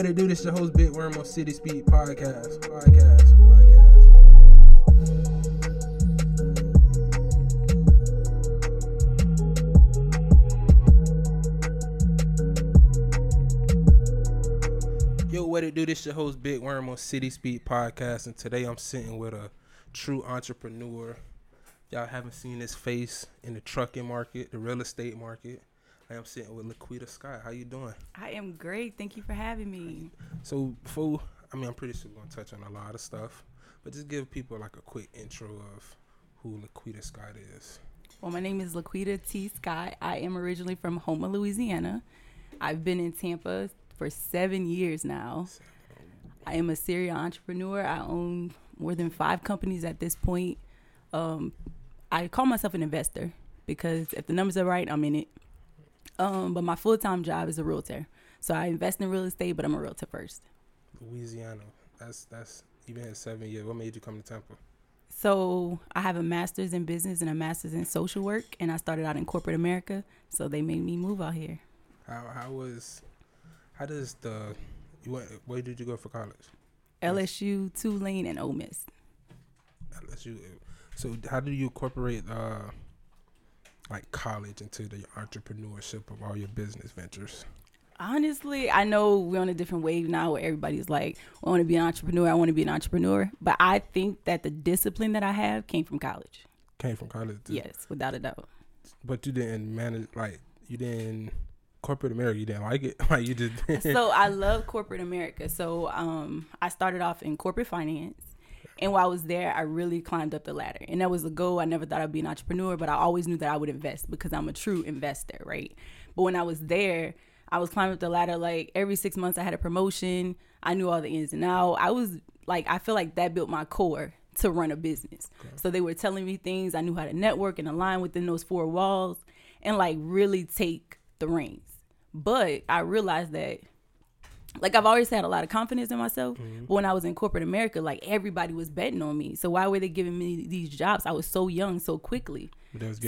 What 0.00 0.08
it 0.08 0.16
do? 0.16 0.26
This 0.26 0.42
your 0.44 0.54
host, 0.54 0.72
Big 0.72 0.92
Worm 0.92 1.18
on 1.18 1.26
City 1.26 1.52
Speed 1.52 1.84
Podcast. 1.84 2.58
Podcast. 2.60 3.36
Podcast. 3.36 4.10
Yo, 15.30 15.44
what 15.44 15.64
it 15.64 15.74
do? 15.74 15.84
This 15.84 16.06
your 16.06 16.14
host, 16.14 16.42
Big 16.42 16.60
Worm 16.60 16.88
on 16.88 16.96
City 16.96 17.28
Speed 17.28 17.66
Podcast, 17.66 18.24
and 18.24 18.34
today 18.34 18.64
I'm 18.64 18.78
sitting 18.78 19.18
with 19.18 19.34
a 19.34 19.50
true 19.92 20.24
entrepreneur. 20.24 21.18
Y'all 21.90 22.06
haven't 22.06 22.32
seen 22.32 22.60
his 22.60 22.74
face 22.74 23.26
in 23.42 23.52
the 23.52 23.60
trucking 23.60 24.06
market, 24.06 24.50
the 24.50 24.56
real 24.56 24.80
estate 24.80 25.18
market. 25.18 25.62
I 26.10 26.16
am 26.16 26.24
sitting 26.24 26.52
with 26.56 26.66
Laquita 26.66 27.08
Scott. 27.08 27.42
How 27.44 27.50
you 27.50 27.64
doing? 27.64 27.94
I 28.16 28.30
am 28.30 28.56
great. 28.56 28.98
Thank 28.98 29.16
you 29.16 29.22
for 29.22 29.32
having 29.32 29.70
me. 29.70 30.10
So 30.42 30.74
before, 30.82 31.20
I 31.52 31.56
mean, 31.56 31.66
I'm 31.66 31.74
pretty 31.74 31.96
sure 31.96 32.10
we're 32.12 32.22
gonna 32.22 32.34
touch 32.34 32.52
on 32.52 32.64
a 32.64 32.70
lot 32.70 32.96
of 32.96 33.00
stuff, 33.00 33.44
but 33.84 33.92
just 33.92 34.08
give 34.08 34.28
people 34.28 34.58
like 34.58 34.76
a 34.76 34.80
quick 34.80 35.08
intro 35.14 35.46
of 35.76 35.96
who 36.42 36.60
Laquita 36.60 37.04
Scott 37.04 37.36
is. 37.56 37.78
Well, 38.20 38.32
my 38.32 38.40
name 38.40 38.60
is 38.60 38.74
Laquita 38.74 39.20
T. 39.24 39.52
Scott. 39.54 39.94
I 40.02 40.16
am 40.16 40.36
originally 40.36 40.74
from 40.74 40.98
Houma, 40.98 41.28
Louisiana. 41.28 42.02
I've 42.60 42.82
been 42.82 42.98
in 42.98 43.12
Tampa 43.12 43.70
for 43.96 44.10
seven 44.10 44.66
years 44.66 45.04
now. 45.04 45.46
I 46.44 46.54
am 46.54 46.70
a 46.70 46.76
serial 46.76 47.16
entrepreneur. 47.16 47.86
I 47.86 48.00
own 48.00 48.52
more 48.76 48.96
than 48.96 49.10
five 49.10 49.44
companies 49.44 49.84
at 49.84 50.00
this 50.00 50.16
point. 50.16 50.58
Um, 51.12 51.52
I 52.10 52.26
call 52.26 52.46
myself 52.46 52.74
an 52.74 52.82
investor 52.82 53.32
because 53.66 54.12
if 54.14 54.26
the 54.26 54.32
numbers 54.32 54.56
are 54.56 54.64
right, 54.64 54.90
I'm 54.90 55.04
in 55.04 55.14
it. 55.14 55.28
Um, 56.20 56.52
but 56.52 56.62
my 56.62 56.76
full 56.76 56.98
time 56.98 57.24
job 57.24 57.48
is 57.48 57.58
a 57.58 57.64
realtor. 57.64 58.06
So 58.40 58.54
I 58.54 58.66
invest 58.66 59.00
in 59.00 59.10
real 59.10 59.24
estate, 59.24 59.52
but 59.52 59.64
I'm 59.64 59.74
a 59.74 59.80
realtor 59.80 60.06
first. 60.06 60.42
Louisiana. 61.00 61.62
That's 61.98 62.26
that's 62.26 62.62
been 62.86 62.96
here 63.04 63.14
seven 63.14 63.48
years. 63.48 63.64
What 63.64 63.76
made 63.76 63.94
you 63.94 64.00
come 64.00 64.20
to 64.20 64.22
Tampa? 64.22 64.54
So 65.08 65.80
I 65.94 66.00
have 66.00 66.16
a 66.16 66.22
master's 66.22 66.72
in 66.72 66.84
business 66.84 67.20
and 67.20 67.30
a 67.30 67.34
master's 67.34 67.74
in 67.74 67.84
social 67.84 68.22
work, 68.22 68.44
and 68.60 68.70
I 68.70 68.76
started 68.76 69.04
out 69.04 69.16
in 69.16 69.24
corporate 69.24 69.56
America. 69.56 70.04
So 70.28 70.46
they 70.46 70.62
made 70.62 70.80
me 70.80 70.96
move 70.96 71.20
out 71.22 71.34
here. 71.34 71.58
How 72.06 72.30
how 72.34 72.50
was 72.50 73.02
how 73.72 73.86
does 73.86 74.14
the 74.20 74.54
you 75.04 75.12
went 75.12 75.28
where 75.46 75.62
did 75.62 75.80
you 75.80 75.86
go 75.86 75.96
for 75.96 76.10
college? 76.10 76.48
LSU, 77.02 77.72
Tulane, 77.80 78.26
and 78.26 78.38
Ole 78.38 78.52
Miss. 78.52 78.84
LSU. 80.06 80.38
So 80.96 81.16
how 81.30 81.40
do 81.40 81.50
you 81.50 81.64
incorporate 81.64 82.24
uh 82.30 82.70
like 83.90 84.10
college 84.12 84.60
into 84.60 84.82
the 84.82 84.98
entrepreneurship 85.16 86.10
of 86.10 86.22
all 86.22 86.36
your 86.36 86.48
business 86.48 86.92
ventures? 86.92 87.44
Honestly, 87.98 88.70
I 88.70 88.84
know 88.84 89.18
we're 89.18 89.40
on 89.40 89.50
a 89.50 89.54
different 89.54 89.84
wave 89.84 90.08
now 90.08 90.32
where 90.32 90.42
everybody's 90.42 90.88
like, 90.88 91.18
I 91.44 91.50
want 91.50 91.60
to 91.60 91.64
be 91.64 91.76
an 91.76 91.84
entrepreneur, 91.84 92.28
I 92.28 92.34
want 92.34 92.48
to 92.48 92.54
be 92.54 92.62
an 92.62 92.68
entrepreneur. 92.70 93.30
But 93.42 93.56
I 93.60 93.80
think 93.80 94.24
that 94.24 94.42
the 94.42 94.50
discipline 94.50 95.12
that 95.12 95.22
I 95.22 95.32
have 95.32 95.66
came 95.66 95.84
from 95.84 95.98
college. 95.98 96.46
Came 96.78 96.96
from 96.96 97.08
college. 97.08 97.38
too. 97.44 97.54
Yes, 97.54 97.86
without 97.90 98.14
a 98.14 98.18
doubt. 98.18 98.48
But 99.04 99.26
you 99.26 99.32
didn't 99.32 99.74
manage 99.74 100.08
like 100.14 100.40
you 100.66 100.78
didn't 100.78 101.32
corporate 101.82 102.12
America. 102.12 102.38
You 102.38 102.46
didn't 102.46 102.62
like 102.62 102.82
it. 102.82 102.96
Like 103.10 103.26
you 103.26 103.34
just 103.34 103.82
so 103.82 104.10
I 104.10 104.28
love 104.28 104.66
corporate 104.66 105.00
America. 105.00 105.48
So 105.48 105.88
um, 105.90 106.46
I 106.62 106.68
started 106.68 107.00
off 107.00 107.22
in 107.22 107.36
corporate 107.36 107.66
finance. 107.66 108.29
And 108.80 108.92
while 108.92 109.04
I 109.04 109.08
was 109.08 109.24
there, 109.24 109.54
I 109.54 109.60
really 109.60 110.00
climbed 110.00 110.34
up 110.34 110.44
the 110.44 110.54
ladder. 110.54 110.84
And 110.88 111.00
that 111.02 111.10
was 111.10 111.22
the 111.22 111.30
goal. 111.30 111.60
I 111.60 111.66
never 111.66 111.84
thought 111.84 112.00
I'd 112.00 112.12
be 112.12 112.20
an 112.20 112.26
entrepreneur, 112.26 112.76
but 112.76 112.88
I 112.88 112.94
always 112.94 113.28
knew 113.28 113.36
that 113.36 113.50
I 113.50 113.56
would 113.56 113.68
invest 113.68 114.10
because 114.10 114.32
I'm 114.32 114.48
a 114.48 114.52
true 114.52 114.82
investor, 114.82 115.38
right? 115.44 115.72
But 116.16 116.22
when 116.22 116.34
I 116.34 116.42
was 116.42 116.60
there, 116.60 117.14
I 117.50 117.58
was 117.58 117.70
climbing 117.70 117.94
up 117.94 118.00
the 118.00 118.08
ladder 118.08 118.36
like 118.36 118.72
every 118.74 118.96
six 118.96 119.16
months 119.16 119.38
I 119.38 119.42
had 119.42 119.54
a 119.54 119.58
promotion. 119.58 120.36
I 120.62 120.74
knew 120.74 120.88
all 120.88 121.00
the 121.00 121.08
ins 121.10 121.32
and 121.32 121.44
outs. 121.44 121.78
I 121.80 121.90
was 121.90 122.16
like, 122.46 122.66
I 122.68 122.78
feel 122.78 122.94
like 122.94 123.16
that 123.16 123.34
built 123.34 123.50
my 123.50 123.64
core 123.64 124.14
to 124.38 124.50
run 124.50 124.70
a 124.70 124.76
business. 124.76 125.28
So 125.56 125.70
they 125.70 125.80
were 125.80 125.94
telling 125.94 126.24
me 126.24 126.36
things. 126.36 126.74
I 126.74 126.80
knew 126.80 126.94
how 126.94 127.04
to 127.04 127.12
network 127.12 127.58
and 127.58 127.68
align 127.68 128.00
within 128.00 128.26
those 128.26 128.42
four 128.42 128.66
walls 128.66 129.18
and 129.62 129.76
like 129.76 129.96
really 130.00 130.44
take 130.44 130.98
the 131.18 131.28
reins. 131.28 131.60
But 132.14 132.62
I 132.68 132.80
realized 132.80 133.32
that 133.32 133.60
like 134.60 134.74
I've 134.74 134.86
always 134.86 135.08
had 135.10 135.24
a 135.24 135.28
lot 135.28 135.44
of 135.44 135.50
confidence 135.50 135.90
in 135.90 135.98
myself. 135.98 136.36
But 136.66 136.74
when 136.74 136.84
I 136.84 136.92
was 136.92 137.04
in 137.04 137.14
corporate 137.14 137.42
America, 137.42 137.80
like 137.80 138.00
everybody 138.06 138.52
was 138.52 138.68
betting 138.70 139.02
on 139.02 139.16
me. 139.16 139.34
So 139.34 139.50
why 139.50 139.66
were 139.68 139.78
they 139.80 139.88
giving 139.88 140.18
me 140.18 140.46
these 140.46 140.70
jobs? 140.70 141.06
I 141.06 141.12
was 141.12 141.26
so 141.26 141.48
young 141.48 141.78
so 141.78 141.98
quickly. 141.98 142.50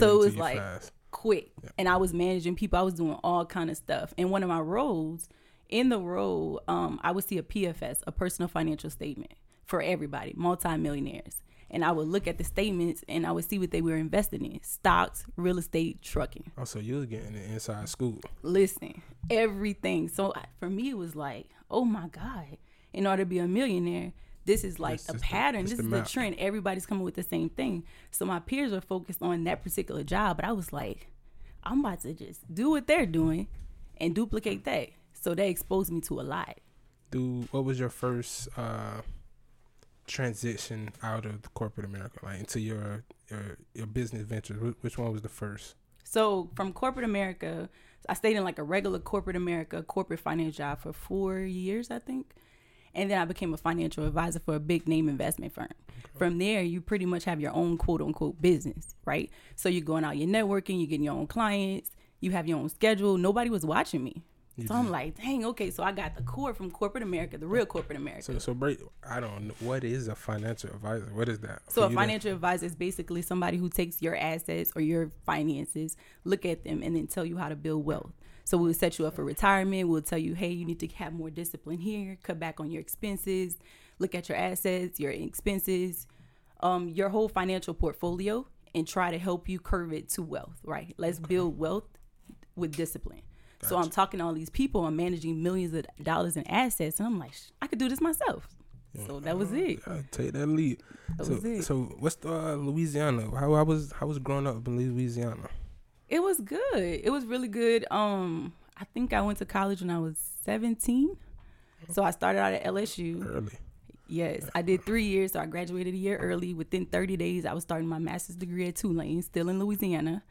So 0.00 0.14
it 0.14 0.18
was 0.18 0.36
like 0.36 0.58
fast. 0.58 0.92
quick. 1.10 1.50
And 1.78 1.88
I 1.88 1.96
was 1.96 2.12
managing 2.14 2.54
people. 2.56 2.78
I 2.78 2.82
was 2.82 2.94
doing 2.94 3.18
all 3.24 3.44
kind 3.44 3.70
of 3.70 3.76
stuff. 3.76 4.14
And 4.16 4.30
one 4.30 4.42
of 4.42 4.48
my 4.48 4.60
roles 4.60 5.28
in 5.68 5.88
the 5.88 5.98
role, 5.98 6.62
um, 6.68 7.00
I 7.02 7.12
would 7.12 7.24
see 7.24 7.38
a 7.38 7.42
PFS, 7.42 8.02
a 8.06 8.12
personal 8.12 8.48
financial 8.48 8.90
statement 8.90 9.32
for 9.64 9.80
everybody, 9.82 10.34
multimillionaires. 10.36 11.42
And 11.74 11.84
I 11.84 11.90
would 11.90 12.06
look 12.06 12.26
at 12.28 12.36
the 12.36 12.44
statements 12.44 13.02
and 13.08 13.26
I 13.26 13.32
would 13.32 13.46
see 13.46 13.58
what 13.58 13.70
they 13.70 13.80
were 13.80 13.96
investing 13.96 14.44
in 14.44 14.62
stocks, 14.62 15.24
real 15.36 15.56
estate, 15.58 16.02
trucking 16.02 16.52
Oh, 16.58 16.64
so 16.64 16.78
you 16.78 16.96
was 16.96 17.06
getting 17.06 17.32
the 17.32 17.42
inside 17.42 17.88
scoop. 17.88 18.24
listen, 18.42 19.00
everything. 19.30 20.08
So 20.08 20.34
for 20.60 20.68
me, 20.68 20.90
it 20.90 20.98
was 20.98 21.16
like, 21.16 21.48
oh 21.70 21.84
my 21.84 22.08
God, 22.08 22.58
in 22.92 23.06
order 23.06 23.22
to 23.22 23.26
be 23.26 23.38
a 23.38 23.48
millionaire, 23.48 24.12
this 24.44 24.64
is 24.64 24.78
like 24.78 24.98
This 24.98 25.08
a 25.08 25.14
is 25.14 25.20
the- 25.22 25.26
pattern. 25.26 25.62
this 25.64 25.74
the 25.78 25.82
is 25.84 25.88
the 25.90 26.02
trend. 26.02 26.36
Everybody's 26.38 26.84
coming 26.84 27.04
with 27.04 27.14
the 27.14 27.22
same 27.22 27.48
thing. 27.48 27.84
So 28.10 28.26
my 28.26 28.40
peers 28.40 28.72
were 28.72 28.80
focused 28.82 29.22
on 29.22 29.44
that 29.44 29.62
particular 29.62 30.02
job, 30.04 30.36
but 30.36 30.44
I 30.44 30.52
was 30.52 30.72
like, 30.72 31.08
I'm 31.64 31.80
about 31.80 32.00
to 32.02 32.12
just 32.12 32.52
do 32.52 32.70
what 32.70 32.86
they're 32.86 33.06
doing 33.06 33.46
and 33.98 34.14
duplicate 34.14 34.64
that. 34.64 34.90
So 35.14 35.34
they 35.34 35.48
exposed 35.48 35.90
me 35.92 36.00
to 36.02 36.20
a 36.20 36.22
lot. 36.22 36.58
Dude, 37.12 37.50
what 37.52 37.64
was 37.64 37.78
your 37.78 37.88
first 37.88 38.48
uh 38.58 39.00
transition 40.06 40.90
out 41.02 41.24
of 41.26 41.52
corporate 41.54 41.86
America, 41.86 42.20
like 42.24 42.40
into 42.40 42.60
your 42.60 43.04
your 43.30 43.58
your 43.74 43.86
business 43.86 44.22
ventures? 44.22 44.58
Wh- 44.58 44.84
Which 44.84 44.98
one 44.98 45.12
was 45.12 45.22
the 45.22 45.28
first? 45.28 45.74
So 46.04 46.50
from 46.54 46.72
corporate 46.72 47.04
America, 47.04 47.68
I 48.08 48.14
stayed 48.14 48.36
in 48.36 48.44
like 48.44 48.58
a 48.58 48.62
regular 48.64 48.98
corporate 48.98 49.36
America 49.36 49.82
corporate 49.82 50.20
finance 50.20 50.56
job 50.56 50.80
for 50.80 50.92
four 50.92 51.38
years, 51.38 51.90
I 51.90 51.98
think. 51.98 52.32
And 52.94 53.10
then 53.10 53.18
I 53.18 53.24
became 53.24 53.54
a 53.54 53.56
financial 53.56 54.04
advisor 54.06 54.38
for 54.38 54.54
a 54.54 54.60
big 54.60 54.86
name 54.86 55.08
investment 55.08 55.54
firm. 55.54 55.68
From 56.18 56.36
there, 56.38 56.60
you 56.62 56.82
pretty 56.82 57.06
much 57.06 57.24
have 57.24 57.40
your 57.40 57.52
own 57.54 57.78
quote 57.78 58.02
unquote 58.02 58.42
business, 58.42 58.94
right? 59.06 59.30
So 59.56 59.70
you're 59.70 59.82
going 59.84 60.04
out, 60.04 60.18
you're 60.18 60.28
networking, 60.28 60.78
you're 60.78 60.88
getting 60.88 61.04
your 61.04 61.14
own 61.14 61.26
clients, 61.26 61.90
you 62.20 62.32
have 62.32 62.46
your 62.46 62.58
own 62.58 62.68
schedule. 62.68 63.16
Nobody 63.16 63.48
was 63.48 63.64
watching 63.64 64.04
me. 64.04 64.22
You 64.56 64.66
So 64.66 64.74
I'm 64.74 64.90
like, 64.90 65.16
dang, 65.16 65.44
okay. 65.46 65.70
So 65.70 65.82
I 65.82 65.92
got 65.92 66.14
the 66.14 66.22
core 66.22 66.52
from 66.52 66.70
corporate 66.70 67.02
America, 67.02 67.38
the 67.38 67.46
real 67.46 67.64
corporate 67.64 67.96
America. 67.96 68.22
So 68.22 68.38
so 68.38 68.52
break. 68.54 68.80
I 69.08 69.18
don't 69.18 69.48
know 69.48 69.54
what 69.60 69.82
is 69.82 70.08
a 70.08 70.14
financial 70.14 70.70
advisor. 70.70 71.06
What 71.14 71.28
is 71.28 71.38
that? 71.40 71.62
So 71.68 71.80
For 71.80 71.80
a 71.80 71.84
you 71.84 71.88
to- 71.90 71.94
financial 72.00 72.32
advisor 72.32 72.66
is 72.66 72.74
basically 72.74 73.22
somebody 73.22 73.56
who 73.56 73.70
takes 73.70 74.02
your 74.02 74.14
assets 74.14 74.70
or 74.76 74.82
your 74.82 75.10
finances, 75.24 75.96
look 76.24 76.44
at 76.44 76.64
them, 76.64 76.82
and 76.82 76.94
then 76.94 77.06
tell 77.06 77.24
you 77.24 77.38
how 77.38 77.48
to 77.48 77.56
build 77.56 77.84
wealth. 77.86 78.12
So 78.44 78.58
we'll 78.58 78.74
set 78.74 78.98
you 78.98 79.06
up 79.06 79.14
for 79.14 79.24
retirement. 79.24 79.88
We'll 79.88 80.02
tell 80.02 80.18
you, 80.18 80.34
hey, 80.34 80.50
you 80.50 80.64
need 80.66 80.80
to 80.80 80.88
have 80.88 81.12
more 81.14 81.30
discipline 81.30 81.78
here, 81.78 82.18
cut 82.22 82.38
back 82.38 82.60
on 82.60 82.70
your 82.70 82.80
expenses, 82.80 83.56
look 83.98 84.14
at 84.14 84.28
your 84.28 84.36
assets, 84.36 85.00
your 85.00 85.12
expenses, 85.12 86.06
um, 86.60 86.88
your 86.88 87.08
whole 87.08 87.28
financial 87.28 87.72
portfolio, 87.72 88.46
and 88.74 88.86
try 88.86 89.10
to 89.10 89.18
help 89.18 89.48
you 89.48 89.58
curve 89.58 89.92
it 89.92 90.08
to 90.10 90.22
wealth. 90.22 90.58
Right? 90.64 90.92
Let's 90.98 91.18
build 91.18 91.56
wealth 91.58 91.84
with 92.56 92.76
discipline. 92.76 93.22
So 93.64 93.76
I'm 93.78 93.90
talking 93.90 94.18
to 94.18 94.24
all 94.24 94.32
these 94.32 94.50
people. 94.50 94.84
I'm 94.86 94.96
managing 94.96 95.42
millions 95.42 95.72
of 95.72 95.86
dollars 96.02 96.36
in 96.36 96.46
assets, 96.48 96.98
and 96.98 97.06
I'm 97.06 97.18
like, 97.18 97.32
"Sh- 97.32 97.50
I 97.60 97.66
could 97.68 97.78
do 97.78 97.88
this 97.88 98.00
myself. 98.00 98.48
So 99.06 99.20
that 99.20 99.38
was 99.38 99.52
it. 99.52 99.80
Yeah, 99.86 100.02
take 100.10 100.32
that 100.32 100.46
lead. 100.46 100.82
That 101.16 101.26
so 101.26 101.34
was 101.34 101.44
it. 101.44 101.62
so 101.62 101.94
what's 101.98 102.16
the 102.16 102.32
uh, 102.32 102.54
Louisiana? 102.56 103.30
How 103.38 103.52
I 103.54 103.62
was 103.62 103.92
how 103.92 104.06
was 104.06 104.18
growing 104.18 104.46
up 104.46 104.66
in 104.66 104.76
Louisiana? 104.76 105.48
It 106.08 106.22
was 106.22 106.40
good. 106.40 106.60
It 106.74 107.10
was 107.10 107.24
really 107.24 107.48
good. 107.48 107.86
Um, 107.90 108.52
I 108.76 108.84
think 108.84 109.12
I 109.12 109.22
went 109.22 109.38
to 109.38 109.46
college 109.46 109.80
when 109.80 109.90
I 109.90 109.98
was 109.98 110.16
17. 110.44 111.16
So 111.90 112.02
I 112.02 112.10
started 112.10 112.40
out 112.40 112.52
at 112.52 112.64
LSU. 112.64 113.26
Early. 113.26 113.52
Yes, 114.08 114.46
I 114.54 114.60
did 114.60 114.84
three 114.84 115.04
years. 115.04 115.32
So 115.32 115.40
I 115.40 115.46
graduated 115.46 115.94
a 115.94 115.96
year 115.96 116.18
early. 116.18 116.52
Within 116.52 116.84
30 116.84 117.16
days, 117.16 117.46
I 117.46 117.54
was 117.54 117.62
starting 117.62 117.88
my 117.88 117.98
master's 117.98 118.36
degree 118.36 118.68
at 118.68 118.76
Tulane, 118.76 119.22
still 119.22 119.48
in 119.48 119.58
Louisiana. 119.58 120.22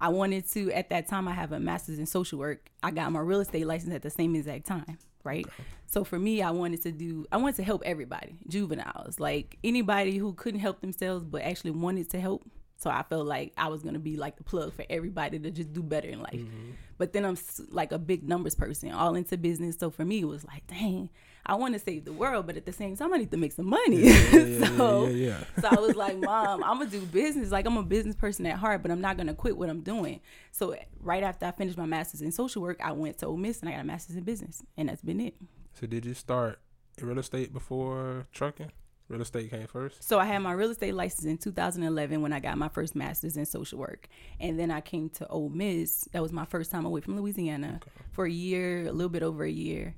I 0.00 0.08
wanted 0.08 0.50
to, 0.52 0.72
at 0.72 0.90
that 0.90 1.08
time, 1.08 1.28
I 1.28 1.32
have 1.32 1.52
a 1.52 1.60
master's 1.60 1.98
in 1.98 2.06
social 2.06 2.38
work. 2.38 2.70
I 2.82 2.90
got 2.90 3.12
my 3.12 3.20
real 3.20 3.40
estate 3.40 3.66
license 3.66 3.94
at 3.94 4.02
the 4.02 4.10
same 4.10 4.34
exact 4.34 4.66
time, 4.66 4.98
right? 5.24 5.46
So 5.86 6.04
for 6.04 6.18
me, 6.18 6.40
I 6.40 6.52
wanted 6.52 6.82
to 6.82 6.92
do, 6.92 7.26
I 7.30 7.36
wanted 7.36 7.56
to 7.56 7.64
help 7.64 7.82
everybody, 7.84 8.36
juveniles, 8.48 9.20
like 9.20 9.58
anybody 9.62 10.16
who 10.16 10.32
couldn't 10.32 10.60
help 10.60 10.80
themselves 10.80 11.24
but 11.24 11.42
actually 11.42 11.72
wanted 11.72 12.08
to 12.10 12.20
help. 12.20 12.44
So 12.76 12.88
I 12.88 13.02
felt 13.02 13.26
like 13.26 13.52
I 13.58 13.68
was 13.68 13.82
gonna 13.82 13.98
be 13.98 14.16
like 14.16 14.38
the 14.38 14.44
plug 14.44 14.72
for 14.72 14.86
everybody 14.88 15.38
to 15.38 15.50
just 15.50 15.72
do 15.74 15.82
better 15.82 16.08
in 16.08 16.20
life. 16.20 16.32
Mm-hmm. 16.34 16.70
But 16.96 17.12
then 17.12 17.26
I'm 17.26 17.36
like 17.70 17.92
a 17.92 17.98
big 17.98 18.26
numbers 18.26 18.54
person, 18.54 18.92
all 18.92 19.14
into 19.16 19.36
business. 19.36 19.76
So 19.78 19.90
for 19.90 20.04
me, 20.04 20.20
it 20.20 20.26
was 20.26 20.44
like, 20.46 20.66
dang, 20.66 21.10
I 21.44 21.54
want 21.54 21.74
to 21.74 21.80
save 21.80 22.04
the 22.04 22.12
world, 22.12 22.46
but 22.46 22.56
at 22.56 22.66
the 22.66 22.72
same 22.72 22.96
time, 22.96 23.12
I 23.12 23.16
need 23.16 23.30
to 23.30 23.36
make 23.36 23.52
some 23.52 23.66
money. 23.66 23.96
yeah, 23.96 24.66
so, 24.76 25.06
yeah, 25.06 25.38
yeah. 25.56 25.60
so 25.60 25.68
I 25.70 25.80
was 25.80 25.96
like, 25.96 26.18
Mom, 26.18 26.62
I'm 26.64 26.78
gonna 26.78 26.90
do 26.90 27.00
business. 27.00 27.50
Like 27.50 27.66
I'm 27.66 27.76
a 27.76 27.82
business 27.82 28.16
person 28.16 28.46
at 28.46 28.58
heart, 28.58 28.82
but 28.82 28.90
I'm 28.90 29.00
not 29.00 29.16
gonna 29.16 29.34
quit 29.34 29.56
what 29.56 29.68
I'm 29.68 29.80
doing. 29.80 30.20
So 30.52 30.76
right 31.00 31.22
after 31.22 31.46
I 31.46 31.52
finished 31.52 31.78
my 31.78 31.86
master's 31.86 32.22
in 32.22 32.32
social 32.32 32.62
work, 32.62 32.80
I 32.82 32.92
went 32.92 33.18
to 33.18 33.26
Ole 33.26 33.36
Miss 33.36 33.60
and 33.60 33.68
I 33.68 33.72
got 33.72 33.80
a 33.80 33.84
master's 33.84 34.16
in 34.16 34.24
business, 34.24 34.62
and 34.76 34.88
that's 34.88 35.02
been 35.02 35.20
it. 35.20 35.34
So 35.74 35.86
did 35.86 36.04
you 36.04 36.14
start 36.14 36.60
in 36.98 37.06
real 37.06 37.18
estate 37.18 37.52
before 37.52 38.26
trucking? 38.32 38.72
Real 39.08 39.22
estate 39.22 39.50
came 39.50 39.66
first. 39.66 40.04
So 40.04 40.20
I 40.20 40.24
had 40.24 40.38
my 40.38 40.52
real 40.52 40.70
estate 40.70 40.94
license 40.94 41.24
in 41.24 41.36
2011 41.36 42.22
when 42.22 42.32
I 42.32 42.38
got 42.38 42.56
my 42.56 42.68
first 42.68 42.94
master's 42.94 43.36
in 43.36 43.44
social 43.44 43.76
work, 43.76 44.06
and 44.38 44.56
then 44.56 44.70
I 44.70 44.80
came 44.80 45.10
to 45.10 45.26
Ole 45.26 45.48
Miss. 45.48 46.04
That 46.12 46.22
was 46.22 46.32
my 46.32 46.44
first 46.44 46.70
time 46.70 46.84
away 46.84 47.00
from 47.00 47.16
Louisiana 47.20 47.80
okay. 47.82 47.90
for 48.12 48.26
a 48.26 48.30
year, 48.30 48.86
a 48.86 48.92
little 48.92 49.08
bit 49.08 49.24
over 49.24 49.42
a 49.42 49.50
year, 49.50 49.96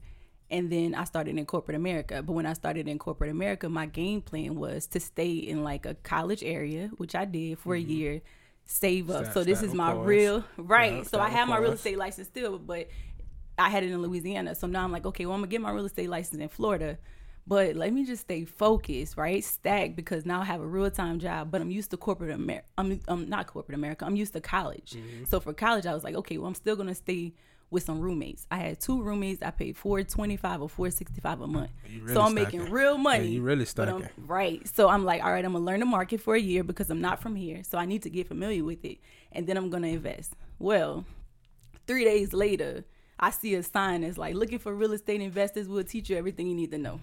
and 0.52 0.70
then 0.70 0.94
I 0.94 1.04
started 1.04 1.38
in 1.38 1.46
corporate 1.46 1.76
America. 1.76 2.22
But 2.22 2.34
when 2.34 2.46
I 2.46 2.52
started 2.52 2.86
in 2.86 2.98
corporate 2.98 3.30
America, 3.30 3.68
my 3.68 3.86
game 3.86 4.20
plan 4.20 4.54
was 4.54 4.86
to 4.88 5.00
stay 5.00 5.32
in 5.32 5.64
like 5.64 5.86
a 5.86 5.94
college 5.94 6.44
area, 6.44 6.90
which 6.98 7.14
I 7.14 7.24
did 7.24 7.58
for 7.58 7.74
mm-hmm. 7.74 7.90
a 7.90 7.92
year, 7.92 8.22
save 8.64 9.10
up. 9.10 9.32
So 9.32 9.42
this 9.42 9.62
is 9.62 9.74
my 9.74 9.92
course. 9.92 10.06
real 10.06 10.44
right. 10.56 11.06
So 11.06 11.18
I 11.18 11.30
have 11.30 11.48
my 11.48 11.58
real 11.58 11.72
estate 11.72 11.98
license 11.98 12.28
still, 12.28 12.58
but 12.58 12.88
I 13.58 13.70
had 13.70 13.82
it 13.82 13.90
in 13.90 14.00
Louisiana. 14.02 14.54
So 14.54 14.66
now 14.66 14.84
I'm 14.84 14.92
like, 14.92 15.06
okay, 15.06 15.26
well 15.26 15.34
I'm 15.34 15.40
gonna 15.40 15.50
get 15.50 15.60
my 15.62 15.72
real 15.72 15.86
estate 15.86 16.10
license 16.10 16.40
in 16.40 16.48
Florida 16.48 16.98
but 17.46 17.74
let 17.74 17.92
me 17.92 18.04
just 18.04 18.22
stay 18.22 18.44
focused, 18.44 19.16
right? 19.16 19.42
Stack 19.42 19.96
because 19.96 20.24
now 20.24 20.40
I 20.40 20.44
have 20.44 20.60
a 20.60 20.66
real 20.66 20.90
time 20.90 21.18
job, 21.18 21.50
but 21.50 21.60
I'm 21.60 21.70
used 21.70 21.90
to 21.90 21.96
corporate 21.96 22.30
America. 22.30 22.66
I'm, 22.78 23.00
I'm 23.08 23.28
not 23.28 23.48
corporate 23.48 23.76
America. 23.76 24.04
I'm 24.04 24.14
used 24.14 24.32
to 24.34 24.40
college. 24.40 24.92
Mm-hmm. 24.92 25.24
So 25.24 25.40
for 25.40 25.52
college, 25.52 25.86
I 25.86 25.94
was 25.94 26.04
like, 26.04 26.14
okay, 26.14 26.38
well, 26.38 26.46
I'm 26.46 26.54
still 26.54 26.76
gonna 26.76 26.94
stay 26.94 27.34
with 27.72 27.82
some 27.82 28.00
roommates. 28.00 28.46
I 28.50 28.58
had 28.58 28.80
two 28.80 29.02
roommates. 29.02 29.42
I 29.42 29.50
paid 29.50 29.76
four 29.76 30.02
twenty 30.02 30.36
five 30.36 30.60
or 30.60 30.68
four 30.68 30.90
sixty 30.90 31.20
five 31.20 31.40
a 31.40 31.46
month. 31.46 31.70
Really 32.00 32.14
so 32.14 32.20
I'm 32.20 32.34
making 32.34 32.70
real 32.70 32.98
money. 32.98 33.24
Yeah, 33.24 33.30
you 33.30 33.42
really 33.42 33.64
stacking. 33.64 34.08
Right. 34.18 34.66
So 34.68 34.88
I'm 34.88 35.04
like, 35.04 35.24
all 35.24 35.32
right, 35.32 35.44
I'm 35.44 35.54
gonna 35.54 35.64
learn 35.64 35.80
the 35.80 35.86
market 35.86 36.20
for 36.20 36.34
a 36.34 36.40
year 36.40 36.62
because 36.62 36.90
I'm 36.90 37.00
not 37.00 37.20
from 37.20 37.34
here. 37.34 37.64
So 37.64 37.78
I 37.78 37.86
need 37.86 38.02
to 38.02 38.10
get 38.10 38.28
familiar 38.28 38.62
with 38.62 38.84
it, 38.84 38.98
and 39.32 39.46
then 39.46 39.56
I'm 39.56 39.70
gonna 39.70 39.88
invest. 39.88 40.34
Well, 40.58 41.06
three 41.86 42.04
days 42.04 42.32
later, 42.32 42.84
I 43.18 43.30
see 43.30 43.54
a 43.54 43.62
sign 43.62 44.02
that's 44.02 44.18
like 44.18 44.34
looking 44.34 44.58
for 44.58 44.74
real 44.74 44.92
estate 44.92 45.22
investors. 45.22 45.66
We'll 45.66 45.84
teach 45.84 46.10
you 46.10 46.16
everything 46.16 46.46
you 46.46 46.54
need 46.54 46.70
to 46.72 46.78
know. 46.78 47.00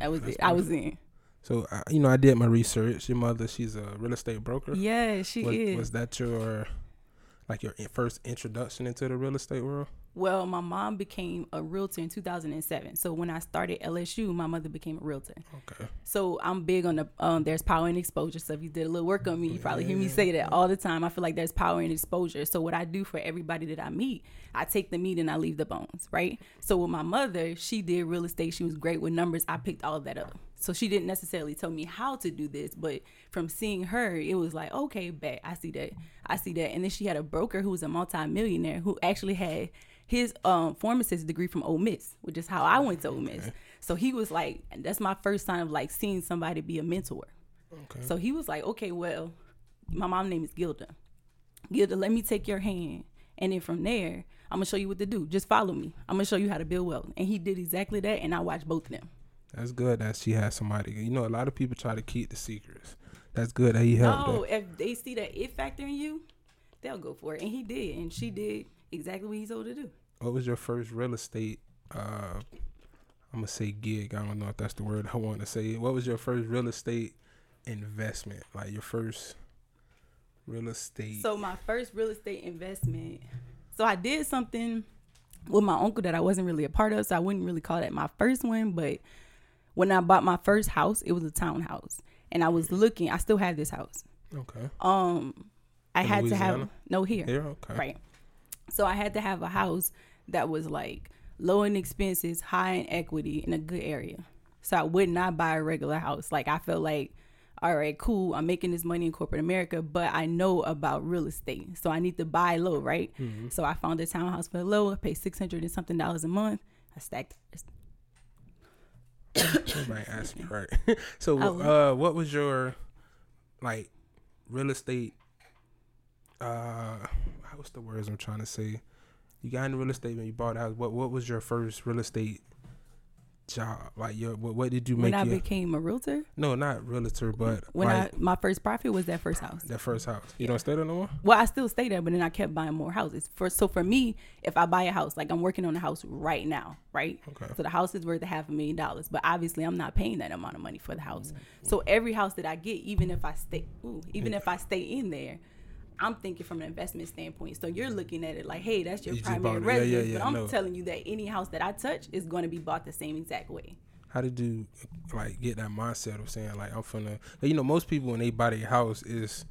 That 0.00 0.10
was 0.10 0.20
That's 0.22 0.34
it. 0.34 0.42
I 0.42 0.52
was 0.52 0.70
in. 0.70 0.98
So 1.42 1.66
uh, 1.70 1.82
you 1.88 2.00
know, 2.00 2.08
I 2.08 2.16
did 2.16 2.36
my 2.36 2.46
research. 2.46 3.08
Your 3.08 3.16
mother, 3.16 3.46
she's 3.46 3.76
a 3.76 3.94
real 3.98 4.12
estate 4.12 4.42
broker. 4.42 4.74
Yeah, 4.74 5.22
she 5.22 5.44
was, 5.44 5.54
is. 5.54 5.76
Was 5.76 5.90
that 5.92 6.18
your 6.18 6.66
like 7.48 7.62
your 7.62 7.74
first 7.92 8.20
introduction 8.24 8.86
into 8.86 9.08
the 9.08 9.16
real 9.16 9.34
estate 9.34 9.62
world? 9.62 9.88
Well, 10.14 10.46
my 10.46 10.60
mom 10.60 10.96
became 10.96 11.46
a 11.52 11.62
realtor 11.62 12.00
in 12.00 12.08
2007. 12.08 12.96
So 12.96 13.12
when 13.12 13.30
I 13.30 13.38
started 13.38 13.80
LSU, 13.80 14.34
my 14.34 14.46
mother 14.48 14.68
became 14.68 14.98
a 14.98 15.04
realtor. 15.04 15.34
Okay. 15.54 15.88
So 16.02 16.40
I'm 16.42 16.64
big 16.64 16.86
on 16.86 16.96
the 16.96 17.08
um, 17.20 17.44
there's 17.44 17.62
power 17.62 17.86
and 17.86 17.96
exposure. 17.96 18.40
So 18.40 18.54
if 18.54 18.62
you 18.62 18.68
did 18.68 18.86
a 18.86 18.88
little 18.88 19.06
work 19.06 19.28
on 19.28 19.40
me, 19.40 19.48
you 19.48 19.60
probably 19.60 19.84
hear 19.84 19.96
me 19.96 20.08
say 20.08 20.32
that 20.32 20.52
all 20.52 20.66
the 20.66 20.76
time. 20.76 21.04
I 21.04 21.08
feel 21.08 21.22
like 21.22 21.36
there's 21.36 21.52
power 21.52 21.80
and 21.80 21.92
exposure. 21.92 22.44
So 22.44 22.60
what 22.60 22.74
I 22.74 22.84
do 22.84 23.04
for 23.04 23.20
everybody 23.20 23.66
that 23.66 23.80
I 23.80 23.90
meet, 23.90 24.24
I 24.54 24.64
take 24.64 24.90
the 24.90 24.98
meat 24.98 25.18
and 25.18 25.30
I 25.30 25.36
leave 25.36 25.56
the 25.56 25.66
bones, 25.66 26.08
right? 26.10 26.40
So 26.60 26.76
with 26.78 26.90
my 26.90 27.02
mother, 27.02 27.54
she 27.54 27.80
did 27.80 28.04
real 28.04 28.24
estate. 28.24 28.54
She 28.54 28.64
was 28.64 28.76
great 28.76 29.00
with 29.00 29.12
numbers. 29.12 29.44
I 29.46 29.56
picked 29.58 29.84
all 29.84 29.94
of 29.94 30.04
that 30.04 30.18
up. 30.18 30.36
So 30.60 30.72
she 30.72 30.88
didn't 30.88 31.06
necessarily 31.06 31.54
tell 31.54 31.70
me 31.70 31.84
how 31.84 32.16
to 32.16 32.30
do 32.30 32.48
this, 32.48 32.74
but 32.74 33.02
from 33.30 33.48
seeing 33.48 33.84
her, 33.84 34.16
it 34.16 34.34
was 34.34 34.54
like, 34.54 34.72
okay, 34.74 35.10
bet 35.10 35.40
I 35.44 35.54
see 35.54 35.70
that. 35.72 35.92
I 36.26 36.36
see 36.36 36.52
that. 36.54 36.72
And 36.72 36.82
then 36.82 36.90
she 36.90 37.04
had 37.06 37.16
a 37.16 37.22
broker 37.22 37.62
who 37.62 37.70
was 37.70 37.82
a 37.84 37.88
multimillionaire 37.88 38.80
who 38.80 38.98
actually 39.02 39.34
had 39.34 39.70
his 40.06 40.34
um 40.44 40.74
pharmacist 40.74 41.26
degree 41.26 41.46
from 41.46 41.62
Ole 41.62 41.78
Miss, 41.78 42.16
which 42.22 42.36
is 42.38 42.48
how 42.48 42.64
I 42.64 42.80
went 42.80 43.02
to 43.02 43.08
Ole 43.08 43.20
Miss. 43.20 43.42
Okay. 43.42 43.52
So 43.80 43.94
he 43.94 44.12
was 44.12 44.30
like, 44.30 44.62
that's 44.78 45.00
my 45.00 45.14
first 45.22 45.46
sign 45.46 45.60
of 45.60 45.70
like 45.70 45.90
seeing 45.90 46.22
somebody 46.22 46.60
be 46.60 46.78
a 46.78 46.82
mentor. 46.82 47.26
Okay. 47.72 48.00
So 48.02 48.16
he 48.16 48.32
was 48.32 48.48
like, 48.48 48.64
okay, 48.64 48.90
well, 48.90 49.32
my 49.90 50.06
mom's 50.06 50.30
name 50.30 50.42
is 50.42 50.52
Gilda. 50.52 50.88
Gilda, 51.70 51.94
let 51.94 52.10
me 52.10 52.22
take 52.22 52.48
your 52.48 52.58
hand, 52.58 53.04
and 53.36 53.52
then 53.52 53.60
from 53.60 53.82
there, 53.82 54.24
I'm 54.50 54.56
gonna 54.56 54.64
show 54.64 54.76
you 54.76 54.88
what 54.88 54.98
to 54.98 55.06
do. 55.06 55.26
Just 55.26 55.46
follow 55.46 55.74
me. 55.74 55.94
I'm 56.08 56.16
gonna 56.16 56.24
show 56.24 56.36
you 56.36 56.48
how 56.48 56.58
to 56.58 56.64
build 56.64 56.86
wealth. 56.86 57.12
And 57.16 57.28
he 57.28 57.38
did 57.38 57.58
exactly 57.58 58.00
that, 58.00 58.20
and 58.22 58.34
I 58.34 58.40
watched 58.40 58.66
both 58.66 58.86
of 58.86 58.92
them. 58.92 59.08
That's 59.54 59.72
good 59.72 60.00
that 60.00 60.16
she 60.16 60.32
has 60.32 60.54
somebody. 60.54 60.92
You 60.92 61.10
know, 61.10 61.26
a 61.26 61.28
lot 61.28 61.48
of 61.48 61.54
people 61.54 61.74
try 61.74 61.94
to 61.94 62.02
keep 62.02 62.30
the 62.30 62.36
secrets. 62.36 62.96
That's 63.34 63.52
good 63.52 63.74
that 63.74 63.82
he 63.82 63.96
helped. 63.96 64.28
No, 64.28 64.42
if 64.42 64.76
they 64.76 64.94
see 64.94 65.14
that 65.14 65.38
it 65.38 65.54
factor 65.54 65.84
in 65.84 65.94
you, 65.94 66.22
they'll 66.82 66.98
go 66.98 67.14
for 67.14 67.34
it, 67.34 67.42
and 67.42 67.50
he 67.50 67.62
did, 67.62 67.96
and 67.96 68.12
she 68.12 68.30
did 68.30 68.66
exactly 68.90 69.28
what 69.28 69.36
he 69.36 69.46
told 69.46 69.66
her 69.66 69.74
to 69.74 69.82
do 69.82 69.90
what 70.20 70.32
was 70.32 70.46
your 70.46 70.56
first 70.56 70.90
real 70.90 71.14
estate? 71.14 71.60
Uh, 71.94 72.40
I'm 73.32 73.40
gonna 73.40 73.46
say 73.46 73.70
gig. 73.70 74.14
I 74.14 74.24
don't 74.24 74.38
know 74.38 74.48
if 74.48 74.56
that's 74.56 74.74
the 74.74 74.84
word 74.84 75.08
I 75.12 75.16
want 75.16 75.40
to 75.40 75.46
say. 75.46 75.76
What 75.76 75.94
was 75.94 76.06
your 76.06 76.18
first 76.18 76.48
real 76.48 76.68
estate 76.68 77.14
investment? 77.66 78.42
Like 78.54 78.72
your 78.72 78.82
first 78.82 79.36
real 80.46 80.68
estate. 80.68 81.22
So 81.22 81.36
my 81.36 81.56
first 81.66 81.92
real 81.94 82.08
estate 82.08 82.44
investment. 82.44 83.20
So 83.76 83.84
I 83.84 83.94
did 83.94 84.26
something 84.26 84.84
with 85.48 85.64
my 85.64 85.78
uncle 85.78 86.02
that 86.02 86.14
I 86.14 86.20
wasn't 86.20 86.46
really 86.46 86.64
a 86.64 86.68
part 86.68 86.92
of, 86.92 87.06
so 87.06 87.16
I 87.16 87.20
wouldn't 87.20 87.44
really 87.44 87.60
call 87.60 87.80
that 87.80 87.92
my 87.92 88.08
first 88.18 88.44
one. 88.44 88.72
But 88.72 88.98
when 89.78 89.92
I 89.92 90.00
bought 90.00 90.24
my 90.24 90.36
first 90.42 90.70
house, 90.70 91.02
it 91.02 91.12
was 91.12 91.22
a 91.22 91.30
townhouse, 91.30 92.02
and 92.32 92.42
I 92.42 92.48
was 92.48 92.72
looking. 92.72 93.10
I 93.10 93.16
still 93.18 93.36
have 93.36 93.56
this 93.56 93.70
house. 93.70 94.02
Okay. 94.34 94.68
Um, 94.80 95.50
I 95.94 96.00
In 96.00 96.08
had 96.08 96.24
Louisiana? 96.24 96.52
to 96.54 96.60
have 96.60 96.68
no 96.90 97.04
here. 97.04 97.24
Here, 97.24 97.46
okay. 97.46 97.74
Right. 97.74 97.96
So 98.70 98.84
I 98.84 98.94
had 98.94 99.14
to 99.14 99.20
have 99.20 99.40
a 99.40 99.46
house 99.46 99.92
that 100.26 100.48
was 100.48 100.68
like 100.68 101.10
low 101.38 101.62
in 101.62 101.76
expenses, 101.76 102.40
high 102.40 102.72
in 102.72 102.90
equity, 102.90 103.44
in 103.46 103.52
a 103.52 103.58
good 103.58 103.84
area. 103.84 104.24
So 104.62 104.76
I 104.76 104.82
would 104.82 105.10
not 105.10 105.36
buy 105.36 105.54
a 105.54 105.62
regular 105.62 106.00
house. 106.00 106.32
Like 106.32 106.48
I 106.48 106.58
felt 106.58 106.82
like, 106.82 107.12
all 107.62 107.76
right, 107.76 107.96
cool, 107.96 108.34
I'm 108.34 108.46
making 108.46 108.72
this 108.72 108.84
money 108.84 109.06
in 109.06 109.12
corporate 109.12 109.40
America, 109.40 109.80
but 109.80 110.12
I 110.12 110.26
know 110.26 110.62
about 110.62 111.08
real 111.08 111.28
estate. 111.28 111.78
So 111.78 111.88
I 111.90 112.00
need 112.00 112.16
to 112.18 112.24
buy 112.24 112.56
low, 112.56 112.78
right? 112.78 113.12
Mm-hmm. 113.16 113.50
So 113.50 113.62
I 113.62 113.74
found 113.74 114.00
a 114.00 114.06
townhouse 114.06 114.48
for 114.48 114.64
low, 114.64 114.90
I 114.90 114.96
paid 114.96 115.14
six 115.14 115.38
hundred 115.38 115.62
and 115.62 115.70
something 115.70 115.96
dollars 115.96 116.24
a 116.24 116.28
month. 116.28 116.64
I 116.96 116.98
stacked 116.98 117.34
me 120.36 120.44
right. 120.48 120.68
so 121.18 121.38
uh 121.38 121.94
what 121.94 122.14
was 122.14 122.32
your 122.32 122.74
like 123.62 123.90
real 124.48 124.70
estate 124.70 125.14
uh 126.40 126.98
what's 127.56 127.70
the 127.70 127.80
words 127.80 128.08
I'm 128.08 128.16
trying 128.16 128.38
to 128.38 128.46
say? 128.46 128.82
you 129.42 129.50
got 129.50 129.64
into 129.64 129.76
real 129.76 129.90
estate 129.90 130.16
when 130.16 130.26
you 130.26 130.32
bought 130.32 130.56
a 130.56 130.60
house. 130.60 130.74
What 130.76 130.92
what 130.92 131.10
was 131.10 131.28
your 131.28 131.40
first 131.40 131.86
real 131.86 131.98
estate 131.98 132.42
job? 133.48 133.90
Like 133.96 134.16
your 134.16 134.36
what, 134.36 134.54
what 134.54 134.70
did 134.70 134.88
you 134.88 134.96
make? 134.96 135.04
When 135.04 135.14
I 135.14 135.24
your, 135.24 135.36
became 135.36 135.74
a 135.74 135.80
realtor? 135.80 136.22
No, 136.36 136.54
not 136.54 136.86
realtor, 136.86 137.32
but 137.32 137.64
when 137.72 137.88
like, 137.88 138.14
I 138.14 138.16
my 138.16 138.36
first 138.36 138.62
profit 138.62 138.92
was 138.92 139.06
that 139.06 139.20
first 139.20 139.40
house. 139.40 139.62
That 139.64 139.80
first 139.80 140.06
house. 140.06 140.22
You 140.38 140.44
yeah. 140.44 140.48
don't 140.48 140.58
stay 140.58 140.74
there 140.74 140.84
no 140.84 140.94
more? 140.94 141.10
Well, 141.22 141.38
I 141.38 141.46
still 141.46 141.68
stay 141.68 141.88
there, 141.88 142.00
but 142.00 142.12
then 142.12 142.22
I 142.22 142.28
kept 142.28 142.54
buying 142.54 142.74
more 142.74 142.92
houses. 142.92 143.28
For 143.34 143.50
so 143.50 143.66
for 143.66 143.82
me, 143.82 144.16
if 144.42 144.56
I 144.56 144.66
buy 144.66 144.84
a 144.84 144.92
house, 144.92 145.16
like 145.16 145.30
I'm 145.30 145.40
working 145.40 145.64
on 145.64 145.74
a 145.74 145.80
house 145.80 146.04
right 146.04 146.46
now, 146.46 146.76
right? 146.92 147.18
Okay. 147.28 147.52
So 147.56 147.62
the 147.62 147.70
house 147.70 147.94
is 147.94 148.04
worth 148.04 148.22
a 148.22 148.26
half 148.26 148.48
a 148.48 148.52
million 148.52 148.76
dollars, 148.76 149.08
but 149.08 149.20
obviously 149.24 149.64
I'm 149.64 149.76
not 149.76 149.94
paying 149.94 150.18
that 150.18 150.30
amount 150.30 150.54
of 150.54 150.60
money 150.60 150.78
for 150.78 150.94
the 150.94 151.00
house. 151.00 151.28
Mm-hmm. 151.28 151.68
So 151.68 151.82
every 151.86 152.12
house 152.12 152.34
that 152.34 152.46
I 152.46 152.56
get, 152.56 152.76
even 152.76 153.10
if 153.10 153.24
I 153.24 153.34
stay, 153.34 153.64
ooh, 153.84 154.02
even 154.12 154.32
yeah. 154.32 154.38
if 154.38 154.48
I 154.48 154.56
stay 154.56 154.80
in 154.80 155.10
there 155.10 155.38
I'm 156.00 156.14
thinking 156.16 156.46
from 156.46 156.60
an 156.60 156.66
investment 156.66 157.08
standpoint. 157.08 157.60
So 157.60 157.66
you're 157.66 157.90
looking 157.90 158.24
at 158.24 158.36
it 158.36 158.46
like, 158.46 158.62
hey, 158.62 158.82
that's 158.82 159.04
your 159.04 159.14
you 159.14 159.22
primary 159.22 159.58
residence. 159.58 159.90
Yeah, 159.90 159.98
yeah, 159.98 160.04
yeah, 160.04 160.18
but 160.18 160.26
I'm 160.26 160.32
no. 160.34 160.46
telling 160.46 160.74
you 160.74 160.84
that 160.84 161.02
any 161.06 161.26
house 161.26 161.48
that 161.48 161.62
I 161.62 161.72
touch 161.72 162.08
is 162.12 162.24
going 162.24 162.42
to 162.42 162.48
be 162.48 162.58
bought 162.58 162.84
the 162.84 162.92
same 162.92 163.16
exact 163.16 163.50
way. 163.50 163.76
How 164.08 164.22
did 164.22 164.38
you 164.40 164.66
like 165.12 165.40
get 165.40 165.56
that 165.56 165.68
mindset 165.68 166.20
of 166.20 166.30
saying 166.30 166.56
like 166.56 166.74
I'm 166.74 166.82
finna? 166.82 167.18
You 167.42 167.54
know, 167.54 167.64
most 167.64 167.88
people 167.88 168.10
when 168.10 168.20
they 168.20 168.30
buy 168.30 168.50
their 168.50 168.66
house 168.66 169.02
is 169.02 169.44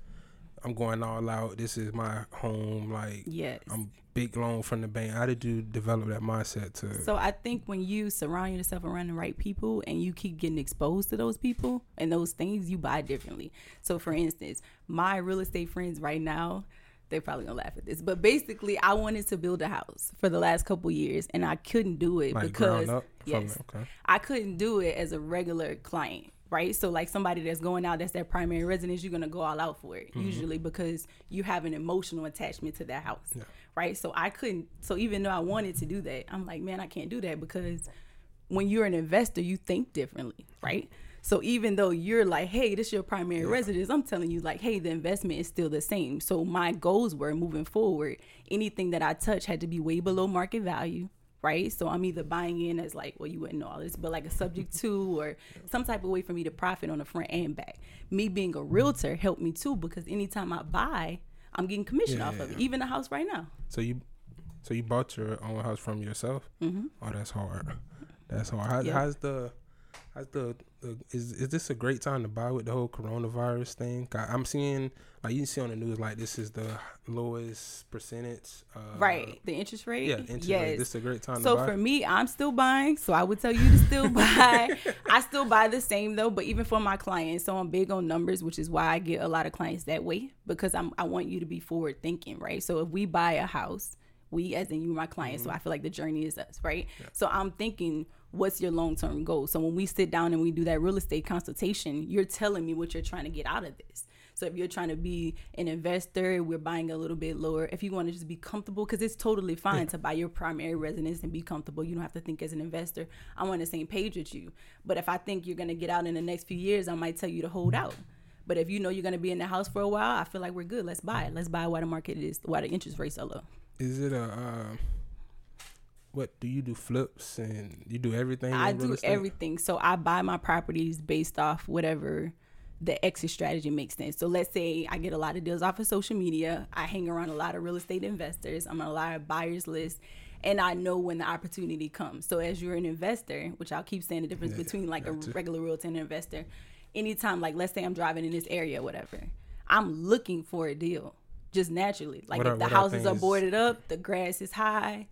I'm 0.68 0.74
going 0.74 1.02
all 1.02 1.30
out. 1.30 1.58
This 1.58 1.78
is 1.78 1.94
my 1.94 2.26
home. 2.34 2.92
Like, 2.92 3.24
yes, 3.26 3.62
I'm 3.72 3.90
big 4.14 4.36
loan 4.36 4.64
from 4.64 4.82
the 4.82 4.88
bank. 4.90 5.14
How 5.14 5.26
did 5.26 5.46
you 5.46 5.62
develop 5.62 6.10
that 6.10 6.20
mindset 6.20 6.74
to? 6.82 7.02
So 7.04 7.16
I 7.16 7.32
think 7.32 7.64
when 7.68 7.86
you 7.86 8.10
surround 8.10 8.58
yourself 8.58 8.84
around 8.84 9.08
the 9.08 9.14
right 9.14 9.38
people 9.38 9.82
and 9.88 10.04
you 10.04 10.12
keep 10.12 10.36
getting 10.38 10.58
exposed 10.58 11.10
to 11.12 11.18
those 11.18 11.38
people 11.38 11.86
and 11.98 12.12
those 12.12 12.34
things, 12.34 12.70
you 12.70 12.78
buy 12.78 13.00
differently. 13.00 13.54
So 13.82 13.98
for 13.98 14.12
instance, 14.12 14.62
my 14.90 15.16
real 15.18 15.40
estate 15.40 15.70
friends 15.70 16.02
right 16.02 16.20
now, 16.20 16.66
they're 17.08 17.22
probably 17.22 17.46
gonna 17.46 17.60
laugh 17.60 17.78
at 17.78 17.86
this, 17.86 18.02
but 18.02 18.22
basically, 18.22 18.78
I 18.78 18.92
wanted 18.92 19.26
to 19.30 19.38
build 19.38 19.62
a 19.62 19.70
house 19.70 20.12
for 20.20 20.28
the 20.28 20.40
last 20.40 20.66
couple 20.66 20.92
years, 20.92 21.26
and 21.34 21.46
I 21.46 21.56
couldn't 21.56 22.00
do 22.00 22.20
it 22.20 22.34
like 22.34 22.44
because 22.44 22.90
yes, 23.24 23.58
okay. 23.62 23.88
I 24.06 24.18
couldn't 24.18 24.58
do 24.58 24.82
it 24.82 24.98
as 24.98 25.14
a 25.14 25.20
regular 25.22 25.76
client 25.76 26.34
right? 26.50 26.76
So 26.76 26.90
like 26.90 27.10
somebody 27.10 27.42
that's 27.42 27.60
going 27.60 27.86
out, 27.86 28.00
that's 28.00 28.12
their 28.12 28.24
primary 28.24 28.64
residence, 28.64 29.04
you're 29.04 29.12
gonna 29.12 29.28
go 29.28 29.42
all 29.42 29.60
out 29.60 29.80
for 29.82 29.98
it 29.98 30.10
mm-hmm. 30.10 30.22
usually 30.22 30.58
because 30.58 31.08
you 31.30 31.44
have 31.44 31.66
an 31.66 31.74
emotional 31.74 32.26
attachment 32.26 32.76
to 32.76 32.86
that 32.86 33.04
house, 33.04 33.30
yeah. 33.36 33.44
right? 33.76 33.98
So 33.98 34.14
I 34.16 34.30
couldn't. 34.30 34.68
So 34.82 34.98
even 34.98 35.24
though 35.24 35.30
I 35.30 35.40
wanted 35.40 35.78
to 35.78 35.86
do 35.86 36.02
that, 36.02 36.26
I'm 36.32 36.46
like, 36.46 36.62
man, 36.62 36.80
I 36.80 36.88
can't 36.88 37.10
do 37.10 37.22
that 37.22 37.40
because 37.40 37.90
when 38.50 38.70
you're 38.70 38.86
an 38.86 38.94
investor, 38.94 39.42
you 39.42 39.58
think 39.58 39.94
differently, 39.94 40.46
right? 40.62 40.90
So 41.22 41.42
even 41.44 41.76
though 41.76 41.90
you're 41.90 42.24
like, 42.24 42.48
hey, 42.48 42.74
this 42.74 42.88
is 42.88 42.94
your 42.94 43.04
primary 43.04 43.42
yeah. 43.42 43.50
residence, 43.50 43.90
I'm 43.90 44.04
telling 44.04 44.32
you 44.32 44.40
like, 44.40 44.62
hey, 44.62 44.80
the 44.80 44.90
investment 44.90 45.42
is 45.42 45.48
still 45.48 45.68
the 45.68 45.82
same. 45.82 46.22
So 46.22 46.46
my 46.46 46.72
goals 46.72 47.14
were 47.14 47.36
moving 47.36 47.66
forward. 47.66 48.18
Anything 48.50 48.92
that 48.92 49.02
I 49.02 49.14
touch 49.14 49.46
had 49.46 49.60
to 49.62 49.68
be 49.68 49.82
way 49.82 50.00
below 50.00 50.28
market 50.28 50.62
value 50.62 51.10
right? 51.42 51.72
So 51.72 51.88
I'm 51.88 52.04
either 52.06 52.24
buying 52.24 52.62
in 52.62 52.80
as 52.80 52.96
like, 52.96 53.16
well, 53.18 53.28
you 53.28 53.40
wouldn't 53.40 53.60
know 53.60 53.68
all 53.68 53.80
this, 53.80 53.96
but 53.96 54.12
like 54.12 54.26
a 54.26 54.30
subject 54.30 54.76
to 54.80 55.20
or 55.20 55.38
some 55.70 55.84
type 55.84 56.04
of 56.04 56.10
way 56.10 56.22
for 56.22 56.34
me 56.34 56.44
to 56.44 56.52
profit 56.52 56.90
on 56.90 57.00
the 57.00 57.06
front 57.06 57.28
and 57.30 57.56
back. 57.56 57.80
Me 58.10 58.28
being 58.28 58.56
a 58.56 58.64
realtor 58.64 59.16
helped 59.16 59.42
me 59.42 59.52
too 59.52 59.76
because 59.76 60.08
anytime 60.08 60.52
I 60.54 60.64
buy, 60.64 61.20
I'm 61.56 61.68
getting 61.68 61.86
commission 61.86 62.20
yeah, 62.20 62.30
off 62.30 62.40
of 62.40 62.52
it. 62.52 62.60
Even 62.60 62.80
the 62.80 62.86
house 62.86 63.12
right 63.12 63.26
now. 63.26 63.48
So 63.70 63.82
you, 63.82 64.02
so 64.62 64.74
you 64.74 64.84
bought 64.84 65.18
your 65.18 65.44
own 65.44 65.64
house 65.64 65.80
from 65.80 66.02
yourself? 66.02 66.50
Mm-hmm. 66.62 66.88
Oh, 67.02 67.10
that's 67.12 67.32
hard. 67.32 67.74
That's 68.28 68.50
hard. 68.50 68.88
How. 68.88 68.94
How's 68.94 69.16
the 69.18 69.52
the, 70.16 70.56
the 70.82 70.98
is 71.12 71.32
is 71.34 71.50
this 71.50 71.70
a 71.70 71.76
great 71.76 72.02
time 72.02 72.24
to 72.24 72.28
buy 72.28 72.52
with 72.52 72.66
the 72.66 72.72
whole 72.72 72.88
coronavirus 72.90 73.74
thing? 73.74 74.08
I- 74.14 74.26
I'm 74.34 74.46
seeing 74.46 74.92
like 75.24 75.34
you 75.34 75.46
see 75.46 75.62
on 75.62 75.70
the 75.70 75.76
news 75.76 76.00
like 76.00 76.18
this 76.18 76.38
is 76.40 76.52
the 76.52 76.80
lowest 77.08 77.90
percentage. 77.92 78.64
Uh, 78.76 78.80
right. 78.98 79.40
The 79.46 79.54
interest 79.54 79.88
rate. 79.88 80.08
Yeah, 80.10 80.18
interest 80.18 80.46
yes. 80.46 80.62
rate. 80.62 80.78
This 80.80 80.90
is 80.90 80.96
a 80.96 81.00
great 81.00 81.22
time 81.22 81.42
So 81.42 81.56
to 81.56 81.62
buy. 81.62 81.68
for 81.68 81.78
me, 81.78 82.06
I'm 82.06 82.28
still 82.28 82.52
buying. 82.52 82.98
So 82.98 83.14
I 83.14 83.24
would 83.24 83.40
tell 83.40 83.52
you 83.52 83.70
to 83.70 83.78
still 83.80 84.10
buy. 84.22 84.70
I 85.10 85.22
still 85.22 85.46
buy 85.46 85.68
the 85.68 85.82
same 85.82 86.16
though, 86.16 86.30
but 86.30 86.44
even 86.46 86.66
for 86.66 86.80
my 86.80 86.98
clients, 86.98 87.46
so 87.46 87.58
I'm 87.58 87.70
big 87.70 87.92
on 87.92 88.08
numbers, 88.08 88.44
which 88.44 88.60
is 88.60 88.70
why 88.70 88.88
I 88.88 89.00
get 89.00 89.22
a 89.22 89.28
lot 89.28 89.46
of 89.46 89.52
clients 89.52 89.86
that 89.86 90.04
way 90.04 90.30
because 90.46 90.74
I'm 90.76 90.92
I 90.98 91.04
want 91.04 91.28
you 91.28 91.40
to 91.40 91.46
be 91.46 91.60
forward 91.60 92.02
thinking, 92.02 92.38
right? 92.40 92.62
So 92.62 92.80
if 92.80 92.90
we 92.90 93.06
buy 93.06 93.34
a 93.34 93.46
house, 93.46 93.98
we 94.30 94.56
as 94.56 94.70
in 94.72 94.82
you 94.82 94.94
my 94.94 95.08
client, 95.08 95.42
so 95.42 95.50
I 95.50 95.58
feel 95.58 95.72
like 95.72 95.84
the 95.84 95.90
journey 95.90 96.26
is 96.26 96.38
us, 96.38 96.60
right? 96.62 96.86
So 97.14 97.28
I'm 97.32 97.52
thinking 97.52 98.06
what's 98.38 98.62
your 98.62 98.72
long-term 98.72 99.24
goal? 99.24 99.48
So 99.48 99.60
when 99.60 99.76
we 99.76 99.86
sit 99.86 100.12
down 100.12 100.34
and 100.34 100.42
we 100.42 100.52
do 100.52 100.64
that 100.66 100.82
real 100.82 100.98
estate 100.98 101.26
consultation, 101.26 102.04
you're 102.08 102.26
telling 102.26 102.66
me 102.66 102.74
what 102.74 102.94
you're 102.94 103.04
trying 103.04 103.24
to 103.26 103.30
get 103.30 103.46
out 103.46 103.64
of 103.64 103.74
this. 103.78 104.06
So 104.38 104.46
if 104.46 104.56
you're 104.56 104.68
trying 104.68 104.90
to 104.90 104.96
be 104.96 105.34
an 105.56 105.68
investor, 105.68 106.44
we're 106.44 106.60
buying 106.60 106.92
a 106.92 106.98
little 106.98 107.18
bit 107.18 107.38
lower. 107.38 107.68
If 107.72 107.82
you 107.82 107.92
want 107.92 108.08
to 108.08 108.14
just 108.14 108.28
be 108.28 108.36
comfortable, 108.36 108.86
because 108.86 109.02
it's 109.02 109.16
totally 109.16 109.56
fine 109.56 109.88
to 109.88 109.98
buy 109.98 110.12
your 110.12 110.30
primary 110.30 110.76
residence 110.76 111.24
and 111.24 111.32
be 111.34 111.42
comfortable. 111.42 111.84
You 111.84 111.96
don't 111.96 112.04
have 112.04 112.14
to 112.14 112.20
think 112.20 112.44
as 112.44 112.54
an 112.54 112.62
investor, 112.62 113.08
I'm 113.36 113.50
on 113.50 113.58
the 113.58 113.66
same 113.66 113.88
page 113.88 114.16
with 114.16 114.36
you. 114.36 114.52
But 114.86 114.98
if 114.98 115.10
I 115.10 115.18
think 115.18 115.48
you're 115.48 115.56
going 115.56 115.70
to 115.70 115.74
get 115.74 115.90
out 115.90 116.06
in 116.06 116.14
the 116.14 116.22
next 116.22 116.46
few 116.46 116.58
years, 116.58 116.88
I 116.88 116.94
might 116.94 117.18
tell 117.18 117.30
you 117.30 117.42
to 117.42 117.50
hold 117.50 117.74
out. 117.74 117.96
But 118.46 118.58
if 118.58 118.70
you 118.70 118.80
know 118.80 118.90
you're 118.90 119.02
going 119.02 119.14
to 119.14 119.20
be 119.20 119.32
in 119.32 119.40
the 119.40 119.48
house 119.48 119.68
for 119.68 119.82
a 119.82 119.88
while, 119.88 120.22
I 120.22 120.24
feel 120.24 120.40
like 120.40 120.54
we're 120.54 120.64
good. 120.64 120.86
Let's 120.86 121.02
buy 121.02 121.24
it. 121.24 121.34
Let's 121.34 121.50
buy 121.50 121.64
it 121.64 121.70
while 121.70 121.82
the 121.82 121.88
market 121.88 122.18
is, 122.18 122.40
while 122.46 122.62
the 122.62 122.70
interest 122.70 123.00
rates 123.00 123.18
are 123.18 123.26
low. 123.26 123.42
is 123.80 124.00
it 124.00 124.14
a 124.14 124.24
um, 124.24 124.78
what 126.18 126.40
do 126.40 126.48
you 126.48 126.64
do 126.64 126.74
flips 126.74 127.38
and 127.38 127.84
you 127.88 128.00
do 128.00 128.14
everything? 128.14 128.52
I 128.52 128.74
do 128.74 128.94
estate? 128.94 129.08
everything. 129.08 129.60
So 129.60 129.78
I 129.80 129.96
buy 129.96 130.24
my 130.24 130.38
properties 130.38 131.00
based 131.00 131.38
off 131.38 131.68
whatever 131.68 132.34
the 132.82 133.04
exit 133.06 133.30
strategy 133.30 133.70
makes 133.70 133.96
sense. 133.96 134.18
So 134.18 134.26
let's 134.26 134.52
say 134.52 134.88
I 134.90 134.98
get 134.98 135.14
a 135.14 135.18
lot 135.18 135.36
of 135.36 135.44
deals 135.44 135.62
off 135.62 135.80
of 135.80 135.86
social 135.86 136.18
media. 136.18 136.68
I 136.74 136.86
hang 136.86 137.08
around 137.08 137.30
a 137.30 137.36
lot 137.36 137.54
of 137.54 137.64
real 137.64 137.76
estate 137.76 138.04
investors. 138.04 138.66
I'm 138.66 138.82
on 138.82 138.88
a 138.88 138.92
lot 138.92 139.16
of 139.16 139.28
buyers 139.28 139.68
list. 139.68 140.00
And 140.44 140.60
I 140.60 140.74
know 140.74 140.98
when 140.98 141.20
the 141.20 141.28
opportunity 141.28 141.88
comes. 141.88 142.26
So 142.26 142.40
as 142.40 142.62
you're 142.62 142.76
an 142.76 142.86
investor, 142.86 143.54
which 143.58 143.72
I'll 143.72 143.84
keep 143.84 144.04
saying 144.04 144.24
the 144.24 144.28
difference 144.28 144.54
Yeah, 144.54 144.64
between 144.64 144.88
like 144.88 145.06
a 145.06 145.12
regular 145.12 145.60
realtor 145.62 145.88
and 145.88 145.98
an 145.98 146.02
investor, 146.02 146.46
anytime 146.96 147.42
like 147.42 147.56
let's 147.56 147.74
say 147.74 147.84
I'm 147.84 147.94
driving 147.94 148.26
in 148.26 148.32
this 148.32 148.48
area, 148.50 148.82
whatever, 148.82 149.22
I'm 149.68 150.04
looking 150.04 150.42
for 150.42 150.68
a 150.68 150.74
deal. 150.74 151.14
Just 151.52 151.70
naturally. 151.70 152.24
Like 152.28 152.40
What 152.40 152.48
if 152.48 152.54
are- 152.54 152.58
the 152.58 152.68
houses 152.68 153.06
are 153.06 153.16
boarded 153.16 153.54
up, 153.54 153.88
the 153.88 153.98
grass 153.98 154.42
is 154.42 154.52
high, 154.52 155.08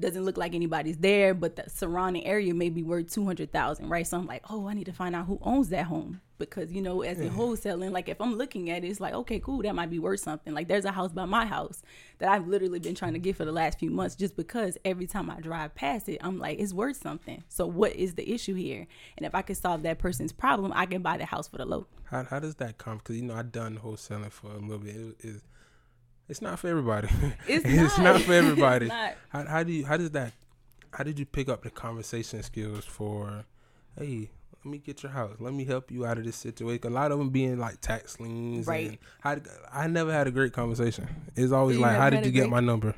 doesn't 0.00 0.24
look 0.24 0.36
like 0.36 0.54
anybody's 0.54 0.98
there, 0.98 1.34
but 1.34 1.56
the 1.56 1.68
surrounding 1.68 2.24
area 2.24 2.54
may 2.54 2.70
be 2.70 2.82
worth 2.82 3.12
two 3.12 3.24
hundred 3.24 3.52
thousand, 3.52 3.88
right? 3.88 4.06
So 4.06 4.18
I'm 4.18 4.26
like, 4.26 4.44
oh, 4.50 4.68
I 4.68 4.74
need 4.74 4.86
to 4.86 4.92
find 4.92 5.16
out 5.16 5.26
who 5.26 5.38
owns 5.42 5.68
that 5.70 5.86
home 5.86 6.20
because 6.38 6.72
you 6.72 6.80
know, 6.80 7.02
as 7.02 7.18
in 7.18 7.30
wholesaling, 7.30 7.90
like 7.90 8.08
if 8.08 8.20
I'm 8.20 8.36
looking 8.36 8.70
at 8.70 8.84
it, 8.84 8.88
it's 8.88 9.00
like, 9.00 9.12
okay, 9.12 9.40
cool, 9.40 9.62
that 9.62 9.74
might 9.74 9.90
be 9.90 9.98
worth 9.98 10.20
something. 10.20 10.54
Like 10.54 10.68
there's 10.68 10.84
a 10.84 10.92
house 10.92 11.12
by 11.12 11.24
my 11.24 11.46
house 11.46 11.82
that 12.18 12.28
I've 12.28 12.46
literally 12.46 12.78
been 12.78 12.94
trying 12.94 13.14
to 13.14 13.18
get 13.18 13.36
for 13.36 13.44
the 13.44 13.52
last 13.52 13.78
few 13.78 13.90
months, 13.90 14.14
just 14.14 14.36
because 14.36 14.78
every 14.84 15.06
time 15.06 15.30
I 15.30 15.40
drive 15.40 15.74
past 15.74 16.08
it, 16.08 16.18
I'm 16.22 16.38
like, 16.38 16.58
it's 16.58 16.72
worth 16.72 16.96
something. 16.96 17.42
So 17.48 17.66
what 17.66 17.94
is 17.94 18.14
the 18.14 18.32
issue 18.32 18.54
here? 18.54 18.86
And 19.16 19.26
if 19.26 19.34
I 19.34 19.42
can 19.42 19.56
solve 19.56 19.82
that 19.82 19.98
person's 19.98 20.32
problem, 20.32 20.72
I 20.74 20.86
can 20.86 21.02
buy 21.02 21.18
the 21.18 21.26
house 21.26 21.48
for 21.48 21.58
the 21.58 21.64
low. 21.64 21.86
How 22.04 22.24
how 22.24 22.38
does 22.38 22.54
that 22.56 22.78
come? 22.78 22.98
Because 22.98 23.16
you 23.16 23.22
know 23.22 23.34
I've 23.34 23.52
done 23.52 23.78
wholesaling 23.82 24.32
for 24.32 24.52
a 24.52 24.58
little 24.58 24.78
bit. 24.78 24.96
It, 24.96 25.16
it's 25.20 25.42
it's 26.28 26.42
not 26.42 26.58
for 26.58 26.68
everybody. 26.68 27.08
It's 27.46 27.96
not. 27.98 28.04
not. 28.04 28.20
for 28.22 28.32
everybody. 28.34 28.86
It's 28.86 28.94
not. 28.94 29.14
How 29.30 29.44
how 29.46 29.62
do 29.62 29.72
you 29.72 29.84
how 29.86 29.96
does 29.96 30.10
that 30.12 30.32
how 30.92 31.04
did 31.04 31.18
you 31.18 31.26
pick 31.26 31.48
up 31.48 31.62
the 31.62 31.70
conversation 31.70 32.42
skills 32.42 32.84
for 32.84 33.44
hey 33.98 34.30
let 34.64 34.70
me 34.72 34.78
get 34.78 35.02
your 35.02 35.12
house 35.12 35.36
let 35.38 35.52
me 35.52 35.64
help 35.64 35.90
you 35.90 36.04
out 36.06 36.18
of 36.18 36.24
this 36.24 36.36
situation 36.36 36.86
a 36.86 36.90
lot 36.90 37.12
of 37.12 37.18
them 37.18 37.28
being 37.30 37.58
like 37.58 37.80
tax 37.80 38.18
liens 38.18 38.66
Right. 38.66 38.88
and 38.90 38.98
how 39.20 39.36
I 39.72 39.86
never 39.86 40.12
had 40.12 40.26
a 40.26 40.30
great 40.30 40.52
conversation 40.52 41.06
it's 41.36 41.52
always 41.52 41.76
You 41.76 41.82
like 41.82 41.96
how 41.96 42.10
did 42.10 42.24
you 42.24 42.32
get 42.32 42.48
my 42.48 42.60
number 42.60 42.94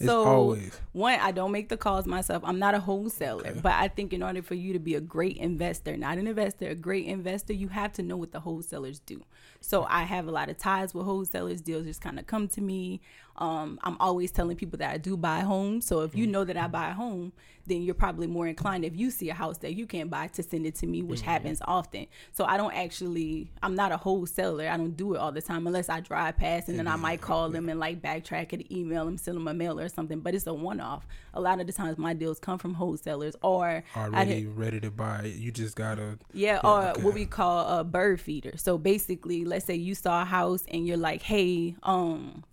it's 0.00 0.06
So, 0.06 0.24
always 0.24 0.80
one, 0.92 1.20
I 1.20 1.30
don't 1.30 1.52
make 1.52 1.68
the 1.68 1.76
calls 1.76 2.04
myself. 2.04 2.42
I'm 2.44 2.58
not 2.58 2.74
a 2.74 2.80
wholesaler, 2.80 3.46
Okay. 3.46 3.60
but 3.62 3.74
I 3.74 3.86
think 3.86 4.12
in 4.12 4.24
order 4.24 4.42
for 4.42 4.54
you 4.56 4.72
to 4.72 4.80
be 4.80 4.96
a 4.96 5.00
great 5.00 5.36
investor, 5.36 5.96
not 5.96 6.18
an 6.18 6.26
investor, 6.26 6.68
a 6.70 6.74
great 6.74 7.06
investor, 7.06 7.52
you 7.52 7.68
have 7.68 7.92
to 7.92 8.02
know 8.02 8.16
what 8.16 8.32
the 8.32 8.40
wholesalers 8.40 8.98
do. 8.98 9.22
So 9.64 9.86
I 9.88 10.02
have 10.02 10.28
a 10.28 10.30
lot 10.30 10.50
of 10.50 10.58
ties 10.58 10.94
with 10.94 11.06
wholesalers. 11.06 11.60
Deals 11.60 11.86
just 11.86 12.00
kind 12.00 12.18
of 12.18 12.26
come 12.26 12.48
to 12.48 12.60
me. 12.60 13.00
Um, 13.36 13.80
I'm 13.82 13.96
always 13.98 14.30
telling 14.30 14.56
people 14.56 14.78
that 14.78 14.92
I 14.92 14.98
do 14.98 15.16
buy 15.16 15.40
homes. 15.40 15.86
So 15.86 16.00
if 16.00 16.14
you 16.14 16.26
mm. 16.26 16.30
know 16.30 16.44
that 16.44 16.56
I 16.56 16.68
buy 16.68 16.90
a 16.90 16.92
home, 16.92 17.32
then 17.66 17.82
you're 17.82 17.94
probably 17.94 18.26
more 18.26 18.46
inclined 18.46 18.84
if 18.84 18.96
you 18.96 19.10
see 19.10 19.30
a 19.30 19.34
house 19.34 19.58
that 19.58 19.74
you 19.74 19.86
can't 19.86 20.10
buy 20.10 20.26
to 20.28 20.42
send 20.42 20.66
it 20.66 20.74
to 20.76 20.86
me, 20.86 21.02
which 21.02 21.20
mm-hmm. 21.20 21.30
happens 21.30 21.62
often. 21.64 22.06
So 22.32 22.44
I 22.44 22.56
don't 22.56 22.74
actually, 22.74 23.50
I'm 23.62 23.74
not 23.74 23.90
a 23.90 23.96
wholesaler. 23.96 24.68
I 24.68 24.76
don't 24.76 24.96
do 24.96 25.14
it 25.14 25.18
all 25.18 25.32
the 25.32 25.40
time 25.40 25.66
unless 25.66 25.88
I 25.88 26.00
drive 26.00 26.36
past 26.36 26.68
and 26.68 26.78
then 26.78 26.86
I 26.86 26.96
might 26.96 27.20
mm-hmm. 27.20 27.26
call 27.26 27.48
them 27.48 27.68
and 27.68 27.80
like 27.80 28.02
backtrack 28.02 28.52
it, 28.52 28.72
email 28.72 29.06
them, 29.06 29.16
send 29.16 29.36
them 29.36 29.48
a 29.48 29.54
mail 29.54 29.80
or 29.80 29.88
something. 29.88 30.20
But 30.20 30.34
it's 30.34 30.46
a 30.46 30.54
one 30.54 30.80
off. 30.80 31.06
A 31.32 31.40
lot 31.40 31.58
of 31.60 31.66
the 31.66 31.72
times 31.72 31.98
my 31.98 32.12
deals 32.12 32.38
come 32.38 32.58
from 32.58 32.74
wholesalers 32.74 33.34
or 33.42 33.82
already 33.96 34.46
ready 34.46 34.78
to 34.80 34.90
buy 34.90 35.24
you 35.24 35.50
just 35.50 35.74
gotta 35.74 36.18
yeah, 36.32 36.54
Yeah, 36.54 36.60
or 36.62 36.88
okay. 36.88 37.02
what 37.02 37.14
we 37.14 37.26
call 37.26 37.78
a 37.78 37.82
bird 37.82 38.20
feeder. 38.20 38.52
So 38.56 38.78
basically, 38.78 39.44
let's 39.54 39.66
say 39.66 39.74
you 39.74 39.94
saw 39.94 40.22
a 40.22 40.24
house 40.24 40.64
and 40.68 40.86
you're 40.86 40.96
like, 40.96 41.22
"Hey, 41.22 41.76
um, 41.84 42.44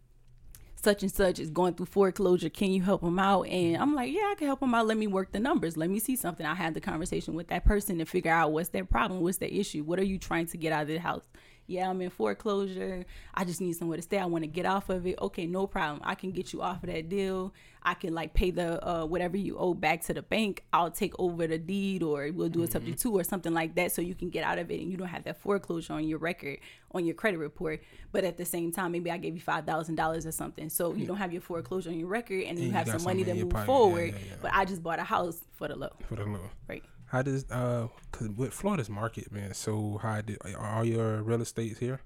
such 0.76 1.02
and 1.02 1.12
such 1.12 1.40
is 1.40 1.50
going 1.50 1.74
through 1.74 1.88
foreclosure. 1.88 2.50
Can 2.50 2.72
you 2.72 2.84
help 2.84 3.02
them 3.02 3.18
out?" 3.20 3.48
And 3.48 3.78
I'm 3.78 3.96
like, 3.96 4.14
"Yeah, 4.14 4.30
I 4.32 4.36
can 4.38 4.48
help 4.48 4.60
them 4.60 4.74
out. 4.76 4.88
Let 4.88 4.98
me 4.98 5.08
work 5.08 5.32
the 5.32 5.40
numbers. 5.40 5.78
Let 5.78 5.90
me 5.90 6.00
see 6.00 6.16
something." 6.16 6.46
I 6.46 6.54
had 6.54 6.74
the 6.74 6.82
conversation 6.82 7.34
with 7.34 7.48
that 7.48 7.66
person 7.66 7.98
to 7.98 8.06
figure 8.06 8.32
out 8.32 8.52
what's 8.52 8.70
their 8.70 8.86
problem, 8.86 9.22
what's 9.22 9.38
their 9.38 9.50
issue, 9.50 9.84
what 9.84 10.00
are 10.00 10.06
you 10.06 10.20
trying 10.20 10.46
to 10.48 10.58
get 10.58 10.72
out 10.72 10.84
of 10.84 10.88
the 10.90 10.98
house. 10.98 11.28
Yeah, 11.72 11.90
I'm 11.90 12.02
in 12.02 12.10
foreclosure. 12.10 13.06
I 13.34 13.46
just 13.46 13.62
need 13.62 13.74
somewhere 13.74 13.96
to 13.96 14.02
stay. 14.02 14.18
I 14.18 14.26
want 14.26 14.44
to 14.44 14.48
get 14.48 14.66
off 14.66 14.90
of 14.90 15.08
it. 15.08 15.18
Okay, 15.22 15.46
no 15.46 15.68
problem. 15.68 16.02
I 16.04 16.16
can 16.16 16.32
get 16.32 16.52
you 16.52 16.62
off 16.62 16.84
of 16.84 16.90
that 16.90 17.08
deal. 17.08 17.54
I 17.84 17.94
can 17.96 18.14
like 18.14 18.34
pay 18.34 18.52
the 18.52 18.86
uh, 18.88 19.06
whatever 19.06 19.38
you 19.38 19.58
owe 19.58 19.74
back 19.74 20.02
to 20.04 20.14
the 20.14 20.22
bank. 20.22 20.64
I'll 20.72 20.92
take 20.92 21.14
over 21.18 21.48
the 21.48 21.58
deed, 21.58 22.04
or 22.04 22.30
we'll 22.32 22.50
do 22.50 22.62
a 22.62 22.68
subject 22.68 23.02
to, 23.02 23.18
or 23.18 23.24
something 23.24 23.54
like 23.54 23.74
that, 23.76 23.92
so 23.92 24.02
you 24.02 24.14
can 24.14 24.30
get 24.30 24.44
out 24.44 24.60
of 24.60 24.70
it 24.70 24.82
and 24.82 24.92
you 24.92 24.98
don't 24.98 25.08
have 25.08 25.24
that 25.24 25.42
foreclosure 25.42 25.94
on 25.94 26.08
your 26.08 26.20
record 26.20 26.60
on 26.92 27.06
your 27.06 27.16
credit 27.16 27.38
report. 27.38 27.82
But 28.12 28.24
at 28.24 28.38
the 28.38 28.46
same 28.46 28.72
time, 28.72 28.92
maybe 28.92 29.10
I 29.10 29.18
gave 29.18 29.34
you 29.34 29.42
five 29.42 29.66
thousand 29.66 29.96
dollars 29.96 30.26
or 30.26 30.32
something, 30.32 30.70
so 30.70 30.94
you 30.94 31.08
don't 31.08 31.18
have 31.18 31.32
your 31.32 31.42
foreclosure 31.42 31.90
on 31.90 31.98
your 31.98 32.10
record, 32.10 32.44
and 32.44 32.60
you 32.60 32.66
you 32.66 32.72
have 32.72 32.88
some 32.88 33.04
money 33.04 33.24
to 33.24 33.34
move 33.34 33.50
pocket. 33.50 33.62
Yeah, 33.62 33.66
forward. 33.66 34.14
yeah, 34.14 34.20
yeah. 34.30 34.36
But 34.42 34.52
I 34.54 34.66
just 34.66 34.84
bought 34.84 35.00
a 35.00 35.04
house 35.04 35.40
for 35.54 35.68
the 35.68 35.76
low, 35.76 35.94
for 36.08 36.16
the 36.16 36.26
low 36.26 36.50
right? 36.68 36.84
How 37.12 37.22
does 37.22 37.46
uh 37.52 37.88
cause 38.12 38.30
with 38.30 38.54
Florida's 38.54 38.90
market 38.90 39.32
man 39.32 39.54
so 39.54 39.98
high 40.02 40.22
did, 40.22 40.38
are 40.56 40.78
all 40.78 40.86
your 40.86 41.22
real 41.22 41.42
estates 41.42 41.80
here 41.80 42.00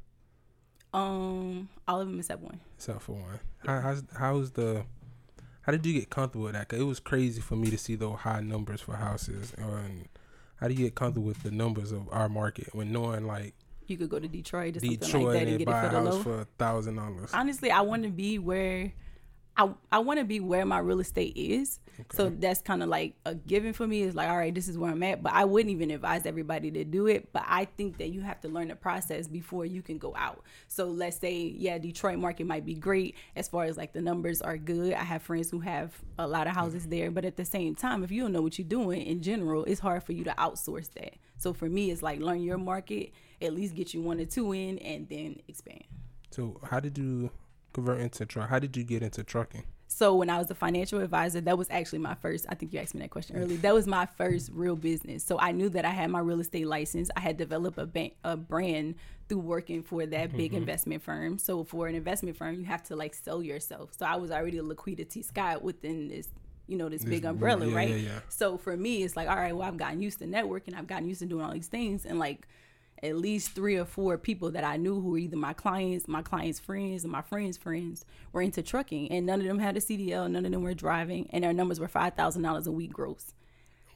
Um, 0.94 1.70
all 1.88 2.02
of 2.02 2.08
them 2.08 2.20
except 2.20 2.42
one. 2.42 2.60
except 2.78 3.02
for 3.02 3.14
one. 3.14 3.40
How, 3.66 3.82
how's 3.82 4.04
how's 4.18 4.52
the 4.52 4.86
how 5.62 5.72
did 5.72 5.86
you 5.86 5.94
get 5.94 6.10
comfortable 6.10 6.46
with 6.46 6.54
that? 6.54 6.68
Cause 6.70 6.80
it 6.80 6.84
was 6.84 7.00
crazy 7.00 7.42
for 7.42 7.56
me 7.56 7.70
to 7.72 7.78
see 7.78 7.96
those 7.96 8.18
high 8.20 8.40
numbers 8.42 8.82
for 8.82 8.96
houses. 8.96 9.54
And 9.58 10.08
how 10.58 10.68
do 10.68 10.74
you 10.74 10.86
get 10.86 10.96
comfortable 10.96 11.28
with 11.28 11.42
the 11.44 11.52
numbers 11.52 11.92
of 11.92 12.08
our 12.12 12.30
market 12.30 12.74
when 12.74 12.92
knowing 12.92 13.26
like 13.28 13.54
You 13.88 13.98
could 13.98 14.10
go 14.10 14.20
to 14.20 14.28
Detroit 14.28 14.78
or 14.78 14.80
something 14.80 14.98
Detroit 15.00 15.24
like 15.26 15.34
that 15.34 15.40
and, 15.42 15.50
and 15.50 15.58
get 15.60 15.68
buy 15.68 15.86
it 15.86 15.88
a 15.88 15.90
for 15.90 15.96
the 15.96 16.02
house 16.06 16.14
low. 16.14 16.22
for 16.24 16.42
a 16.42 16.48
thousand 16.58 16.96
dollars? 16.96 17.32
honestly, 17.34 17.72
I 17.72 17.82
want 17.82 18.04
to 18.04 18.10
be 18.10 18.40
where 18.40 18.94
I 19.58 19.70
I 19.92 20.00
want 20.00 20.20
to 20.20 20.26
be 20.26 20.40
where 20.40 20.66
my 20.66 20.80
real 20.80 21.00
estate 21.00 21.36
is. 21.36 21.80
So 22.12 22.30
that's 22.30 22.62
kind 22.62 22.84
of 22.84 22.90
like 22.90 23.16
a 23.26 23.36
given 23.36 23.72
for 23.72 23.88
me. 23.88 24.02
Is 24.02 24.16
like, 24.16 24.28
all 24.28 24.38
right, 24.38 24.54
this 24.54 24.68
is 24.68 24.78
where 24.78 24.92
I'm 24.92 25.02
at. 25.04 25.24
But 25.24 25.34
I 25.34 25.46
wouldn't 25.46 25.72
even 25.72 25.92
advise 25.92 26.26
everybody 26.26 26.70
to 26.72 26.84
do 26.84 27.08
it. 27.08 27.32
But 27.32 27.44
I 27.48 27.66
think 27.66 27.98
that 28.00 28.10
you 28.10 28.22
have 28.22 28.42
to 28.42 28.50
learn 28.50 28.68
the 28.68 28.76
process 28.76 29.28
before 29.28 29.66
you 29.66 29.82
can 29.82 29.98
go 29.98 30.14
out. 30.16 30.44
So 30.68 30.88
let's 30.88 31.18
say, 31.18 31.54
yeah, 31.58 31.78
Detroit 31.78 32.20
market 32.20 32.48
might 32.48 32.66
be 32.66 32.74
great 32.74 33.16
as 33.36 33.48
far 33.48 33.64
as 33.64 33.78
like 33.78 33.94
the 33.94 34.02
numbers 34.02 34.42
are 34.42 34.58
good. 34.58 34.94
I 34.94 35.04
have 35.04 35.22
friends 35.22 35.50
who 35.50 35.62
have 35.62 35.94
a 36.20 36.28
lot 36.28 36.48
of 36.48 36.54
mm-hmm. 36.54 36.60
houses 36.60 36.88
there. 36.88 37.10
But 37.12 37.24
at 37.24 37.38
the 37.38 37.46
same 37.46 37.76
time, 37.76 38.04
if 38.04 38.12
you 38.12 38.22
don't 38.22 38.34
know 38.34 38.42
what 38.42 38.60
you're 38.60 38.68
doing 38.68 39.02
in 39.04 39.22
general, 39.22 39.64
it's 39.64 39.80
hard 39.80 40.04
for 40.04 40.12
you 40.12 40.26
to 40.26 40.32
outsource 40.32 40.92
that. 40.96 41.14
So 41.38 41.54
for 41.54 41.70
me, 41.70 41.92
it's 41.92 42.04
like 42.04 42.20
learn 42.20 42.42
your 42.42 42.58
market, 42.58 43.12
at 43.42 43.54
least 43.54 43.76
get 43.76 43.94
you 43.94 44.02
one 44.02 44.20
or 44.20 44.26
two 44.26 44.52
in, 44.52 44.80
and 44.80 45.08
then 45.08 45.40
expand. 45.48 45.84
So 46.32 46.60
how 46.64 46.82
did 46.82 46.98
you 46.98 47.30
convert 47.76 48.02
into 48.02 48.26
truck? 48.26 48.50
How 48.50 48.60
did 48.60 48.76
you 48.76 48.84
get 48.84 49.04
into 49.04 49.24
trucking? 49.24 49.64
So 49.88 50.16
when 50.16 50.30
I 50.30 50.40
was 50.40 50.50
a 50.50 50.56
financial 50.56 51.00
advisor, 51.00 51.42
that 51.42 51.58
was 51.58 51.70
actually 51.70 52.00
my 52.00 52.16
first. 52.16 52.46
I 52.50 52.56
think 52.56 52.74
you 52.74 52.80
asked 52.80 52.96
me 52.96 53.02
that 53.02 53.12
question 53.12 53.38
earlier. 53.38 53.58
That 53.58 53.74
was 53.74 53.88
my 53.88 54.06
first 54.06 54.50
real 54.52 54.76
business. 54.76 55.24
So 55.24 55.40
I 55.40 55.52
knew 55.52 55.70
that 55.70 55.86
I 55.86 55.92
had 55.92 56.10
my 56.10 56.20
real 56.20 56.40
estate 56.40 56.68
license. 56.68 57.10
I 57.16 57.20
had 57.20 57.38
developed 57.38 57.78
a 57.78 57.86
bank, 57.86 58.16
a 58.24 58.36
brand 58.36 58.96
through 59.30 59.40
working 59.40 59.84
for 59.84 60.06
that 60.06 60.36
big 60.36 60.52
mm-hmm. 60.52 60.58
investment 60.58 61.04
firm. 61.04 61.38
So 61.38 61.64
for 61.64 61.88
an 61.88 61.96
investment 61.96 62.36
firm, 62.36 62.56
you 62.60 62.66
have 62.66 62.84
to 62.84 62.96
like 62.96 63.14
sell 63.14 63.44
yourself. 63.44 63.92
So 63.98 64.06
I 64.06 64.16
was 64.16 64.32
already 64.32 64.58
a 64.58 64.64
liquidity 64.64 65.22
sky 65.22 65.56
within 65.58 66.08
this, 66.08 66.30
you 66.68 66.78
know, 66.78 66.90
this, 66.90 67.06
big 67.06 67.24
umbrella, 67.24 67.68
yeah, 67.68 67.76
right? 67.76 67.90
yeah, 67.90 67.96
yeah. 67.96 68.20
So 68.30 68.58
for 68.58 68.76
me, 68.76 69.04
it's 69.04 69.16
like, 69.16 69.30
all 69.30 69.36
right, 69.36 69.56
well, 69.56 69.68
I've 69.68 69.78
gotten 69.78 70.02
used 70.02 70.20
to 70.20 70.26
networking. 70.26 70.76
I've 70.76 70.88
gotten 70.88 71.08
used 71.08 71.20
to 71.22 71.26
doing 71.26 71.46
all 71.46 71.54
these 71.54 71.68
things, 71.68 72.06
and 72.06 72.18
like 72.20 72.48
at 73.06 73.16
least 73.18 73.52
three 73.52 73.78
or 73.78 73.86
four 73.86 74.18
people 74.18 74.52
that 74.52 74.64
I 74.64 74.78
knew 74.78 75.00
who 75.00 75.12
were 75.12 75.18
either 75.18 75.38
my 75.38 75.54
clients, 75.54 76.08
my 76.08 76.22
clients' 76.22 76.60
friends, 76.60 77.04
and 77.04 77.12
my 77.12 77.22
friends' 77.22 77.58
friends 77.58 78.06
were 78.32 78.42
into 78.42 78.62
trucking, 78.62 79.12
and 79.12 79.26
none 79.26 79.42
of 79.42 79.48
them 79.48 79.60
had 79.60 79.78
a 79.78 79.80
CDL, 79.80 80.30
none 80.30 80.46
of 80.46 80.52
them 80.52 80.64
were 80.64 80.74
driving, 80.74 81.30
and 81.32 81.44
their 81.44 81.54
numbers 81.54 81.80
were 81.80 81.88
five 81.88 82.16
thousand 82.16 82.42
dollars 82.44 82.68
a 82.68 82.72
week 82.72 82.92
gross. 82.92 83.34